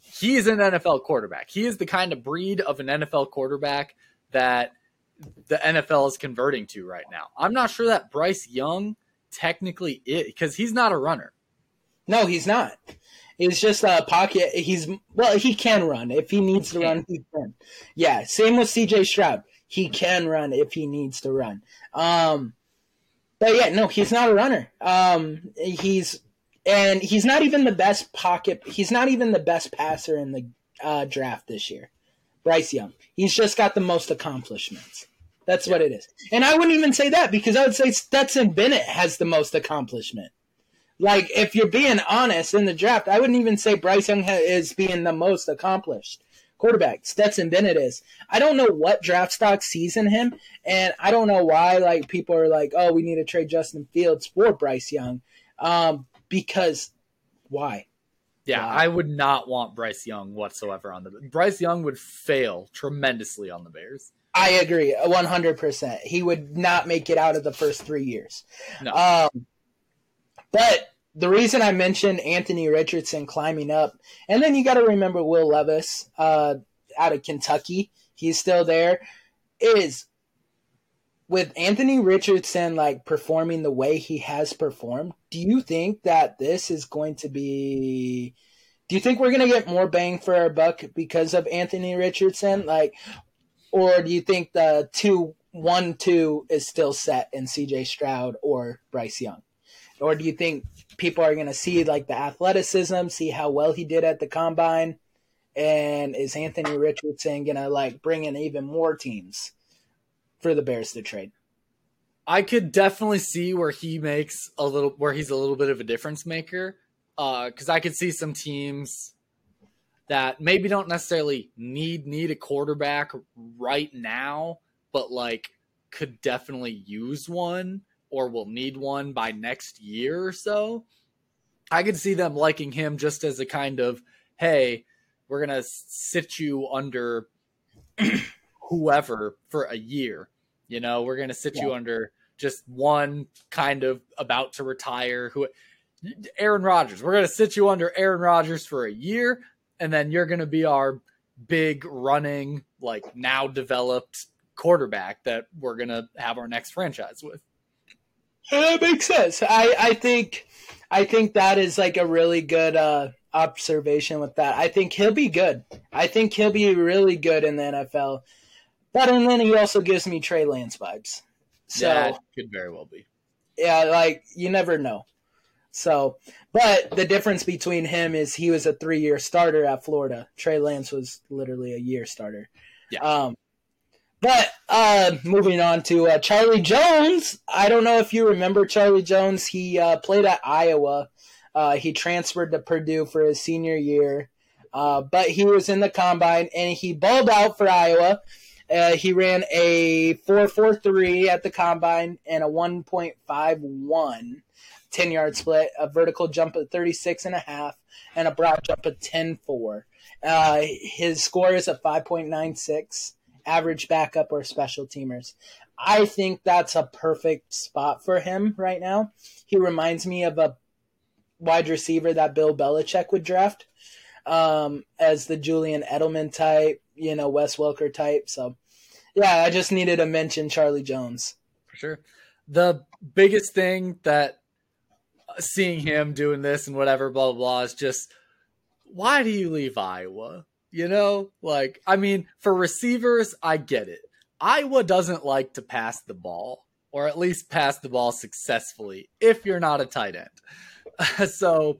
He's 0.00 0.46
an 0.46 0.58
NFL 0.58 1.02
quarterback. 1.02 1.48
He 1.48 1.64
is 1.64 1.78
the 1.78 1.86
kind 1.86 2.12
of 2.12 2.22
breed 2.22 2.60
of 2.60 2.78
an 2.78 2.88
NFL 2.88 3.30
quarterback 3.30 3.94
that 4.32 4.72
the 5.48 5.56
NFL 5.56 6.08
is 6.08 6.18
converting 6.18 6.66
to 6.68 6.86
right 6.86 7.06
now. 7.10 7.28
I'm 7.38 7.54
not 7.54 7.70
sure 7.70 7.86
that 7.86 8.10
Bryce 8.10 8.46
Young 8.46 8.96
technically 9.30 10.02
is 10.04 10.26
because 10.26 10.56
he's 10.56 10.74
not 10.74 10.92
a 10.92 10.98
runner. 10.98 11.32
No, 12.08 12.24
he's 12.24 12.46
not. 12.46 12.72
He's 13.38 13.60
just 13.60 13.84
a 13.84 14.04
pocket. 14.06 14.50
He's 14.52 14.88
well, 15.14 15.38
he 15.38 15.54
can 15.54 15.84
run 15.84 16.10
if 16.10 16.30
he 16.30 16.40
needs 16.40 16.72
to 16.72 16.80
run. 16.80 17.04
He 17.08 17.24
can. 17.32 17.54
Yeah, 17.94 18.24
same 18.24 18.56
with 18.56 18.68
C.J. 18.68 19.04
Stroud. 19.04 19.44
He 19.68 19.88
can 19.88 20.26
run 20.26 20.52
if 20.52 20.72
he 20.72 20.86
needs 20.86 21.20
to 21.20 21.32
run. 21.32 21.62
Um, 21.94 22.54
but 23.38 23.54
yeah, 23.54 23.68
no, 23.68 23.86
he's 23.86 24.10
not 24.10 24.30
a 24.30 24.34
runner. 24.34 24.70
Um, 24.80 25.50
he's 25.56 26.20
and 26.66 27.00
he's 27.00 27.24
not 27.24 27.42
even 27.42 27.64
the 27.64 27.72
best 27.72 28.12
pocket. 28.12 28.62
He's 28.66 28.90
not 28.90 29.08
even 29.08 29.30
the 29.32 29.38
best 29.38 29.72
passer 29.72 30.16
in 30.16 30.32
the 30.32 30.46
uh, 30.82 31.04
draft 31.04 31.46
this 31.46 31.70
year. 31.70 31.90
Bryce 32.42 32.72
Young. 32.72 32.92
He's 33.14 33.34
just 33.34 33.56
got 33.56 33.74
the 33.74 33.80
most 33.80 34.10
accomplishments. 34.10 35.06
That's 35.46 35.66
yeah. 35.66 35.74
what 35.74 35.82
it 35.82 35.92
is. 35.92 36.08
And 36.32 36.44
I 36.44 36.56
wouldn't 36.56 36.76
even 36.76 36.92
say 36.92 37.08
that 37.10 37.30
because 37.30 37.56
I 37.56 37.64
would 37.64 37.74
say 37.74 37.90
Stetson 37.90 38.50
Bennett 38.50 38.82
has 38.82 39.16
the 39.16 39.24
most 39.24 39.54
accomplishment. 39.54 40.32
Like, 40.98 41.30
if 41.34 41.54
you're 41.54 41.68
being 41.68 42.00
honest 42.08 42.54
in 42.54 42.64
the 42.64 42.74
draft, 42.74 43.08
I 43.08 43.20
wouldn't 43.20 43.38
even 43.38 43.56
say 43.56 43.74
Bryce 43.74 44.08
Young 44.08 44.24
is 44.24 44.72
being 44.72 45.04
the 45.04 45.12
most 45.12 45.48
accomplished 45.48 46.24
quarterback. 46.58 47.06
Stetson 47.06 47.50
Bennett 47.50 47.76
is. 47.76 48.02
I 48.28 48.40
don't 48.40 48.56
know 48.56 48.66
what 48.66 49.00
draft 49.02 49.32
stock 49.32 49.62
sees 49.62 49.96
in 49.96 50.08
him, 50.08 50.34
and 50.64 50.92
I 50.98 51.10
don't 51.12 51.28
know 51.28 51.44
why. 51.44 51.78
Like, 51.78 52.08
people 52.08 52.34
are 52.34 52.48
like, 52.48 52.72
"Oh, 52.76 52.92
we 52.92 53.02
need 53.02 53.16
to 53.16 53.24
trade 53.24 53.48
Justin 53.48 53.86
Fields 53.92 54.26
for 54.26 54.52
Bryce 54.52 54.90
Young," 54.90 55.22
um, 55.58 56.06
because 56.28 56.90
why? 57.48 57.86
Yeah, 58.44 58.64
Wow. 58.64 58.72
I 58.72 58.88
would 58.88 59.08
not 59.08 59.46
want 59.48 59.76
Bryce 59.76 60.06
Young 60.06 60.34
whatsoever 60.34 60.92
on 60.92 61.04
the 61.04 61.10
Bryce 61.10 61.60
Young 61.60 61.82
would 61.84 61.98
fail 61.98 62.68
tremendously 62.72 63.50
on 63.50 63.62
the 63.62 63.70
Bears. 63.70 64.10
I 64.34 64.50
agree, 64.50 64.96
one 65.04 65.26
hundred 65.26 65.58
percent. 65.58 66.00
He 66.00 66.22
would 66.22 66.56
not 66.56 66.86
make 66.88 67.08
it 67.10 67.18
out 67.18 67.36
of 67.36 67.44
the 67.44 67.52
first 67.52 67.82
three 67.82 68.04
years. 68.04 68.44
No. 68.82 68.92
Um, 68.92 69.46
but 70.52 70.88
the 71.14 71.28
reason 71.28 71.62
I 71.62 71.72
mentioned 71.72 72.20
Anthony 72.20 72.68
Richardson 72.68 73.26
climbing 73.26 73.70
up, 73.70 73.94
and 74.28 74.42
then 74.42 74.54
you 74.54 74.64
got 74.64 74.74
to 74.74 74.84
remember 74.84 75.22
Will 75.22 75.48
Levis 75.48 76.08
uh, 76.16 76.56
out 76.96 77.12
of 77.12 77.22
Kentucky. 77.22 77.90
He's 78.14 78.38
still 78.38 78.64
there. 78.64 79.00
Is 79.60 80.06
with 81.28 81.52
Anthony 81.56 82.00
Richardson 82.00 82.76
like 82.76 83.04
performing 83.04 83.62
the 83.62 83.72
way 83.72 83.98
he 83.98 84.18
has 84.18 84.52
performed. 84.52 85.12
Do 85.30 85.38
you 85.38 85.60
think 85.60 86.02
that 86.02 86.38
this 86.38 86.70
is 86.70 86.84
going 86.84 87.16
to 87.16 87.28
be? 87.28 88.34
Do 88.88 88.94
you 88.94 89.00
think 89.00 89.20
we're 89.20 89.32
going 89.32 89.46
to 89.46 89.54
get 89.54 89.68
more 89.68 89.88
bang 89.88 90.18
for 90.18 90.34
our 90.34 90.48
buck 90.48 90.82
because 90.94 91.34
of 91.34 91.46
Anthony 91.48 91.94
Richardson? 91.94 92.64
Like, 92.64 92.94
or 93.70 94.02
do 94.02 94.10
you 94.10 94.22
think 94.22 94.52
the 94.52 94.88
two 94.92 95.34
one 95.50 95.94
two 95.94 96.46
is 96.48 96.66
still 96.66 96.92
set 96.92 97.28
in 97.32 97.44
CJ 97.44 97.86
Stroud 97.86 98.36
or 98.42 98.80
Bryce 98.90 99.20
Young? 99.20 99.42
Or 100.00 100.14
do 100.14 100.24
you 100.24 100.32
think 100.32 100.64
people 100.96 101.24
are 101.24 101.34
going 101.34 101.46
to 101.46 101.54
see 101.54 101.84
like 101.84 102.06
the 102.06 102.18
athleticism, 102.18 103.08
see 103.08 103.30
how 103.30 103.50
well 103.50 103.72
he 103.72 103.84
did 103.84 104.04
at 104.04 104.20
the 104.20 104.26
combine, 104.26 104.98
and 105.56 106.14
is 106.14 106.36
Anthony 106.36 106.76
Richardson 106.76 107.44
going 107.44 107.56
to 107.56 107.68
like 107.68 108.02
bring 108.02 108.24
in 108.24 108.36
even 108.36 108.64
more 108.64 108.96
teams 108.96 109.52
for 110.40 110.54
the 110.54 110.62
Bears 110.62 110.92
to 110.92 111.02
trade? 111.02 111.32
I 112.26 112.42
could 112.42 112.72
definitely 112.72 113.20
see 113.20 113.54
where 113.54 113.70
he 113.70 113.98
makes 113.98 114.50
a 114.58 114.66
little 114.66 114.90
where 114.90 115.12
he's 115.12 115.30
a 115.30 115.36
little 115.36 115.56
bit 115.56 115.70
of 115.70 115.80
a 115.80 115.84
difference 115.84 116.26
maker. 116.26 116.76
Uh, 117.16 117.46
because 117.46 117.68
I 117.68 117.80
could 117.80 117.96
see 117.96 118.12
some 118.12 118.32
teams 118.32 119.14
that 120.08 120.40
maybe 120.40 120.68
don't 120.68 120.88
necessarily 120.88 121.50
need 121.56 122.06
need 122.06 122.30
a 122.30 122.36
quarterback 122.36 123.12
right 123.58 123.92
now, 123.92 124.58
but 124.92 125.10
like 125.10 125.50
could 125.90 126.20
definitely 126.20 126.82
use 126.86 127.28
one 127.28 127.80
or 128.10 128.28
will 128.28 128.46
need 128.46 128.76
one 128.76 129.12
by 129.12 129.32
next 129.32 129.80
year 129.80 130.24
or 130.24 130.32
so. 130.32 130.84
I 131.70 131.82
could 131.82 131.96
see 131.96 132.14
them 132.14 132.34
liking 132.34 132.72
him 132.72 132.96
just 132.96 133.24
as 133.24 133.40
a 133.40 133.46
kind 133.46 133.80
of, 133.80 134.02
hey, 134.36 134.84
we're 135.28 135.44
gonna 135.44 135.62
sit 135.62 136.38
you 136.38 136.68
under 136.68 137.28
whoever 138.68 139.36
for 139.48 139.64
a 139.64 139.76
year. 139.76 140.28
You 140.68 140.80
know, 140.80 141.02
we're 141.02 141.16
gonna 141.16 141.34
sit 141.34 141.56
you 141.56 141.74
under 141.74 142.12
just 142.38 142.62
one 142.68 143.26
kind 143.50 143.84
of 143.84 144.00
about 144.16 144.54
to 144.54 144.64
retire 144.64 145.28
who 145.30 145.48
Aaron 146.38 146.62
Rodgers. 146.62 147.02
We're 147.02 147.14
gonna 147.14 147.28
sit 147.28 147.56
you 147.56 147.68
under 147.68 147.92
Aaron 147.96 148.20
Rodgers 148.20 148.64
for 148.64 148.86
a 148.86 148.92
year, 148.92 149.40
and 149.80 149.92
then 149.92 150.10
you're 150.10 150.26
gonna 150.26 150.46
be 150.46 150.64
our 150.64 151.00
big 151.46 151.84
running, 151.84 152.64
like 152.80 153.04
now 153.14 153.46
developed 153.46 154.26
quarterback 154.54 155.22
that 155.24 155.46
we're 155.58 155.76
gonna 155.76 156.08
have 156.16 156.38
our 156.38 156.48
next 156.48 156.70
franchise 156.70 157.22
with. 157.22 157.42
That 158.50 158.80
makes 158.80 159.06
sense. 159.06 159.42
I, 159.42 159.74
I 159.78 159.94
think 159.94 160.46
I 160.90 161.04
think 161.04 161.34
that 161.34 161.58
is 161.58 161.78
like 161.78 161.96
a 161.96 162.06
really 162.06 162.40
good 162.40 162.76
uh, 162.76 163.08
observation 163.34 164.20
with 164.20 164.36
that. 164.36 164.56
I 164.56 164.68
think 164.68 164.92
he'll 164.92 165.12
be 165.12 165.28
good. 165.28 165.64
I 165.92 166.06
think 166.06 166.32
he'll 166.32 166.52
be 166.52 166.74
really 166.74 167.16
good 167.16 167.44
in 167.44 167.56
the 167.56 167.62
NFL. 167.62 168.22
But 168.92 169.10
and 169.10 169.28
then 169.28 169.40
he 169.40 169.54
also 169.54 169.80
gives 169.80 170.06
me 170.06 170.20
Trey 170.20 170.44
Lance 170.44 170.76
vibes. 170.78 171.22
So 171.66 171.86
that 171.88 172.18
could 172.34 172.50
very 172.50 172.70
well 172.72 172.88
be. 172.90 173.06
yeah, 173.58 173.84
like 173.84 174.24
you 174.34 174.48
never 174.48 174.78
know. 174.78 175.04
So, 175.70 176.16
but 176.52 176.90
the 176.96 177.04
difference 177.04 177.44
between 177.44 177.84
him 177.84 178.14
is 178.14 178.34
he 178.34 178.50
was 178.50 178.64
a 178.64 178.72
three 178.72 179.00
year 179.00 179.18
starter 179.18 179.64
at 179.66 179.84
Florida. 179.84 180.28
Trey 180.36 180.58
Lance 180.58 180.90
was 180.90 181.20
literally 181.28 181.74
a 181.74 181.78
year 181.78 182.06
starter. 182.06 182.48
Yeah. 182.90 183.00
Um, 183.00 183.34
but 184.20 184.50
uh, 184.68 185.16
moving 185.24 185.60
on 185.60 185.82
to 185.84 186.08
uh, 186.08 186.18
Charlie 186.18 186.60
Jones. 186.60 187.38
I 187.48 187.68
don't 187.68 187.84
know 187.84 187.98
if 187.98 188.12
you 188.12 188.28
remember 188.28 188.66
Charlie 188.66 189.02
Jones. 189.02 189.46
He 189.46 189.78
uh, 189.78 189.98
played 189.98 190.24
at 190.24 190.40
Iowa. 190.44 191.08
Uh, 191.54 191.76
he 191.76 191.92
transferred 191.92 192.52
to 192.52 192.58
Purdue 192.58 193.06
for 193.06 193.22
his 193.22 193.40
senior 193.40 193.76
year, 193.76 194.28
uh, 194.72 195.02
but 195.02 195.28
he 195.28 195.44
was 195.44 195.68
in 195.68 195.80
the 195.80 195.90
combine 195.90 196.48
and 196.54 196.76
he 196.76 196.92
balled 196.92 197.28
out 197.28 197.58
for 197.58 197.68
Iowa. 197.68 198.20
Uh, 198.70 198.92
he 198.92 199.12
ran 199.12 199.44
a 199.50 200.14
4.43 200.28 201.26
at 201.28 201.42
the 201.42 201.50
combine 201.50 202.18
and 202.26 202.44
a 202.44 202.48
1.51 202.48 204.42
10 204.90 205.12
yard 205.12 205.36
split, 205.36 205.70
a 205.78 205.88
vertical 205.88 206.28
jump 206.28 206.56
of 206.56 206.70
36 206.70 207.24
and 207.26 207.34
a 207.34 207.40
half, 207.40 207.76
and 208.14 208.28
a 208.28 208.32
broad 208.32 208.60
jump 208.64 208.86
of 208.86 208.98
10.4. 208.98 209.82
Uh, 210.22 210.62
his 210.80 211.22
score 211.22 211.50
is 211.50 211.68
a 211.68 211.74
5.96, 211.74 213.12
average 213.48 213.88
backup 213.88 214.28
or 214.30 214.44
special 214.44 214.86
teamers. 214.86 215.34
I 215.78 216.04
think 216.06 216.42
that's 216.44 216.76
a 216.76 216.90
perfect 216.92 217.54
spot 217.54 218.04
for 218.04 218.20
him 218.20 218.54
right 218.56 218.80
now. 218.80 219.12
He 219.46 219.56
reminds 219.56 220.06
me 220.06 220.24
of 220.24 220.38
a 220.38 220.56
wide 221.38 221.68
receiver 221.68 222.12
that 222.12 222.34
Bill 222.34 222.54
Belichick 222.54 223.12
would 223.12 223.24
draft 223.24 223.66
um, 224.26 224.84
as 224.98 225.26
the 225.26 225.36
Julian 225.36 225.82
Edelman 225.82 226.32
type, 226.32 226.82
you 226.94 227.14
know, 227.14 227.28
Wes 227.28 227.56
Welker 227.56 227.92
type. 227.92 228.28
So, 228.28 228.56
yeah, 229.14 229.44
I 229.44 229.50
just 229.50 229.72
needed 229.72 229.96
to 229.96 230.06
mention 230.06 230.48
Charlie 230.48 230.82
Jones. 230.82 231.36
for 231.66 231.76
sure. 231.76 232.00
The 232.46 232.84
biggest 233.14 233.54
thing 233.54 233.98
that 234.02 234.40
seeing 235.38 235.80
him 235.80 236.12
doing 236.12 236.42
this 236.42 236.66
and 236.66 236.76
whatever, 236.76 237.10
blah, 237.10 237.32
blah, 237.32 237.38
blah, 237.38 237.60
is 237.62 237.74
just 237.74 238.12
why 238.84 239.22
do 239.22 239.30
you 239.30 239.50
leave 239.50 239.78
Iowa? 239.78 240.44
You 240.70 240.88
know, 240.88 241.30
like, 241.42 241.80
I 241.86 241.96
mean, 241.96 242.26
for 242.40 242.54
receivers, 242.54 243.34
I 243.42 243.56
get 243.56 243.88
it. 243.88 244.00
Iowa 244.40 244.84
doesn't 244.84 245.24
like 245.24 245.54
to 245.54 245.62
pass 245.62 246.02
the 246.02 246.14
ball, 246.14 246.66
or 246.92 247.08
at 247.08 247.18
least 247.18 247.50
pass 247.50 247.78
the 247.78 247.88
ball 247.88 248.12
successfully 248.12 249.08
if 249.20 249.46
you're 249.46 249.60
not 249.60 249.80
a 249.80 249.86
tight 249.86 250.14
end. 250.16 251.30
so, 251.30 251.78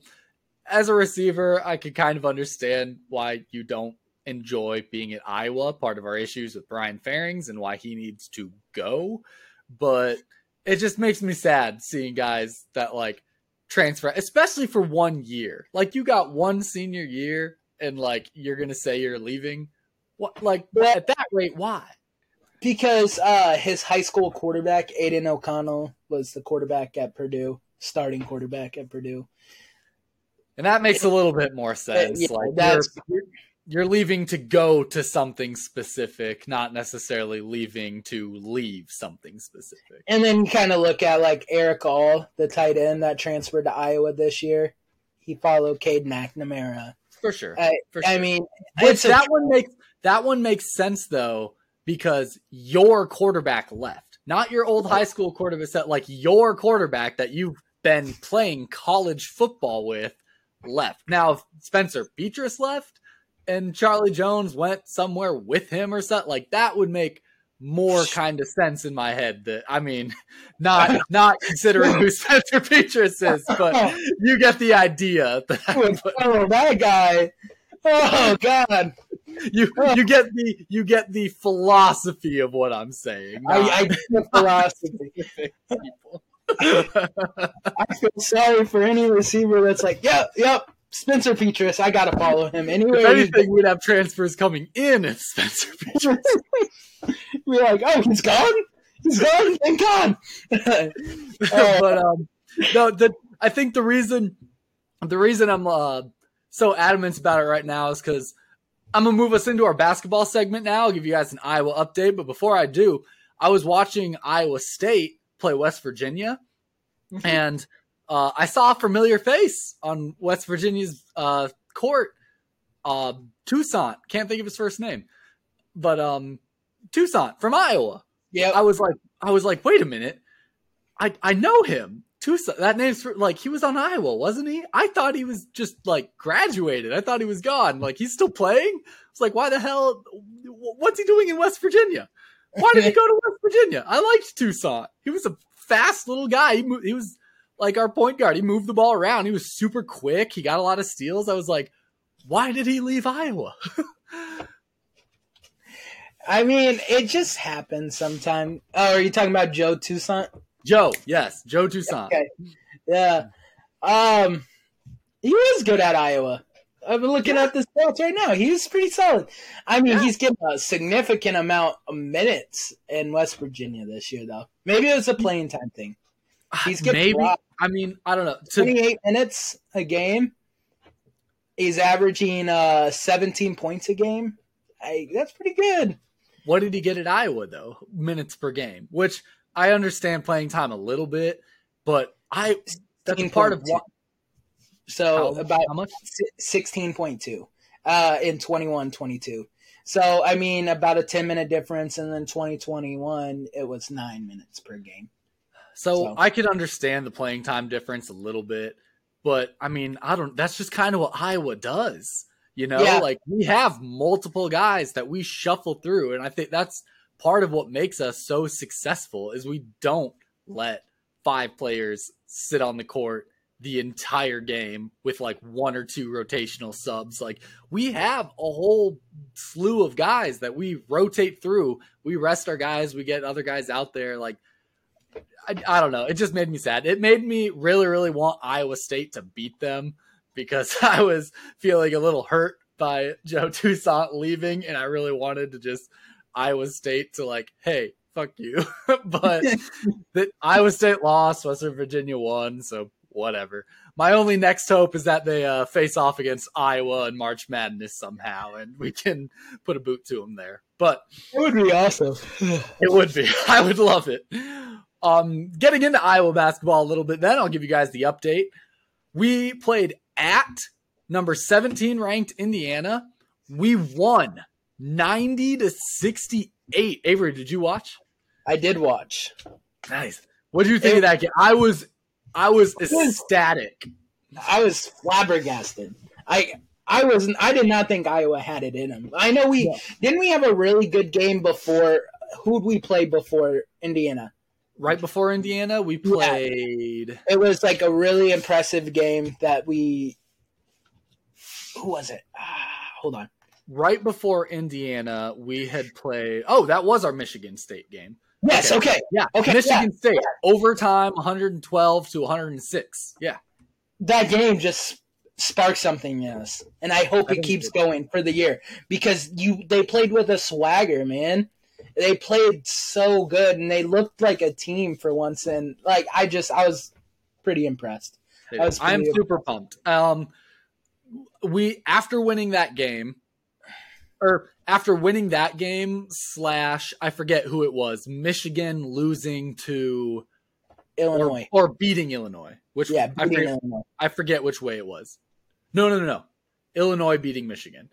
as 0.66 0.89
a 0.89 0.95
receiver, 0.95 1.64
I 1.64 1.76
could 1.76 1.95
kind 1.95 2.16
of 2.16 2.26
understand 2.26 2.99
why 3.09 3.45
you 3.51 3.62
don't 3.62 3.97
enjoy 4.26 4.86
being 4.91 5.12
at 5.14 5.22
Iowa. 5.26 5.72
Part 5.72 5.99
of 5.99 6.05
our 6.05 6.16
issues 6.16 6.55
with 6.55 6.68
Brian 6.68 6.99
Ferentz 6.99 7.49
and 7.49 7.59
why 7.59 7.76
he 7.76 7.95
needs 7.95 8.28
to 8.30 8.53
go. 8.74 9.22
But 9.70 10.18
it 10.64 10.76
just 10.76 10.99
makes 10.99 11.22
me 11.22 11.32
sad 11.32 11.82
seeing 11.82 12.14
guys 12.14 12.66
that 12.74 12.95
like 12.95 13.22
transfer, 13.68 14.12
especially 14.14 14.66
for 14.66 14.82
one 14.82 15.24
year. 15.24 15.66
Like 15.72 15.95
you 15.95 16.05
got 16.05 16.32
one 16.32 16.62
senior 16.62 17.05
year 17.05 17.59
and 17.81 17.99
like 17.99 18.31
you're 18.35 18.57
gonna 18.57 18.74
say 18.74 19.01
you're 19.01 19.18
leaving. 19.18 19.68
What 20.16 20.43
like 20.43 20.66
Well- 20.72 20.97
at 20.97 21.07
that 21.07 21.26
rate, 21.33 21.57
why? 21.57 21.85
Because 22.61 23.20
uh, 23.20 23.57
his 23.57 23.85
high 23.85 24.01
school 24.03 24.33
quarterback, 24.33 24.91
Aidan 24.99 25.29
O'Connell, 25.29 25.95
was 26.09 26.33
the 26.33 26.41
quarterback 26.41 26.97
at 26.97 27.14
Purdue, 27.14 27.61
starting 27.79 28.20
quarterback 28.22 28.76
at 28.76 28.91
Purdue. 28.91 29.29
And 30.57 30.66
that 30.66 30.83
makes 30.83 31.05
a 31.05 31.09
little 31.09 31.33
bit 31.33 31.55
more 31.55 31.76
sense. 31.76 32.20
yeah, 32.20 32.26
like 32.33 32.57
that's- 32.57 32.89
you're, 33.07 33.22
you're 33.70 33.87
leaving 33.87 34.26
to 34.26 34.39
go 34.39 34.83
to 34.83 35.05
something 35.05 35.55
specific, 35.55 36.49
not 36.49 36.72
necessarily 36.72 37.41
leaving 37.41 38.03
to 38.05 38.35
leave 38.35 38.87
something 38.89 39.39
specific. 39.39 40.03
And 40.09 40.24
then 40.24 40.45
you 40.45 40.51
kind 40.51 40.72
of 40.72 40.81
look 40.81 41.05
at 41.05 41.20
like 41.20 41.45
Erick 41.49 41.87
All, 41.87 42.29
the 42.39 42.49
tight 42.49 42.76
end 42.76 43.05
that 43.05 43.18
transferred 43.18 43.66
to 43.66 43.72
Iowa 43.72 44.12
this 44.14 44.43
year. 44.43 44.74
He 45.20 45.37
followed 45.37 45.79
Cade 45.79 46.07
McNamara. 46.07 46.95
For 47.21 47.33
sure. 47.33 47.59
I, 47.59 47.79
For 47.91 48.03
I 48.07 48.19
mean, 48.19 48.47
Which 48.81 49.03
that 49.03 49.27
one 49.29 49.49
makes 49.49 49.75
that 50.03 50.25
one 50.25 50.43
makes 50.43 50.73
sense 50.73 51.07
though 51.07 51.55
because 51.85 52.39
your 52.51 53.07
quarterback 53.07 53.73
left, 53.73 54.19
not 54.27 54.51
your 54.51 54.64
old 54.64 54.87
high 54.87 55.05
school 55.05 55.33
quarterback. 55.33 55.69
Set 55.69 55.89
like 55.89 56.05
your 56.07 56.55
quarterback 56.55 57.16
that 57.16 57.33
you've 57.33 57.57
been 57.83 58.12
playing 58.23 58.69
college 58.69 59.29
football 59.29 59.87
with 59.87 60.14
left. 60.64 61.03
Now, 61.09 61.33
if 61.33 61.43
Spencer 61.61 62.09
Petras 62.19 62.59
left 62.59 63.01
and 63.47 63.75
Charlie 63.75 64.11
Jones 64.11 64.55
went 64.55 64.89
somewhere 64.89 65.35
with 65.35 65.71
him 65.71 65.95
or 65.95 66.03
something 66.03 66.29
like 66.29 66.51
that 66.51 66.77
would 66.77 66.91
make 66.91 67.23
more 67.61 68.05
kind 68.05 68.41
of 68.41 68.49
sense 68.49 68.85
in 68.85 68.95
my 68.95 69.13
head. 69.13 69.45
That 69.45 69.65
I 69.69 69.81
mean, 69.81 70.15
not 70.61 71.01
not 71.11 71.41
considering 71.41 71.95
who 71.95 72.11
Spencer 72.11 72.61
Petras 72.61 73.23
is, 73.23 73.45
but 73.47 73.75
oh. 73.75 73.97
you 74.21 74.39
get 74.39 74.59
the 74.59 74.75
idea. 74.75 75.43
That 75.49 75.61
oh, 75.69 76.13
oh, 76.23 76.47
that 76.49 76.79
guy. 76.79 77.33
Oh 77.85 78.37
God, 78.41 78.93
you 79.53 79.71
oh. 79.79 79.95
you 79.95 80.05
get 80.05 80.27
the 80.35 80.67
you 80.69 80.85
get 80.85 81.13
the 81.13 81.29
philosophy 81.29 82.41
of 82.41 82.53
what 82.53 82.73
I'm 82.73 82.93
saying. 82.93 83.45
I, 83.49 83.61
I 83.61 83.85
get 83.85 83.99
the 84.11 84.29
philosophy. 84.35 85.53
I 86.61 87.95
feel 87.95 88.11
sorry 88.19 88.65
for 88.65 88.83
any 88.83 89.11
receiver 89.11 89.61
that's 89.61 89.83
like, 89.83 90.03
yep, 90.03 90.31
yep, 90.37 90.69
Spencer 90.91 91.34
Petras. 91.34 91.80
I 91.80 91.91
gotta 91.91 92.16
follow 92.16 92.51
him 92.51 92.68
anyway. 92.68 93.01
if 93.01 93.07
anything, 93.07 93.51
we'd 93.53 93.66
have 93.66 93.80
transfers 93.80 94.34
coming 94.36 94.68
in 94.74 95.05
if 95.05 95.20
Spencer 95.20 95.72
Petras. 95.84 96.18
We're 97.47 97.62
like, 97.62 97.82
oh, 97.84 98.03
he's 98.03 98.20
gone. 98.22 98.53
He's 99.03 99.20
gone. 99.20 99.57
Thank 99.59 99.80
God. 99.80 100.16
Oh, 100.53 100.91
but 101.80 101.99
um, 101.99 102.28
no, 102.74 102.91
the 102.91 103.12
I 103.41 103.49
think 103.49 103.74
the 103.74 103.82
reason 103.82 104.36
the 105.07 105.18
reason 105.18 105.49
I'm 105.49 105.66
uh 105.66 106.03
so 106.51 106.74
adamant 106.74 107.18
about 107.18 107.41
it 107.41 107.45
right 107.45 107.64
now 107.64 107.91
is 107.91 108.01
because 108.01 108.34
I'm 108.93 109.05
gonna 109.05 109.16
move 109.16 109.32
us 109.34 109.47
into 109.47 109.64
our 109.66 109.74
basketball 109.74 110.24
segment 110.24 110.64
now. 110.64 110.82
I'll 110.84 110.93
give 110.93 111.07
you 111.07 111.12
guys 111.12 111.32
an 111.32 111.39
Iowa 111.45 111.74
update, 111.74 112.16
but 112.16 112.26
before 112.26 112.57
I 112.57 112.66
do, 112.66 113.05
I 113.39 113.51
was 113.51 113.64
watching 113.64 114.16
Iowa 114.24 114.59
State 114.59 115.20
play 115.39 115.55
West 115.55 115.82
Virginia, 115.82 116.41
Mm-hmm. 117.12 117.26
and 117.26 117.66
uh, 118.09 118.31
I 118.37 118.47
saw 118.47 118.73
a 118.73 118.75
familiar 118.75 119.19
face 119.19 119.77
on 119.83 120.15
West 120.19 120.47
Virginia's 120.47 121.05
uh, 121.17 121.49
court. 121.75 122.11
Uh, 122.85 123.15
Toussaint, 123.47 123.97
can't 124.09 124.29
think 124.29 124.41
of 124.41 124.47
his 124.47 124.57
first 124.57 124.81
name, 124.81 125.05
but 125.77 126.01
um, 126.01 126.39
Toussaint 126.93 127.41
from 127.41 127.55
Iowa. 127.55 128.03
Yeah, 128.33 128.53
I 128.55 128.63
was 128.63 128.81
like, 128.81 128.95
I 129.21 129.31
was 129.31 129.45
like, 129.45 129.65
wait 129.65 129.83
a 129.83 129.87
minute, 129.87 130.21
I 130.99 131.13
I 131.23 131.35
know 131.35 131.63
him. 131.63 132.05
Toussaint, 132.21 132.59
that 132.59 132.77
name's 132.77 133.03
for, 133.03 133.15
like 133.15 133.39
he 133.39 133.49
was 133.49 133.63
on 133.63 133.77
Iowa, 133.77 134.15
wasn't 134.15 134.49
he? 134.49 134.65
I 134.73 134.89
thought 134.89 135.15
he 135.15 135.25
was 135.25 135.45
just 135.47 135.87
like 135.87 136.17
graduated. 136.17 136.93
I 136.93 137.01
thought 137.01 137.21
he 137.21 137.27
was 137.27 137.41
gone. 137.41 137.81
Like 137.81 137.99
he's 137.99 138.13
still 138.13 138.31
playing. 138.31 138.81
It's 139.11 139.21
like, 139.21 139.35
why 139.35 139.51
the 139.51 139.61
hell? 139.61 140.03
What's 140.45 140.99
he 140.99 141.05
doing 141.05 141.29
in 141.29 141.39
West 141.39 141.61
Virginia? 141.61 142.09
Why 142.53 142.71
did 142.75 142.85
he 142.85 142.91
go 142.91 143.07
to 143.07 143.21
West 143.25 143.41
Virginia? 143.43 143.85
I 143.87 144.01
liked 144.01 144.37
Toussaint. 144.37 144.87
He 145.03 145.11
was 145.11 145.27
a 145.27 145.37
fast 145.55 146.09
little 146.09 146.29
guy. 146.29 146.57
He, 146.57 146.63
moved, 146.63 146.85
he 146.85 146.95
was 146.95 147.19
like 147.59 147.77
our 147.79 147.89
point 147.89 148.19
guard. 148.19 148.37
He 148.37 148.43
moved 148.43 148.67
the 148.67 148.75
ball 148.75 148.93
around. 148.93 149.27
He 149.27 149.33
was 149.33 149.51
super 149.53 149.83
quick. 149.83 150.33
He 150.33 150.43
got 150.43 150.59
a 150.59 150.63
lot 150.63 150.79
of 150.79 150.87
steals. 150.87 151.29
I 151.29 151.35
was 151.35 151.49
like, 151.49 151.71
why 152.27 152.53
did 152.53 152.67
he 152.67 152.81
leave 152.81 153.07
Iowa? 153.07 153.55
I 156.27 156.43
mean, 156.45 156.79
it 156.89 157.07
just 157.07 157.37
happens 157.39 157.97
sometime. 157.97 158.61
Oh, 158.75 158.95
are 158.95 159.01
you 159.01 159.11
talking 159.11 159.31
about 159.31 159.53
Joe 159.53 159.77
Toussaint? 159.77 160.29
Joe, 160.67 160.93
yes, 161.07 161.43
Joe 161.45 161.69
Toussaint. 161.69 162.07
Okay. 162.13 162.29
Yeah. 162.87 163.29
Um, 163.83 164.45
he 165.23 165.31
was 165.31 165.63
good 165.63 165.81
at 165.81 165.95
Iowa. 165.97 166.45
I'm 166.87 167.03
looking 167.03 167.37
Yeah. 167.37 167.45
at 167.45 167.55
the 167.55 167.61
stats 167.79 167.99
right 168.01 168.15
now. 168.15 168.35
He 168.35 168.51
was 168.51 168.67
pretty 168.69 168.91
solid. 168.91 169.29
I 169.67 169.81
mean, 169.81 169.95
Yeah. 169.95 170.03
he's 170.03 170.17
getting 170.17 170.37
a 170.51 170.59
significant 170.59 171.37
amount 171.37 171.77
of 171.87 171.95
minutes 171.95 172.75
in 172.89 173.13
West 173.13 173.37
Virginia 173.37 173.87
this 173.87 174.13
year, 174.13 174.27
though. 174.27 174.45
Maybe 174.65 174.89
it 174.89 174.97
was 174.97 175.09
a 175.09 175.15
playing 175.15 175.49
time 175.49 175.71
thing. 175.75 175.97
He's 176.65 176.81
getting 176.81 177.17
Maybe. 177.17 177.35
I 177.61 177.69
mean, 177.69 177.99
I 178.07 178.15
don't 178.15 178.25
know. 178.25 178.37
To, 178.51 178.63
28 178.63 178.99
minutes 179.05 179.59
a 179.75 179.85
game. 179.85 180.33
He's 181.57 181.79
averaging 181.79 182.49
uh 182.49 182.91
17 182.91 183.57
points 183.57 183.89
a 183.89 183.95
game. 183.95 184.39
I, 184.81 185.09
that's 185.13 185.33
pretty 185.33 185.55
good. 185.55 185.99
What 186.45 186.61
did 186.61 186.73
he 186.73 186.81
get 186.81 186.99
at 186.99 187.09
Iowa 187.09 187.47
though? 187.47 187.79
Minutes 187.93 188.37
per 188.37 188.53
game, 188.53 188.89
which 188.91 189.23
I 189.57 189.73
understand 189.73 190.25
playing 190.25 190.51
time 190.51 190.71
a 190.71 190.77
little 190.77 191.07
bit, 191.07 191.41
but 191.85 192.17
I 192.31 192.57
that's 193.05 193.23
part 193.33 193.53
of 193.53 193.63
what 193.65 193.83
So 194.87 195.35
how, 195.35 195.41
about 195.41 195.65
how 195.69 195.75
much? 195.75 195.91
16.2 196.41 197.49
uh, 197.85 198.19
in 198.23 198.39
21 198.39 198.91
22. 198.91 199.47
So, 199.89 200.23
I 200.23 200.35
mean, 200.35 200.69
about 200.69 200.99
a 200.99 201.03
10 201.03 201.27
minute 201.27 201.49
difference. 201.49 201.97
And 201.97 202.13
then 202.13 202.27
2021, 202.27 203.47
it 203.55 203.67
was 203.67 203.91
nine 203.91 204.27
minutes 204.27 204.61
per 204.61 204.77
game. 204.77 205.09
So, 205.79 205.95
So- 205.95 206.14
I 206.18 206.31
can 206.31 206.49
understand 206.49 207.07
the 207.07 207.12
playing 207.12 207.45
time 207.45 207.68
difference 207.68 208.09
a 208.09 208.12
little 208.12 208.43
bit, 208.43 208.74
but 209.22 209.57
I 209.61 209.68
mean, 209.68 209.97
I 210.03 210.16
don't. 210.16 210.37
That's 210.37 210.57
just 210.57 210.72
kind 210.72 210.93
of 210.97 211.01
what 211.01 211.12
Iowa 211.14 211.55
does. 211.55 212.24
You 212.57 212.66
know, 212.66 212.83
Yeah. 212.83 212.99
like 212.99 213.20
we 213.29 213.45
have 213.45 213.81
multiple 213.81 214.49
guys 214.49 214.95
that 214.95 215.07
we 215.07 215.22
shuffle 215.22 215.74
through, 215.74 216.14
and 216.14 216.22
I 216.24 216.31
think 216.31 216.51
that's 216.51 216.83
part 217.20 217.45
of 217.45 217.53
what 217.53 217.70
makes 217.70 218.01
us 218.01 218.18
so 218.18 218.49
successful 218.49 219.31
is 219.31 219.47
we 219.47 219.66
don't 219.81 220.14
let 220.49 220.83
five 221.22 221.57
players 221.57 222.11
sit 222.26 222.61
on 222.61 222.76
the 222.76 222.83
court 222.85 223.29
the 223.61 223.79
entire 223.79 224.41
game 224.41 224.91
with 225.05 225.20
like 225.20 225.39
one 225.43 225.76
or 225.76 225.85
two 225.85 226.09
rotational 226.09 226.74
subs. 226.74 227.20
Like 227.20 227.39
we 227.70 227.93
have 227.93 228.26
a 228.26 228.31
whole 228.37 228.99
slew 229.35 229.85
of 229.85 229.95
guys 229.95 230.41
that 230.41 230.57
we 230.57 230.83
rotate 230.89 231.41
through. 231.41 231.79
We 232.03 232.16
rest 232.16 232.49
our 232.49 232.57
guys, 232.57 232.97
we 232.97 233.05
get 233.05 233.22
other 233.22 233.45
guys 233.45 233.70
out 233.70 233.93
there. 233.93 234.16
Like 234.16 234.39
I, 235.49 235.55
I 235.67 235.81
don't 235.81 235.93
know. 235.93 236.05
It 236.05 236.15
just 236.15 236.35
made 236.35 236.49
me 236.49 236.59
sad. 236.59 236.87
It 236.87 237.01
made 237.01 237.25
me 237.25 237.51
really, 237.51 237.87
really 237.87 238.11
want 238.11 238.39
Iowa 238.43 238.77
State 238.77 239.15
to 239.15 239.23
beat 239.23 239.59
them 239.61 239.95
because 240.35 240.77
I 240.83 241.03
was 241.03 241.33
feeling 241.59 241.95
a 241.95 241.99
little 242.01 242.25
hurt 242.25 242.59
by 242.79 243.15
Joe 243.25 243.49
Toussaint 243.51 244.15
leaving, 244.15 244.65
and 244.65 244.77
I 244.77 244.85
really 244.85 245.13
wanted 245.13 245.53
to 245.53 245.59
just 245.59 245.91
Iowa 246.35 246.67
State 246.69 247.15
to 247.15 247.25
like, 247.27 247.51
hey, 247.61 247.95
fuck 248.15 248.31
you. 248.37 248.65
but 249.05 249.45
that 250.15 250.29
Iowa 250.43 250.71
State 250.71 251.03
lost, 251.03 251.45
Western 251.45 251.75
Virginia 251.75 252.19
won, 252.19 252.63
so 252.63 252.91
whatever. 253.09 253.65
My 253.97 254.13
only 254.13 254.37
next 254.37 254.69
hope 254.69 254.95
is 254.95 255.05
that 255.05 255.25
they 255.25 255.45
uh, 255.45 255.65
face 255.65 255.97
off 255.97 256.19
against 256.21 256.49
Iowa 256.55 257.09
in 257.09 257.17
March 257.17 257.49
Madness 257.49 257.95
somehow, 257.95 258.55
and 258.55 258.79
we 258.79 258.93
can 258.93 259.31
put 259.65 259.77
a 259.77 259.81
boot 259.81 260.05
to 260.07 260.21
them 260.21 260.37
there. 260.37 260.63
But 260.79 261.03
It 261.33 261.41
would 261.41 261.55
be 261.55 261.73
awesome. 261.73 262.15
it 262.41 262.93
would 262.93 263.13
be. 263.13 263.29
I 263.49 263.61
would 263.61 263.79
love 263.79 264.09
it. 264.09 264.25
Um, 265.03 265.51
getting 265.59 265.83
into 265.83 266.03
Iowa 266.03 266.33
basketball 266.33 266.83
a 266.83 266.85
little 266.89 267.05
bit, 267.05 267.21
then 267.21 267.39
I'll 267.39 267.49
give 267.49 267.63
you 267.63 267.69
guys 267.69 267.91
the 267.93 268.03
update. 268.03 268.47
We 269.15 269.55
played 269.55 269.95
at 270.17 270.59
number 271.09 271.35
17 271.35 272.01
ranked 272.01 272.33
Indiana. 272.39 273.05
We 273.49 273.77
won 273.77 274.41
90 274.79 275.57
to 275.59 275.71
68. 275.71 277.01
Avery, 277.05 277.33
did 277.33 277.51
you 277.51 277.61
watch? 277.61 277.97
I 278.47 278.57
did 278.57 278.79
watch. 278.79 279.33
Nice. 279.89 280.21
What 280.51 280.65
did 280.65 280.73
you 280.73 280.79
think 280.79 280.97
of 280.97 281.03
that 281.03 281.21
game? 281.21 281.31
I 281.37 281.55
was 281.55 281.87
I 282.35 282.51
was 282.51 282.75
ecstatic. 282.81 283.87
I 284.49 284.63
was 284.63 284.87
flabbergasted. 284.87 285.95
I. 286.27 286.55
I 286.91 287.05
wasn't. 287.05 287.37
I 287.39 287.53
did 287.53 287.67
not 287.67 287.87
think 287.87 288.07
Iowa 288.07 288.41
had 288.41 288.63
it 288.63 288.75
in 288.75 288.89
them. 288.89 289.11
I 289.15 289.31
know 289.31 289.49
we 289.49 289.65
Yeah. 289.67 289.77
didn't. 290.01 290.21
We 290.21 290.31
have 290.31 290.43
a 290.43 290.55
really 290.55 290.87
good 290.87 291.11
game 291.13 291.43
before. 291.43 292.01
Who'd 292.45 292.63
we 292.65 292.79
play 292.79 293.05
before 293.05 293.65
Indiana? 293.83 294.33
Right 294.79 295.01
before 295.01 295.33
Indiana, 295.33 295.83
we 295.83 295.99
played 295.99 297.18
It 297.29 297.41
was 297.41 297.62
like 297.62 297.83
a 297.83 297.91
really 297.91 298.31
impressive 298.33 298.93
game 298.93 299.37
that 299.41 299.66
we. 299.66 300.16
Who 301.76 301.91
was 301.91 302.11
it? 302.11 302.22
Ah, 302.39 302.70
hold 303.01 303.14
on. 303.14 303.29
right 303.68 304.03
before 304.03 304.47
Indiana, 304.49 305.35
we 305.37 305.66
had 305.66 305.95
played 305.95 306.45
Oh, 306.49 306.66
that 306.66 306.85
was 306.85 307.05
our 307.05 307.12
Michigan 307.12 307.57
State 307.57 307.91
game. 307.91 308.16
Yes. 308.49 308.70
Okay. 308.70 308.91
Okay. 308.91 309.01
Yeah, 309.12 309.26
Okay, 309.35 309.53
Michigan 309.53 309.93
State 309.93 310.18
overtime, 310.45 311.12
112 311.14 312.09
to 312.11 312.20
106. 312.20 313.14
Yeah, 313.20 313.37
That 314.01 314.31
game 314.31 314.59
just 314.61 315.03
sparked 315.39 315.79
something 315.79 316.22
in 316.22 316.31
us, 316.31 316.62
and 316.83 316.93
I 316.93 317.05
hope 317.05 317.31
it 317.33 317.43
keeps 317.43 317.68
going 317.68 318.09
for 318.11 318.22
the 318.22 318.33
year 318.33 318.61
because 318.89 319.31
you 319.35 319.62
they 319.68 319.83
played 319.83 320.12
with 320.12 320.31
a 320.31 320.39
swagger, 320.39 321.05
man. 321.05 321.49
They 321.99 322.17
played 322.17 322.67
so 322.67 323.27
good, 323.27 323.59
and 323.59 323.71
they 323.71 323.83
looked 323.83 324.21
like 324.21 324.41
a 324.41 324.53
team 324.53 324.97
for 324.97 325.13
once. 325.13 325.47
And 325.47 325.77
like 325.85 326.07
I 326.15 326.27
just, 326.27 326.51
I 326.51 326.67
was 326.67 326.93
pretty 327.43 327.67
impressed. 327.67 328.19
I 328.53 328.65
was 328.65 328.79
I'm 328.81 329.01
pretty 329.01 329.13
super 329.15 329.41
pumped. 329.41 329.77
Um, 329.87 330.29
we 331.43 331.83
after 331.87 332.21
winning 332.21 332.51
that 332.51 332.75
game, 332.75 333.17
or 334.21 334.53
after 334.67 334.95
winning 334.95 335.31
that 335.31 335.57
game 335.57 336.07
slash 336.11 336.95
I 337.01 337.11
forget 337.11 337.45
who 337.45 337.65
it 337.65 337.73
was, 337.73 338.07
Michigan 338.07 338.85
losing 338.85 339.57
to 339.57 340.27
or, 340.99 341.05
Illinois, 341.05 341.49
or 341.51 341.69
beating 341.69 342.13
Illinois, 342.13 342.59
which 342.75 342.91
yeah, 342.91 343.11
I 343.17 343.25
forget, 343.25 343.45
Illinois. 343.45 343.83
I 343.99 344.09
forget 344.09 344.45
which 344.45 344.63
way 344.63 344.77
it 344.77 344.87
was. 344.87 345.19
No, 345.73 345.89
no, 345.89 345.99
no, 345.99 346.07
no. 346.07 346.23
Illinois 346.75 347.19
beating 347.19 347.47
Michigan. 347.47 347.91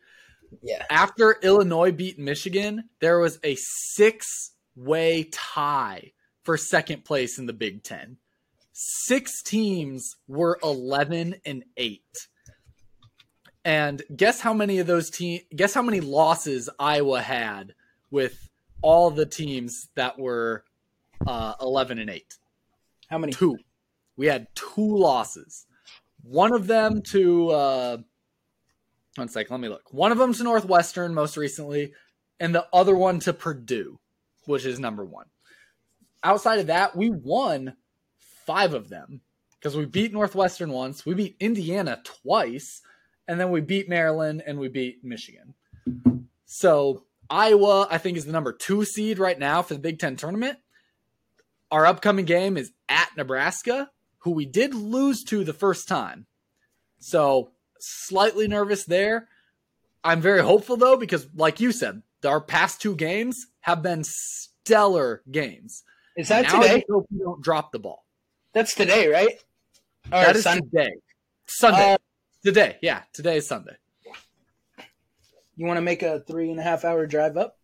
Yeah, 0.61 0.85
After 0.89 1.37
Illinois 1.41 1.91
beat 1.91 2.19
Michigan, 2.19 2.89
there 2.99 3.19
was 3.19 3.39
a 3.43 3.55
six 3.55 4.51
way 4.75 5.23
tie 5.31 6.11
for 6.43 6.57
second 6.57 7.05
place 7.05 7.37
in 7.39 7.45
the 7.45 7.53
Big 7.53 7.83
Ten. 7.83 8.17
Six 8.73 9.41
teams 9.41 10.15
were 10.27 10.59
11 10.63 11.35
and 11.45 11.63
8. 11.77 12.01
And 13.63 14.03
guess 14.15 14.41
how 14.41 14.53
many 14.53 14.79
of 14.79 14.87
those 14.87 15.09
teams, 15.09 15.41
guess 15.55 15.73
how 15.73 15.81
many 15.81 16.01
losses 16.01 16.69
Iowa 16.77 17.21
had 17.21 17.73
with 18.11 18.49
all 18.81 19.09
the 19.11 19.25
teams 19.25 19.87
that 19.95 20.19
were 20.19 20.65
uh, 21.25 21.53
11 21.61 21.99
and 21.99 22.09
8? 22.09 22.37
how 23.07 23.17
many? 23.17 23.33
Two. 23.33 23.57
We 24.17 24.27
had 24.27 24.47
two 24.55 24.97
losses. 24.97 25.65
One 26.23 26.53
of 26.53 26.67
them 26.67 27.01
to 27.11 27.49
uh 27.51 27.97
one 29.15 29.29
second, 29.29 29.53
let 29.53 29.61
me 29.61 29.69
look. 29.69 29.93
One 29.93 30.11
of 30.11 30.17
them 30.17 30.33
to 30.33 30.43
Northwestern 30.43 31.13
most 31.13 31.37
recently, 31.37 31.93
and 32.39 32.53
the 32.53 32.67
other 32.73 32.95
one 32.95 33.19
to 33.21 33.33
Purdue, 33.33 33.99
which 34.45 34.65
is 34.65 34.79
number 34.79 35.05
one. 35.05 35.27
Outside 36.23 36.59
of 36.59 36.67
that, 36.67 36.95
we 36.95 37.09
won 37.09 37.75
five 38.45 38.73
of 38.73 38.89
them 38.89 39.21
because 39.59 39.77
we 39.77 39.85
beat 39.85 40.13
Northwestern 40.13 40.71
once, 40.71 41.05
we 41.05 41.13
beat 41.13 41.37
Indiana 41.39 42.01
twice, 42.03 42.81
and 43.27 43.39
then 43.39 43.51
we 43.51 43.61
beat 43.61 43.89
Maryland 43.89 44.43
and 44.45 44.59
we 44.59 44.67
beat 44.67 45.03
Michigan. 45.03 45.53
So 46.45 47.03
Iowa, 47.29 47.87
I 47.89 47.97
think, 47.97 48.17
is 48.17 48.25
the 48.25 48.31
number 48.31 48.53
two 48.53 48.85
seed 48.85 49.17
right 49.17 49.39
now 49.39 49.61
for 49.61 49.73
the 49.73 49.79
Big 49.79 49.99
Ten 49.99 50.15
tournament. 50.15 50.59
Our 51.71 51.85
upcoming 51.85 52.25
game 52.25 52.57
is 52.57 52.71
at 52.87 53.09
Nebraska, 53.17 53.89
who 54.19 54.31
we 54.31 54.45
did 54.45 54.73
lose 54.73 55.23
to 55.25 55.43
the 55.43 55.53
first 55.53 55.87
time. 55.87 56.27
So 56.99 57.51
slightly 57.87 58.47
nervous 58.47 58.85
there. 58.85 59.27
I'm 60.03 60.21
very 60.21 60.41
hopeful 60.41 60.77
though 60.77 60.97
because, 60.97 61.27
like 61.35 61.59
you 61.59 61.71
said, 61.71 62.01
our 62.25 62.41
past 62.41 62.81
two 62.81 62.95
games 62.95 63.47
have 63.61 63.81
been 63.81 64.03
stellar 64.03 65.21
games. 65.29 65.83
Is 66.17 66.29
that 66.29 66.43
now 66.43 66.59
I 66.59 66.61
today? 66.61 66.75
just 66.77 66.89
hope 66.89 67.07
we 67.11 67.19
don't 67.19 67.41
drop 67.41 67.71
the 67.71 67.79
ball. 67.79 68.05
That's 68.53 68.73
today, 68.73 69.07
right? 69.09 69.39
Or 70.05 70.21
that 70.21 70.35
is 70.35 70.43
Sun- 70.43 70.61
today. 70.61 70.93
Sunday. 71.47 71.93
Uh, 71.93 71.97
today. 72.43 72.77
Yeah, 72.81 73.01
today 73.13 73.37
is 73.37 73.47
Sunday. 73.47 73.75
you 75.55 75.65
want 75.65 75.77
to 75.77 75.81
make 75.81 76.03
a 76.03 76.21
three 76.21 76.51
and 76.51 76.59
a 76.59 76.63
half 76.63 76.85
hour 76.85 77.05
drive 77.05 77.37
up? 77.37 77.57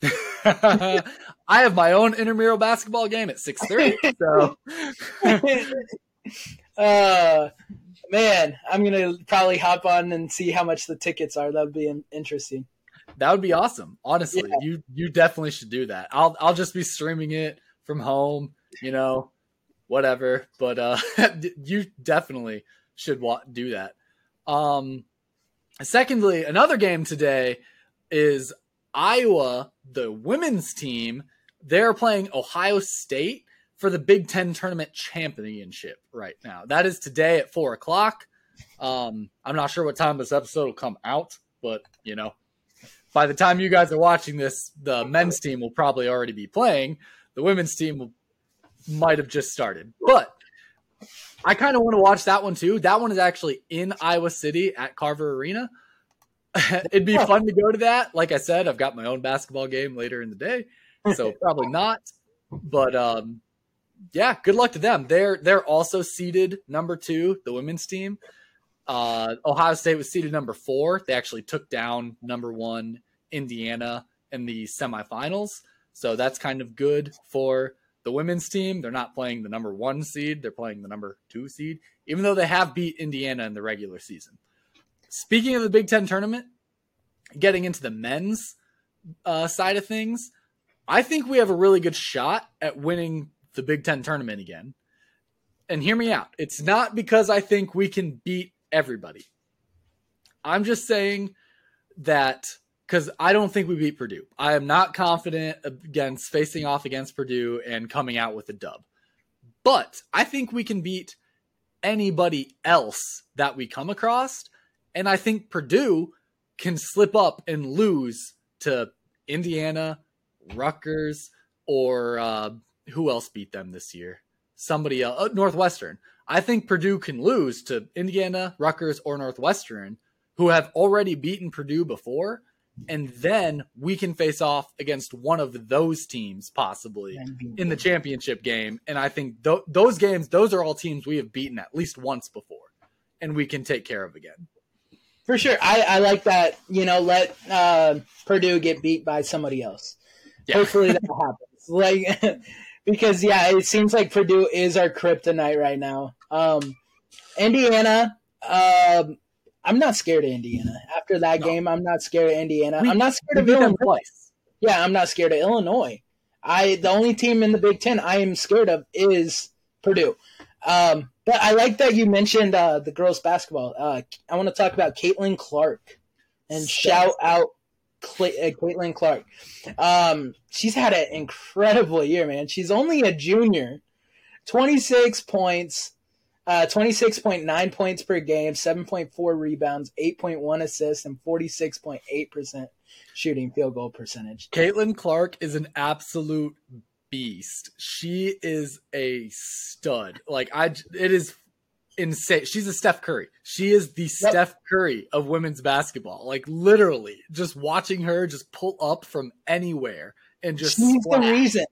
I 0.44 1.02
have 1.48 1.74
my 1.74 1.92
own 1.92 2.14
intramural 2.14 2.56
basketball 2.56 3.08
game 3.08 3.30
at 3.30 3.36
6:30. 3.36 4.14
So 4.18 4.56
uh, 6.82 7.48
man, 8.10 8.56
I'm 8.70 8.84
gonna 8.84 9.14
probably 9.26 9.58
hop 9.58 9.84
on 9.86 10.12
and 10.12 10.30
see 10.30 10.50
how 10.50 10.64
much 10.64 10.86
the 10.86 10.96
tickets 10.96 11.36
are. 11.36 11.52
That'd 11.52 11.72
be 11.72 11.92
interesting. 12.12 12.66
that 13.18 13.30
would 13.30 13.40
be 13.40 13.52
awesome. 13.52 13.98
Honestly, 14.04 14.42
Yeah. 14.48 14.56
you 14.60 14.82
you 14.92 15.08
definitely 15.08 15.50
should 15.52 15.70
do 15.70 15.86
that. 15.86 16.08
I'll 16.12 16.36
I'll 16.40 16.54
just 16.54 16.74
be 16.74 16.82
streaming 16.82 17.30
it 17.32 17.58
from 17.84 18.00
home, 18.00 18.54
you 18.82 18.92
know, 18.92 19.30
whatever. 19.86 20.46
But 20.58 20.78
uh 20.78 20.98
you 21.62 21.86
definitely 22.02 22.64
should 22.96 23.20
wa- 23.20 23.40
do 23.50 23.70
that. 23.70 23.94
Um 24.46 25.04
secondly, 25.82 26.44
another 26.44 26.76
game 26.76 27.04
today 27.04 27.58
is 28.10 28.52
Iowa, 28.94 29.72
the 29.90 30.10
women's 30.12 30.74
team. 30.74 31.22
They're 31.62 31.94
playing 31.94 32.28
Ohio 32.34 32.78
State 32.80 33.44
for 33.76 33.90
the 33.90 33.98
Big 33.98 34.28
Ten 34.28 34.52
tournament 34.54 34.92
championship 34.92 35.98
right 36.12 36.36
now. 36.44 36.64
That 36.66 36.86
is 36.86 36.98
today 36.98 37.38
at 37.38 37.52
four 37.52 37.72
o'clock. 37.72 38.26
Um, 38.80 39.30
I'm 39.44 39.56
not 39.56 39.70
sure 39.70 39.84
what 39.84 39.96
time 39.96 40.18
this 40.18 40.32
episode 40.32 40.64
will 40.66 40.72
come 40.72 40.98
out, 41.04 41.36
but 41.62 41.82
you 42.02 42.16
know, 42.16 42.34
by 43.12 43.26
the 43.26 43.34
time 43.34 43.60
you 43.60 43.68
guys 43.68 43.92
are 43.92 43.98
watching 43.98 44.36
this, 44.36 44.72
the 44.82 45.04
men's 45.04 45.40
team 45.40 45.60
will 45.60 45.70
probably 45.70 46.08
already 46.08 46.32
be 46.32 46.46
playing. 46.46 46.98
The 47.34 47.42
women's 47.42 47.74
team 47.74 47.98
will, 47.98 48.12
might 48.88 49.18
have 49.18 49.28
just 49.28 49.52
started, 49.52 49.92
but 50.00 50.32
I 51.44 51.54
kind 51.54 51.76
of 51.76 51.82
want 51.82 51.94
to 51.94 52.00
watch 52.00 52.24
that 52.24 52.42
one 52.42 52.54
too. 52.54 52.78
That 52.80 53.00
one 53.00 53.12
is 53.12 53.18
actually 53.18 53.62
in 53.68 53.92
Iowa 54.00 54.30
City 54.30 54.74
at 54.74 54.96
Carver 54.96 55.34
Arena. 55.34 55.68
It'd 56.90 57.04
be 57.04 57.18
fun 57.18 57.46
to 57.46 57.52
go 57.52 57.70
to 57.70 57.78
that. 57.78 58.14
Like 58.14 58.32
I 58.32 58.38
said, 58.38 58.66
I've 58.66 58.78
got 58.78 58.96
my 58.96 59.04
own 59.04 59.20
basketball 59.20 59.66
game 59.66 59.96
later 59.96 60.22
in 60.22 60.30
the 60.30 60.36
day, 60.36 60.64
so 61.14 61.32
probably 61.32 61.68
not. 61.68 62.00
But 62.50 62.94
um, 62.94 63.42
yeah, 64.12 64.36
good 64.42 64.54
luck 64.54 64.72
to 64.72 64.78
them. 64.78 65.06
They're 65.06 65.38
they're 65.42 65.64
also 65.64 66.02
seeded 66.02 66.58
number 66.68 66.96
two, 66.96 67.40
the 67.44 67.52
women's 67.52 67.86
team. 67.86 68.18
Uh, 68.86 69.36
Ohio 69.44 69.74
State 69.74 69.96
was 69.96 70.10
seeded 70.10 70.32
number 70.32 70.52
four. 70.52 71.02
They 71.06 71.14
actually 71.14 71.42
took 71.42 71.68
down 71.68 72.16
number 72.22 72.52
one 72.52 73.00
Indiana 73.32 74.06
in 74.30 74.46
the 74.46 74.64
semifinals, 74.64 75.62
so 75.92 76.16
that's 76.16 76.38
kind 76.38 76.60
of 76.60 76.76
good 76.76 77.12
for 77.28 77.74
the 78.04 78.12
women's 78.12 78.48
team. 78.48 78.80
They're 78.80 78.90
not 78.90 79.14
playing 79.14 79.42
the 79.42 79.48
number 79.48 79.74
one 79.74 80.02
seed; 80.02 80.42
they're 80.42 80.50
playing 80.50 80.82
the 80.82 80.88
number 80.88 81.18
two 81.28 81.48
seed, 81.48 81.80
even 82.06 82.22
though 82.22 82.34
they 82.34 82.46
have 82.46 82.74
beat 82.74 82.96
Indiana 82.98 83.44
in 83.44 83.54
the 83.54 83.62
regular 83.62 83.98
season. 83.98 84.38
Speaking 85.08 85.56
of 85.56 85.62
the 85.62 85.70
Big 85.70 85.88
Ten 85.88 86.06
tournament, 86.06 86.46
getting 87.38 87.64
into 87.64 87.82
the 87.82 87.90
men's 87.90 88.54
uh, 89.24 89.48
side 89.48 89.76
of 89.76 89.86
things, 89.86 90.30
I 90.88 91.02
think 91.02 91.26
we 91.26 91.38
have 91.38 91.50
a 91.50 91.56
really 91.56 91.80
good 91.80 91.96
shot 91.96 92.48
at 92.60 92.76
winning 92.76 93.30
the 93.56 93.62
Big 93.62 93.84
Ten 93.84 94.02
tournament 94.02 94.40
again. 94.40 94.74
And 95.68 95.82
hear 95.82 95.96
me 95.96 96.12
out. 96.12 96.28
It's 96.38 96.62
not 96.62 96.94
because 96.94 97.28
I 97.28 97.40
think 97.40 97.74
we 97.74 97.88
can 97.88 98.20
beat 98.24 98.52
everybody. 98.70 99.24
I'm 100.44 100.62
just 100.62 100.86
saying 100.86 101.34
that 101.98 102.46
because 102.86 103.10
I 103.18 103.32
don't 103.32 103.52
think 103.52 103.68
we 103.68 103.74
beat 103.74 103.98
Purdue. 103.98 104.26
I 104.38 104.52
am 104.52 104.66
not 104.66 104.94
confident 104.94 105.58
against 105.64 106.30
facing 106.30 106.64
off 106.64 106.84
against 106.84 107.16
Purdue 107.16 107.60
and 107.66 107.90
coming 107.90 108.16
out 108.16 108.36
with 108.36 108.48
a 108.48 108.52
dub. 108.52 108.84
But 109.64 110.02
I 110.12 110.22
think 110.22 110.52
we 110.52 110.62
can 110.62 110.82
beat 110.82 111.16
anybody 111.82 112.56
else 112.64 113.24
that 113.34 113.56
we 113.56 113.66
come 113.66 113.90
across. 113.90 114.44
And 114.94 115.08
I 115.08 115.16
think 115.16 115.50
Purdue 115.50 116.12
can 116.58 116.76
slip 116.76 117.16
up 117.16 117.42
and 117.48 117.66
lose 117.66 118.34
to 118.60 118.90
Indiana, 119.26 119.98
Rutgers, 120.54 121.30
or 121.66 122.18
uh, 122.18 122.50
who 122.92 123.10
else 123.10 123.28
beat 123.28 123.52
them 123.52 123.72
this 123.72 123.94
year? 123.94 124.22
Somebody 124.54 125.02
else, 125.02 125.20
uh, 125.20 125.28
Northwestern. 125.32 125.98
I 126.28 126.40
think 126.40 126.66
Purdue 126.66 126.98
can 126.98 127.22
lose 127.22 127.62
to 127.64 127.88
Indiana, 127.94 128.56
Rutgers, 128.58 129.00
or 129.04 129.16
Northwestern, 129.16 129.98
who 130.36 130.48
have 130.48 130.70
already 130.74 131.14
beaten 131.14 131.50
Purdue 131.50 131.84
before, 131.84 132.42
and 132.88 133.08
then 133.08 133.64
we 133.78 133.96
can 133.96 134.14
face 134.14 134.40
off 134.40 134.72
against 134.78 135.14
one 135.14 135.40
of 135.40 135.68
those 135.68 136.06
teams 136.06 136.50
possibly 136.50 137.18
in 137.56 137.68
the 137.68 137.76
championship 137.76 138.42
game. 138.42 138.80
And 138.86 138.98
I 138.98 139.08
think 139.08 139.42
th- 139.42 139.60
those 139.66 139.98
games, 139.98 140.28
those 140.28 140.52
are 140.52 140.62
all 140.62 140.74
teams 140.74 141.06
we 141.06 141.16
have 141.16 141.32
beaten 141.32 141.58
at 141.58 141.74
least 141.74 141.96
once 141.96 142.28
before, 142.28 142.58
and 143.20 143.34
we 143.34 143.46
can 143.46 143.64
take 143.64 143.84
care 143.84 144.04
of 144.04 144.14
again. 144.14 144.46
For 145.24 145.38
sure, 145.38 145.56
I, 145.60 145.84
I 145.88 145.98
like 145.98 146.24
that. 146.24 146.58
You 146.68 146.84
know, 146.84 147.00
let 147.00 147.36
uh, 147.50 148.00
Purdue 148.26 148.60
get 148.60 148.82
beat 148.82 149.04
by 149.04 149.22
somebody 149.22 149.62
else. 149.62 149.96
Yeah. 150.46 150.58
Hopefully 150.58 150.92
that 150.92 151.02
happens. 151.20 151.68
Like, 151.68 152.40
because 152.86 153.22
yeah, 153.22 153.50
it 153.50 153.66
seems 153.66 153.92
like 153.92 154.12
Purdue 154.12 154.48
is 154.52 154.76
our 154.76 154.88
kryptonite 154.88 155.58
right 155.60 155.78
now. 155.78 156.14
Um, 156.30 156.76
Indiana, 157.36 158.16
um, 158.48 159.18
I'm 159.64 159.78
not 159.78 159.96
scared 159.96 160.24
of 160.24 160.30
Indiana. 160.30 160.80
After 160.96 161.18
that 161.18 161.40
No. 161.40 161.46
game, 161.46 161.68
I'm 161.68 161.82
not 161.82 162.00
scared 162.00 162.30
of 162.30 162.38
Indiana. 162.38 162.80
We- 162.82 162.88
I'm 162.88 162.98
not 162.98 163.14
scared 163.14 163.38
of 163.42 163.48
Illinois. 163.48 163.98
Yeah, 164.60 164.82
I'm 164.82 164.92
not 164.92 165.08
scared 165.08 165.32
of 165.32 165.38
Illinois. 165.38 166.00
I 166.42 166.76
the 166.76 166.88
only 166.90 167.14
team 167.14 167.42
in 167.42 167.52
the 167.52 167.58
Big 167.58 167.80
Ten 167.80 167.98
I 168.00 168.18
am 168.18 168.36
scared 168.36 168.68
of 168.68 168.84
is 168.94 169.50
Purdue. 169.82 170.16
Um, 170.64 171.10
but 171.24 171.36
I 171.42 171.52
like 171.52 171.78
that 171.78 171.94
you 171.94 172.06
mentioned 172.06 172.54
uh, 172.54 172.78
the 172.78 172.92
girls 172.92 173.20
basketball. 173.20 173.74
Uh, 173.76 174.02
I 174.28 174.36
want 174.36 174.48
to 174.48 174.54
talk 174.54 174.72
about 174.72 174.96
Caitlin 174.96 175.36
Clark 175.36 175.98
and 176.48 176.68
shout 176.68 177.14
out 177.20 177.48
Cla- 178.06 178.28
uh, 178.28 178.50
Caitlin 178.50 178.94
Clark. 178.94 179.24
Um, 179.78 180.34
she's 180.50 180.74
had 180.74 180.92
an 180.92 181.06
incredible 181.12 182.04
year, 182.04 182.26
man. 182.26 182.48
She's 182.48 182.70
only 182.70 183.00
a 183.00 183.12
junior. 183.12 183.82
26 184.46 185.22
points, 185.22 185.92
uh, 186.46 186.66
26.9 186.70 187.72
points 187.72 188.02
per 188.02 188.20
game, 188.20 188.52
7.4 188.52 189.38
rebounds, 189.38 189.92
8.1 190.00 190.62
assists, 190.62 191.04
and 191.04 191.18
46.8% 191.26 192.68
shooting 193.12 193.50
field 193.50 193.74
goal 193.74 193.90
percentage. 193.90 194.48
Caitlin 194.50 194.96
Clark 194.96 195.36
is 195.40 195.56
an 195.56 195.68
absolute 195.74 196.54
beast. 197.10 197.70
She 197.76 198.36
is 198.40 198.80
a 198.92 199.28
stud. 199.30 200.20
Like 200.28 200.48
I, 200.54 200.66
it 200.66 201.12
is 201.12 201.34
insane. 201.98 202.44
She's 202.44 202.66
a 202.66 202.72
Steph 202.72 203.02
Curry. 203.02 203.28
She 203.42 203.70
is 203.72 203.94
the 203.94 204.02
Yep. 204.02 204.10
Steph 204.10 204.54
Curry 204.68 205.08
of 205.12 205.26
women's 205.26 205.60
basketball. 205.60 206.26
Like 206.26 206.44
literally, 206.46 207.18
just 207.30 207.56
watching 207.56 208.02
her 208.02 208.26
just 208.26 208.50
pull 208.52 208.76
up 208.80 209.04
from 209.04 209.32
anywhere 209.46 210.14
and 210.42 210.58
just 210.58 210.76
she's 210.76 211.02
the 211.04 211.18
reason. 211.20 211.64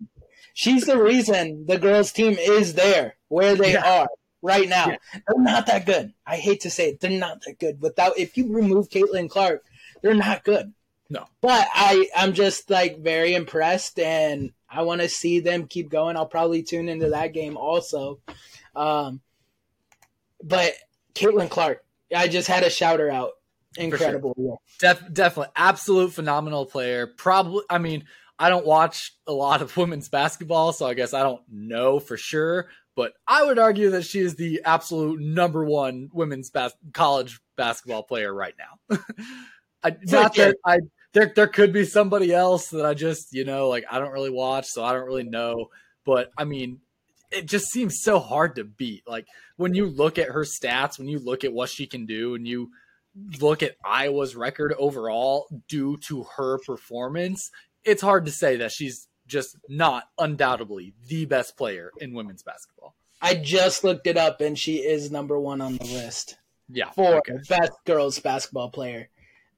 She's 0.55 0.87
the 0.87 1.01
reason 1.03 1.67
the 1.67 1.79
girls' 1.79 2.13
team 2.13 2.37
is 2.39 2.75
there 2.75 3.17
where 3.29 3.57
they 3.57 3.73
Yeah. 3.73 4.03
are 4.03 4.09
right 4.41 4.69
now. 4.69 4.89
Yeah. 4.89 4.97
They're 5.27 5.43
not 5.43 5.67
that 5.67 5.85
good. 5.87 6.13
I 6.27 6.37
hate 6.37 6.61
to 6.63 6.71
say 6.71 6.91
it, 6.91 7.01
they're 7.01 7.11
not 7.11 7.43
that 7.47 7.59
good. 7.59 7.81
Without 7.81 8.19
if 8.19 8.37
you 8.37 8.53
remove 8.53 8.89
Caitlin 8.89 9.29
Clark, 9.29 9.65
they're 10.03 10.15
not 10.15 10.45
good. 10.45 10.73
No. 11.11 11.27
But 11.41 11.69
I 11.75 12.09
I'm 12.17 12.33
just 12.33 12.71
like 12.71 12.99
very 13.01 13.35
impressed 13.35 13.99
and 13.99 14.53
I 14.71 14.83
want 14.83 15.01
to 15.03 15.09
see 15.09 15.41
them 15.41 15.67
keep 15.67 15.89
going. 15.91 16.17
I'll 16.17 16.27
probably 16.27 16.63
tune 16.63 16.89
into 16.89 17.11
that 17.11 17.33
game 17.33 17.57
also. 17.57 18.21
Um, 18.75 19.21
but 20.43 20.73
Caitlin 21.15 21.51
Clark, 21.51 21.85
I 22.15 22.29
just 22.29 22.49
had 22.49 22.63
a 22.63 22.71
shouter 22.71 23.11
out. 23.11 23.33
Incredible. 23.77 24.35
year. 24.39 24.55
Def- 24.79 25.13
definitely 25.13 25.53
absolute 25.57 26.13
phenomenal 26.13 26.65
player. 26.65 27.09
Probably, 27.09 27.65
I 27.69 27.79
mean, 27.79 28.05
I 28.39 28.49
don't 28.49 28.67
watch 28.67 29.13
a 29.27 29.33
lot 29.33 29.63
of 29.63 29.77
women's 29.77 30.09
basketball, 30.09 30.73
so 30.73 30.87
I 30.87 30.95
guess 30.95 31.15
I 31.15 31.23
don't 31.23 31.43
know 31.51 31.99
for 31.99 32.17
sure. 32.17 32.69
But 32.97 33.15
I 33.27 33.45
would 33.45 33.59
argue 33.59 33.91
that 33.91 34.05
she 34.05 34.21
is 34.21 34.37
the 34.37 34.63
absolute 34.65 35.21
number 35.21 35.65
one 35.65 36.11
women's 36.13 36.51
bas- 36.51 36.77
college 36.93 37.41
basketball 37.57 38.05
player 38.05 38.33
right 38.33 38.55
now. 38.57 38.99
I, 39.83 39.97
not 40.05 40.35
that 40.37 40.57
I 40.65 40.79
there 41.13 41.33
there 41.35 41.49
could 41.49 41.73
be 41.73 41.85
somebody 41.85 42.33
else 42.33 42.71
that 42.71 42.87
I 42.87 42.95
just 42.95 43.33
you 43.33 43.45
know 43.45 43.69
like 43.69 43.85
I 43.91 43.99
don't 43.99 44.13
really 44.13 44.31
watch, 44.31 44.67
so 44.67 44.85
I 44.85 44.93
don't 44.93 45.07
really 45.07 45.25
know. 45.25 45.71
But 46.05 46.31
I 46.39 46.45
mean, 46.45 46.81
it 47.35 47.47
just 47.47 47.67
seems 47.67 48.01
so 48.03 48.19
hard 48.19 48.57
to 48.57 48.65
beat. 48.65 49.03
Like 49.07 49.27
when 49.57 49.75
you 49.75 49.87
look 49.87 50.19
at 50.19 50.29
her 50.29 50.45
stats, 50.45 50.99
when 50.99 51.09
you 51.09 51.19
look 51.19 51.45
at 51.45 51.53
what 51.53 51.69
she 51.69 51.87
can 51.87 52.07
do, 52.07 52.35
and 52.35 52.47
you 52.47 52.71
look 53.41 53.63
at 53.63 53.77
Iowa's 53.85 54.35
record 54.35 54.75
overall 54.79 55.47
due 55.69 55.97
to 56.09 56.25
her 56.37 56.59
performance, 56.67 57.51
it's 57.85 58.03
hard 58.03 58.27
to 58.27 58.33
say 58.33 58.57
that 58.57 58.73
she's 58.73 59.09
just 59.27 59.57
not 59.69 60.05
undoubtedly 60.19 60.95
the 61.09 61.25
best 61.25 61.57
player 61.57 61.91
in 61.99 62.15
women's 62.15 62.43
basketball. 62.43 62.95
I 63.23 63.37
just 63.37 63.85
looked 63.85 64.07
it 64.07 64.17
up 64.17 64.41
and 64.41 64.59
she 64.59 64.77
is 64.77 65.11
number 65.11 65.39
one 65.39 65.61
on 65.61 65.77
the 65.77 65.85
list. 65.85 66.37
Yeah. 66.69 66.91
for 66.93 67.17
okay. 67.17 67.35
best 67.49 67.73
girls 67.85 68.19
basketball 68.19 68.71
player 68.71 69.09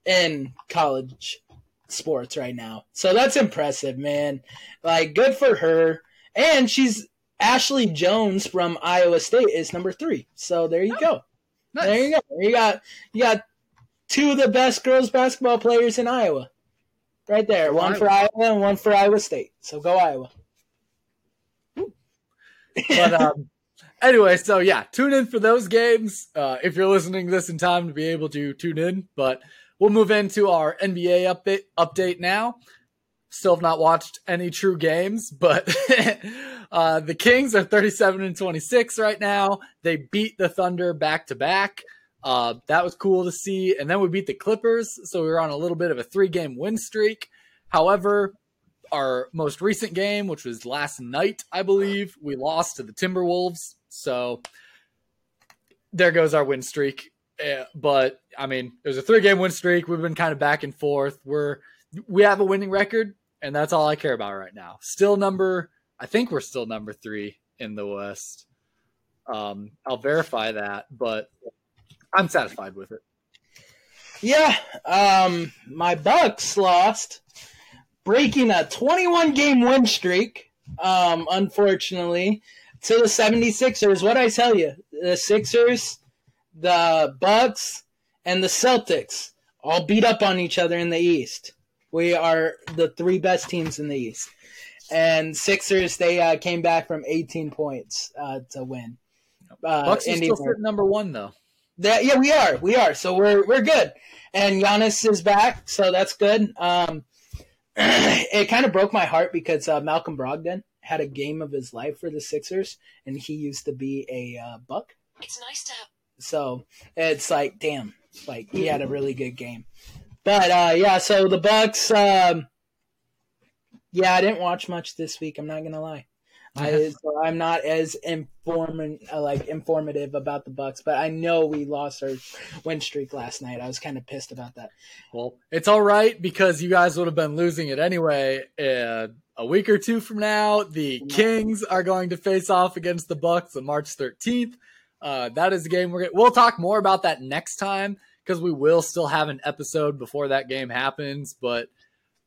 in 0.05 0.53
college 0.69 1.39
sports 1.89 2.37
right 2.37 2.55
now. 2.55 2.85
So 2.93 3.15
that's 3.15 3.37
impressive, 3.37 3.97
man. 3.97 4.41
Like 4.83 5.15
good 5.15 5.37
for 5.37 5.55
her. 5.55 6.03
And 6.35 6.71
she's 6.71 7.07
Ashley 7.39 7.87
Joens 7.87 8.47
from 8.47 8.79
Iowa 8.83 9.21
State 9.21 9.49
is 9.53 9.73
number 9.73 9.93
three. 9.93 10.27
So 10.35 10.69
there 10.69 10.85
you 10.85 10.97
go. 10.99 11.23
Nice. 11.75 11.85
There 11.85 12.05
you 12.05 12.11
go. 12.13 12.21
You 12.39 12.51
got 12.53 12.83
you 13.13 13.23
got 13.23 13.43
two 14.09 14.31
of 14.33 14.39
the 14.39 14.49
best 14.49 14.83
girls 14.85 15.11
basketball 15.11 15.59
players 15.59 15.99
in 15.99 16.09
Iowa. 16.09 16.51
Right 17.29 17.47
there. 17.47 17.73
One 17.73 17.97
for 17.97 18.09
Iowa 18.09 18.29
and 18.37 18.61
one 18.61 18.77
for 18.77 18.95
Iowa 18.95 19.19
State. 19.19 19.53
So 19.61 19.81
go 19.81 19.97
Iowa. 19.99 20.31
But 22.89 23.15
um, 23.21 23.51
anyway, 24.01 24.37
so 24.37 24.59
yeah, 24.59 24.85
tune 24.93 25.13
in 25.13 25.27
for 25.27 25.39
those 25.39 25.69
games 25.69 26.29
uh, 26.35 26.59
if 26.63 26.77
you're 26.77 26.89
listening 26.89 27.27
this 27.27 27.49
in 27.49 27.59
time 27.59 27.89
to 27.89 27.95
be 27.95 28.07
able 28.07 28.29
to 28.31 28.53
tune 28.55 28.79
in. 28.79 29.09
But 29.17 29.43
we'll 29.79 29.91
move 29.91 30.11
into 30.11 30.49
our 30.49 30.77
NBA 30.83 31.35
update 31.35 31.63
update 31.79 32.21
now. 32.21 32.57
Still 33.29 33.57
have 33.57 33.63
not 33.63 33.79
watched 33.79 34.21
any 34.27 34.51
true 34.51 34.79
games, 34.79 35.31
but 35.31 35.69
uh, 36.71 37.01
the 37.01 37.15
Kings 37.15 37.55
are 37.55 37.65
37 37.65 38.23
and 38.23 38.37
26 38.37 38.99
right 38.99 39.21
now. 39.21 39.61
They 39.83 39.97
beat 39.97 40.39
the 40.39 40.49
Thunder 40.49 40.93
back 40.93 41.29
to 41.29 41.35
back. 41.35 41.83
Uh, 42.23 42.55
that 42.67 42.85
was 42.85 42.95
cool 42.95 43.25
to 43.25 43.33
see. 43.33 43.77
And 43.79 43.89
then 43.89 44.01
we 44.01 44.09
beat 44.09 44.27
the 44.27 44.35
Clippers, 44.35 44.99
so 45.05 45.23
we 45.23 45.29
were 45.29 45.41
on 45.41 45.51
a 45.51 45.57
little 45.57 45.77
bit 45.77 45.91
of 45.91 45.99
a 45.99 46.03
three 46.03 46.29
game 46.29 46.57
win 46.57 46.77
streak. 46.77 47.29
However, 47.69 48.35
our 48.93 49.29
most 49.33 49.61
recent 49.61 49.95
game, 49.95 50.27
which 50.27 50.45
was 50.45 50.67
last 50.67 51.01
night, 51.01 51.45
I 51.53 51.63
believe, 51.63 52.17
we 52.21 52.37
lost 52.37 52.77
to 52.77 52.83
the 52.83 52.93
Timberwolves. 52.93 53.75
So 53.89 54.43
there 55.93 56.13
goes 56.13 56.35
our 56.35 56.45
win 56.45 56.63
streak. 56.63 57.11
Uh, 57.45 57.65
but 57.75 58.21
I 58.37 58.47
mean, 58.47 58.73
it 58.85 58.89
was 58.89 58.99
a 58.99 59.03
three 59.03 59.21
game 59.21 59.39
win 59.39 59.51
streak. 59.51 59.89
We've 59.89 60.01
been 60.01 60.15
kind 60.15 60.33
of 60.33 60.39
back 60.39 60.63
and 60.63 60.75
forth. 60.75 61.19
We're 61.25 61.59
we 62.09 62.23
have 62.23 62.41
a 62.41 62.45
winning 62.45 62.71
record, 62.71 63.15
and 63.43 63.55
that's 63.55 63.73
all 63.73 63.87
I 63.87 63.97
care 63.97 64.15
about 64.15 64.35
right 64.35 64.55
now. 64.55 64.79
Still 64.81 65.17
number, 65.17 65.71
I 65.99 66.07
think 66.07 66.31
we're 66.31 66.41
still 66.41 66.67
number 66.67 66.93
three 66.93 67.39
in 67.59 67.75
the 67.75 67.87
West. 67.87 68.47
Um, 69.33 69.73
I'll 69.87 69.97
verify 69.97 70.53
that, 70.53 70.87
but 70.91 71.29
I'm 72.15 72.29
satisfied 72.29 72.77
with 72.77 72.93
it. 72.93 73.01
Yeah. 74.23 74.57
Um 74.85 75.53
my 75.69 75.95
Bucks 75.95 76.57
lost, 76.57 77.21
breaking 78.05 78.51
a 78.51 78.65
21 78.65 79.35
game 79.35 79.61
win 79.61 79.87
streak. 79.87 80.53
Um, 80.79 81.29
unfortunately, 81.31 82.43
to 82.83 82.99
the 82.99 83.05
76ers. 83.05 84.03
What 84.03 84.17
I 84.17 84.29
tell 84.29 84.57
you, 84.57 84.73
the 84.91 85.17
Sixers, 85.17 85.99
the 86.55 87.15
Bucks, 87.21 87.85
and 88.25 88.43
the 88.43 88.49
Celtics 88.49 89.33
all 89.63 89.85
beat 89.85 90.05
up 90.05 90.23
on 90.23 90.39
each 90.39 90.59
other 90.59 90.77
in 90.77 90.91
the 90.91 90.99
East. 90.99 91.53
We 91.93 92.15
are 92.15 92.55
the 92.75 92.89
three 92.89 93.19
best 93.19 93.49
teams 93.49 93.79
in 93.79 93.89
the 93.89 93.97
East. 93.97 94.29
And 94.91 95.37
Sixers, 95.37 95.97
they 95.97 96.21
uh, 96.21 96.37
came 96.39 96.63
back 96.63 96.87
from 96.87 97.05
18 97.07 97.51
points 97.51 98.13
uh, 98.19 98.41
to 98.51 98.65
win. 98.65 98.99
Uh, 99.65 99.85
Bucks 99.85 100.07
are 100.07 100.11
Indy- 100.11 100.27
still 100.27 100.37
sitting 100.37 100.63
number 100.63 100.85
one 100.85 101.13
though. 101.13 101.33
that, 101.79 102.05
yeah, 102.05 102.19
we 102.19 102.33
are. 102.33 102.57
We 102.57 102.77
are. 102.77 102.95
So 102.95 103.15
we're 103.15 103.47
we're 103.47 103.63
good. 103.63 103.93
And 104.35 104.63
Giannis 104.63 105.09
is 105.09 105.23
back, 105.23 105.69
so 105.69 105.91
that's 105.91 106.15
good. 106.15 106.53
Um, 106.59 107.05
it 107.77 108.49
kind 108.49 108.65
of 108.67 108.73
broke 108.73 108.93
my 108.93 109.05
heart 109.05 109.33
because 109.33 109.69
uh, 109.69 109.81
Malcolm 109.81 110.17
Brogdon 110.17 110.63
had 110.81 111.01
a 111.01 111.07
game 111.07 111.43
of 111.43 111.53
his 111.53 111.73
life 111.73 111.99
for 111.99 112.11
the 112.11 112.21
Sixers, 112.21 112.79
and 113.07 113.17
he 113.19 113.35
used 113.35 113.65
to 113.65 113.73
be 113.73 114.07
a 114.11 114.41
uh, 114.41 114.59
Buck. 114.67 114.95
It's 115.21 115.41
nice 115.41 115.65
to 115.65 115.73
have. 115.73 115.89
So 116.19 116.65
it's 116.97 117.31
like, 117.31 117.59
damn, 117.59 117.95
like 118.27 118.51
he 118.51 118.67
had 118.67 118.83
a 118.83 118.87
really 118.87 119.15
good 119.15 119.37
game. 119.37 119.65
But 120.25 120.51
uh, 120.51 120.75
yeah, 120.77 120.99
so 120.99 121.29
the 121.29 121.39
Bucks. 121.39 121.91
Um, 121.91 122.49
yeah, 123.97 124.15
I 124.15 124.21
didn't 124.21 124.41
watch 124.41 124.69
much 124.69 124.97
this 124.97 125.21
week. 125.21 125.39
I'm 125.39 125.47
not 125.47 125.63
gonna 125.63 125.81
lie. 125.81 126.07
I, 126.59 126.91
so 126.91 127.23
I'm 127.23 127.37
not 127.37 127.65
as 127.65 127.97
inform 127.97 128.99
uh, 129.13 129.21
like 129.21 129.47
informative 129.47 130.15
about 130.15 130.45
the 130.45 130.51
Bucks, 130.51 130.81
but 130.83 130.97
I 130.97 131.09
know 131.09 131.45
we 131.45 131.65
lost 131.67 132.03
our 132.03 132.13
win 132.65 132.81
streak 132.81 133.13
last 133.13 133.43
night. 133.43 133.61
I 133.61 133.67
was 133.67 133.79
kind 133.79 133.99
of 133.99 134.07
pissed 134.07 134.33
about 134.33 134.55
that. 134.55 134.71
Well, 135.13 135.37
it's 135.51 135.69
all 135.69 135.83
right 135.83 136.21
because 136.21 136.63
you 136.63 136.71
guys 136.71 136.97
would 136.97 137.09
have 137.09 137.15
been 137.15 137.37
losing 137.37 137.69
it 137.69 137.79
anyway. 137.79 138.45
Uh, 138.59 139.09
a 139.37 139.45
week 139.45 139.69
or 139.69 139.77
two 139.77 140.01
from 140.01 140.19
now, 140.19 140.63
the 140.63 141.01
Kings 141.11 141.63
are 141.63 141.83
going 141.83 142.11
to 142.11 142.17
face 142.17 142.49
off 142.49 142.79
against 142.79 143.09
the 143.09 143.17
Bucks 143.17 143.55
on 143.55 143.65
March 143.65 143.95
13th. 143.95 144.55
Uh, 145.03 145.29
that 145.31 145.53
is 145.53 145.65
the 145.65 145.69
game 145.69 145.91
we're. 145.91 146.05
Gonna, 146.05 146.13
we'll 146.15 146.31
talk 146.31 146.59
more 146.59 146.79
about 146.79 147.03
that 147.03 147.21
next 147.21 147.57
time 147.57 147.99
because 148.25 148.41
we 148.41 148.51
will 148.51 148.81
still 148.81 149.09
have 149.09 149.29
an 149.29 149.41
episode 149.45 149.99
before 149.99 150.29
that 150.29 150.49
game 150.49 150.71
happens. 150.71 151.35
But 151.39 151.69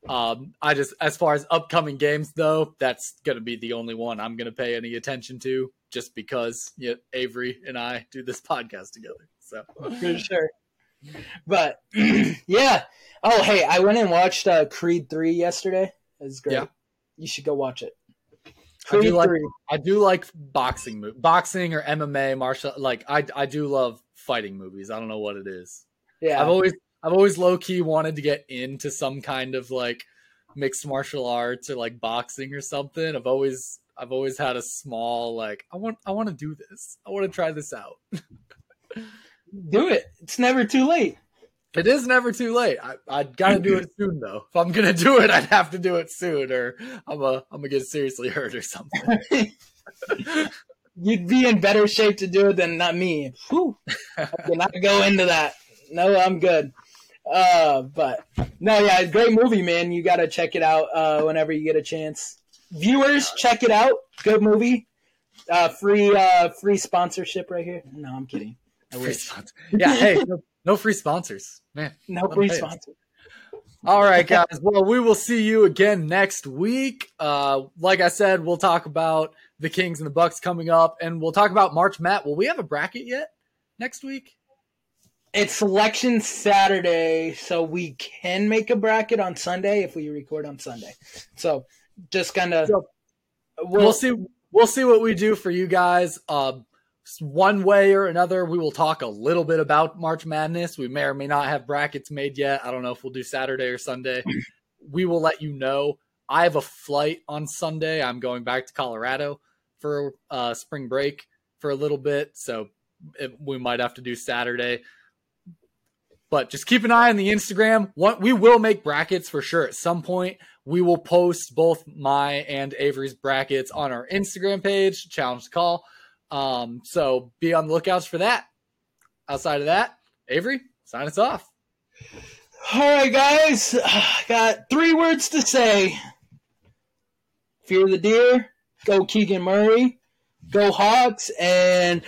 um, 0.08 0.54
I 0.62 0.74
just, 0.74 0.94
as 1.02 1.18
far 1.18 1.34
as 1.34 1.46
upcoming 1.52 1.98
games 1.98 2.32
though, 2.34 2.76
that's 2.80 3.16
going 3.26 3.38
to 3.38 3.44
be 3.44 3.58
the 3.58 3.74
only 3.74 3.96
one 3.96 4.20
I'm 4.20 4.38
going 4.38 4.46
to 4.46 4.52
pay 4.52 4.76
any 4.76 4.96
attention 4.96 5.40
to, 5.40 5.72
just 5.92 6.16
because 6.16 6.72
you 6.78 6.92
know, 6.92 6.96
Avery 7.14 7.60
and 7.68 7.78
I 7.78 8.08
do 8.12 8.24
this 8.24 8.42
podcast 8.50 8.92
together. 8.92 9.28
So 9.40 9.64
for 9.76 10.18
sure. 10.18 10.50
But 11.48 11.82
yeah. 12.48 12.84
Oh, 13.24 13.44
hey, 13.44 13.64
I 13.64 13.80
went 13.80 13.98
and 13.98 14.10
watched 14.10 14.48
uh, 14.48 14.66
Creed 14.66 15.10
three 15.10 15.32
yesterday. 15.32 15.92
It 16.20 16.24
was 16.24 16.40
great. 16.40 16.54
Yeah. 16.54 16.66
You 17.18 17.28
should 17.28 17.46
go 17.46 17.54
watch 17.54 17.82
it. 17.82 17.94
I 18.46 18.52
Creed 18.86 19.04
do 19.04 19.16
like 19.16 19.30
three. 19.30 19.48
I 19.70 19.78
do 19.78 20.00
like 20.00 20.26
boxing 20.34 21.12
boxing 21.18 21.74
or 21.74 21.82
MMA 21.82 22.38
martial 22.38 22.74
like 22.78 23.04
I 23.08 23.26
I 23.36 23.46
do 23.46 23.68
love 23.68 24.02
fighting 24.16 24.58
movies. 24.58 24.90
I 24.90 25.00
don't 25.00 25.10
know 25.10 25.20
what 25.20 25.36
it 25.36 25.48
is. 25.48 25.86
Yeah. 26.22 26.42
I've 26.42 26.48
always 26.48 26.74
I've 27.04 27.14
always 27.14 27.38
low 27.38 27.58
key 27.58 27.82
wanted 27.82 28.16
to 28.18 28.22
get 28.22 28.46
into 28.50 28.92
some 28.92 29.22
kind 29.22 29.56
of 29.56 29.72
like 29.72 30.06
mixed 30.56 30.86
martial 30.86 31.28
arts 31.28 31.70
or 31.70 31.76
like 31.76 32.00
boxing 32.00 32.54
or 32.54 32.62
something. 32.62 33.16
I've 33.16 33.28
always 33.28 33.80
I've 33.98 34.12
always 34.12 34.38
had 34.38 34.56
a 34.56 34.62
small 34.62 35.36
like 35.36 35.66
I 35.72 35.78
want 35.78 35.98
I 36.06 36.12
want 36.12 36.30
to 36.30 36.36
do 36.36 36.56
this. 36.56 36.98
I 37.06 37.12
want 37.12 37.26
to 37.26 37.32
try 37.32 37.52
this 37.52 37.74
out. 37.74 37.98
Do 39.70 39.88
it. 39.90 40.06
It's 40.22 40.38
never 40.38 40.64
too 40.64 40.88
late. 40.88 41.18
It 41.76 41.88
is 41.88 42.06
never 42.06 42.32
too 42.32 42.56
late. 42.56 42.78
I 42.82 42.96
I 43.08 43.24
got 43.24 43.50
to 43.50 43.60
do 43.60 43.78
it 43.78 43.90
soon 43.98 44.20
though. 44.20 44.44
If 44.50 44.56
I'm 44.56 44.72
gonna 44.72 44.94
do 44.94 45.22
it, 45.22 45.30
I'd 45.30 45.46
have 45.46 45.72
to 45.72 45.80
do 45.80 45.96
it 45.96 46.12
soon, 46.12 46.52
or 46.52 46.76
I'm 47.08 47.22
a 47.22 47.44
I'm 47.52 47.62
gonna 47.62 47.70
get 47.70 47.86
seriously 47.86 48.30
hurt 48.30 48.56
or 48.56 48.62
something. 48.62 49.20
You'd 51.02 51.28
be 51.28 51.48
in 51.48 51.62
better 51.62 51.88
shape 51.88 52.18
to 52.18 52.28
do 52.28 52.50
it 52.50 52.58
than 52.58 52.78
not 52.78 52.96
me. 52.96 53.34
Whew. 53.50 53.78
I 54.18 54.26
cannot 54.26 54.74
go 54.82 55.04
into 55.04 55.26
that. 55.26 55.54
No, 55.92 56.20
I'm 56.20 56.40
good. 56.40 56.74
Uh, 57.32 57.84
but 57.84 58.26
no, 58.60 58.80
yeah, 58.80 59.04
great 59.06 59.34
movie, 59.34 59.62
man. 59.62 59.92
You 59.92 60.04
got 60.04 60.18
to 60.18 60.28
check 60.28 60.56
it 60.56 60.64
out 60.64 60.88
uh, 60.94 61.22
whenever 61.24 61.52
you 61.52 61.64
get 61.64 61.76
a 61.76 61.82
chance. 61.82 62.38
Viewers, 62.72 63.32
check 63.38 63.64
it 63.64 63.72
out. 63.72 63.94
Good 64.24 64.42
movie. 64.42 64.88
Uh, 65.50 65.70
free, 65.70 66.16
uh, 66.16 66.50
free 66.50 66.78
sponsorship 66.78 67.50
right 67.50 67.66
here. 67.66 67.84
No, 67.94 68.14
I'm 68.14 68.26
kidding. 68.26 68.58
I 68.94 68.98
wish. 68.98 69.32
Yeah, 69.72 69.94
hey, 69.94 70.24
no, 70.28 70.44
no 70.66 70.78
free 70.78 70.94
sponsors, 70.94 71.62
man. 71.74 71.94
No 72.08 72.28
free 72.28 72.46
me 72.46 72.50
pay 72.50 72.56
us. 72.56 72.60
sponsor. 72.60 72.92
All 73.86 74.02
right, 74.02 74.28
guys. 74.28 74.60
Well, 74.62 74.84
we 74.84 75.00
will 75.00 75.16
see 75.16 75.42
you 75.44 75.64
again 75.64 76.08
next 76.08 76.46
week. 76.46 77.12
Uh, 77.18 77.64
like 77.80 78.02
I 78.02 78.10
said, 78.10 78.44
we'll 78.44 78.58
talk 78.58 78.86
about 78.86 79.34
the 79.60 79.70
Kings 79.70 80.00
and 80.00 80.08
the 80.08 80.12
Bucks 80.12 80.40
coming 80.40 80.70
up, 80.70 80.98
and 81.02 81.22
we'll 81.22 81.32
talk 81.32 81.52
about 81.52 81.74
March 81.74 82.00
Matt. 82.00 82.26
Will 82.26 82.36
we 82.36 82.48
have 82.48 82.60
a 82.60 82.64
bracket 82.64 83.08
yet 83.08 83.30
next 83.78 84.04
week? 84.04 84.36
It's 85.32 85.54
selection 85.54 86.22
Saturday, 86.22 87.34
so 87.34 87.62
we 87.62 87.92
can 87.94 88.50
make 88.50 88.72
a 88.72 88.76
bracket 88.76 89.20
on 89.20 89.36
Sunday 89.36 89.84
if 89.84 89.96
we 89.96 90.10
record 90.10 90.46
on 90.46 90.58
Sunday. 90.58 90.94
So 91.36 91.66
just 92.10 92.34
kind 92.34 92.54
of 92.54 92.68
So, 92.68 92.88
We'll, 93.62 93.94
see. 93.94 94.14
We'll 94.52 94.68
see 94.68 94.86
what 94.86 95.02
we 95.02 95.14
do 95.14 95.36
for 95.36 95.52
you 95.52 95.68
guys. 95.68 96.18
Um, 96.30 96.66
one 97.20 97.64
way 97.64 97.94
or 97.94 98.08
another, 98.08 98.46
we 98.46 98.58
will 98.58 98.72
talk 98.72 99.02
a 99.02 99.08
little 99.08 99.44
bit 99.44 99.60
about 99.60 100.00
March 100.00 100.26
Madness. 100.26 100.78
We 100.78 100.88
may 100.88 101.04
or 101.04 101.14
may 101.14 101.28
not 101.28 101.46
have 101.46 101.68
brackets 101.68 102.10
made 102.10 102.38
yet. 102.38 102.66
I 102.66 102.72
don't 102.72 102.82
know 102.82 102.92
if 102.92 103.04
we'll 103.04 103.14
do 103.14 103.24
Saturday 103.24 103.66
or 103.66 103.78
Sunday. 103.78 104.24
we 104.92 105.06
will 105.06 105.22
let 105.22 105.42
you 105.42 105.54
know. 105.54 106.00
I 106.28 106.44
have 106.44 106.56
a 106.56 106.62
flight 106.62 107.20
on 107.28 107.48
Sunday. 107.48 108.02
I'm 108.02 108.20
going 108.20 108.44
back 108.44 108.68
to 108.68 108.74
Colorado 108.74 109.42
for 109.80 110.14
uh, 110.30 110.54
spring 110.54 110.88
break 110.88 111.26
for 111.60 111.72
a 111.72 111.76
little 111.76 111.98
bit, 111.98 112.32
so 112.34 112.70
it, 113.20 113.36
we 113.40 113.58
might 113.58 113.80
have 113.80 113.96
to 113.96 114.02
do 114.02 114.16
Saturday. 114.16 114.82
But 116.30 116.50
just 116.50 116.68
keep 116.68 116.84
an 116.84 116.92
eye 116.92 117.10
on 117.10 117.16
the 117.16 117.30
Instagram. 117.30 117.92
What 117.96 118.22
we 118.22 118.34
will 118.34 118.60
make 118.60 118.84
brackets 118.84 119.30
for 119.30 119.42
sure 119.42 119.66
at 119.66 119.74
some 119.74 120.04
point. 120.04 120.38
We 120.66 120.82
will 120.82 120.98
post 120.98 121.56
both 121.56 121.84
my 121.88 122.34
and 122.34 122.76
Avery's 122.78 123.16
brackets 123.16 123.72
on 123.72 123.92
our 123.92 124.08
Instagram 124.12 124.64
page, 124.64 125.10
Challenge 125.10 125.44
to 125.46 125.50
Call. 125.50 125.84
Um, 126.30 126.82
so 126.84 127.32
be 127.40 127.54
on 127.54 127.68
the 127.68 127.74
lookouts 127.74 128.06
for 128.06 128.20
that. 128.20 128.46
Outside 129.28 129.62
of 129.62 129.66
that, 129.66 129.98
Avery, 130.28 130.62
sign 130.86 131.08
us 131.08 131.18
off. 131.18 131.48
All 132.74 132.80
right, 132.80 133.12
guys. 133.12 133.76
I 133.84 134.24
got 134.28 134.70
three 134.70 134.94
words 134.94 135.30
to 135.30 135.42
say. 135.42 135.98
Fear 137.66 137.88
the 137.88 137.98
deer. 137.98 138.50
Go 138.86 139.06
Keegan 139.06 139.42
Murray. 139.42 140.00
Go 140.52 140.72
Hawks. 140.72 141.32
And. 141.40 142.04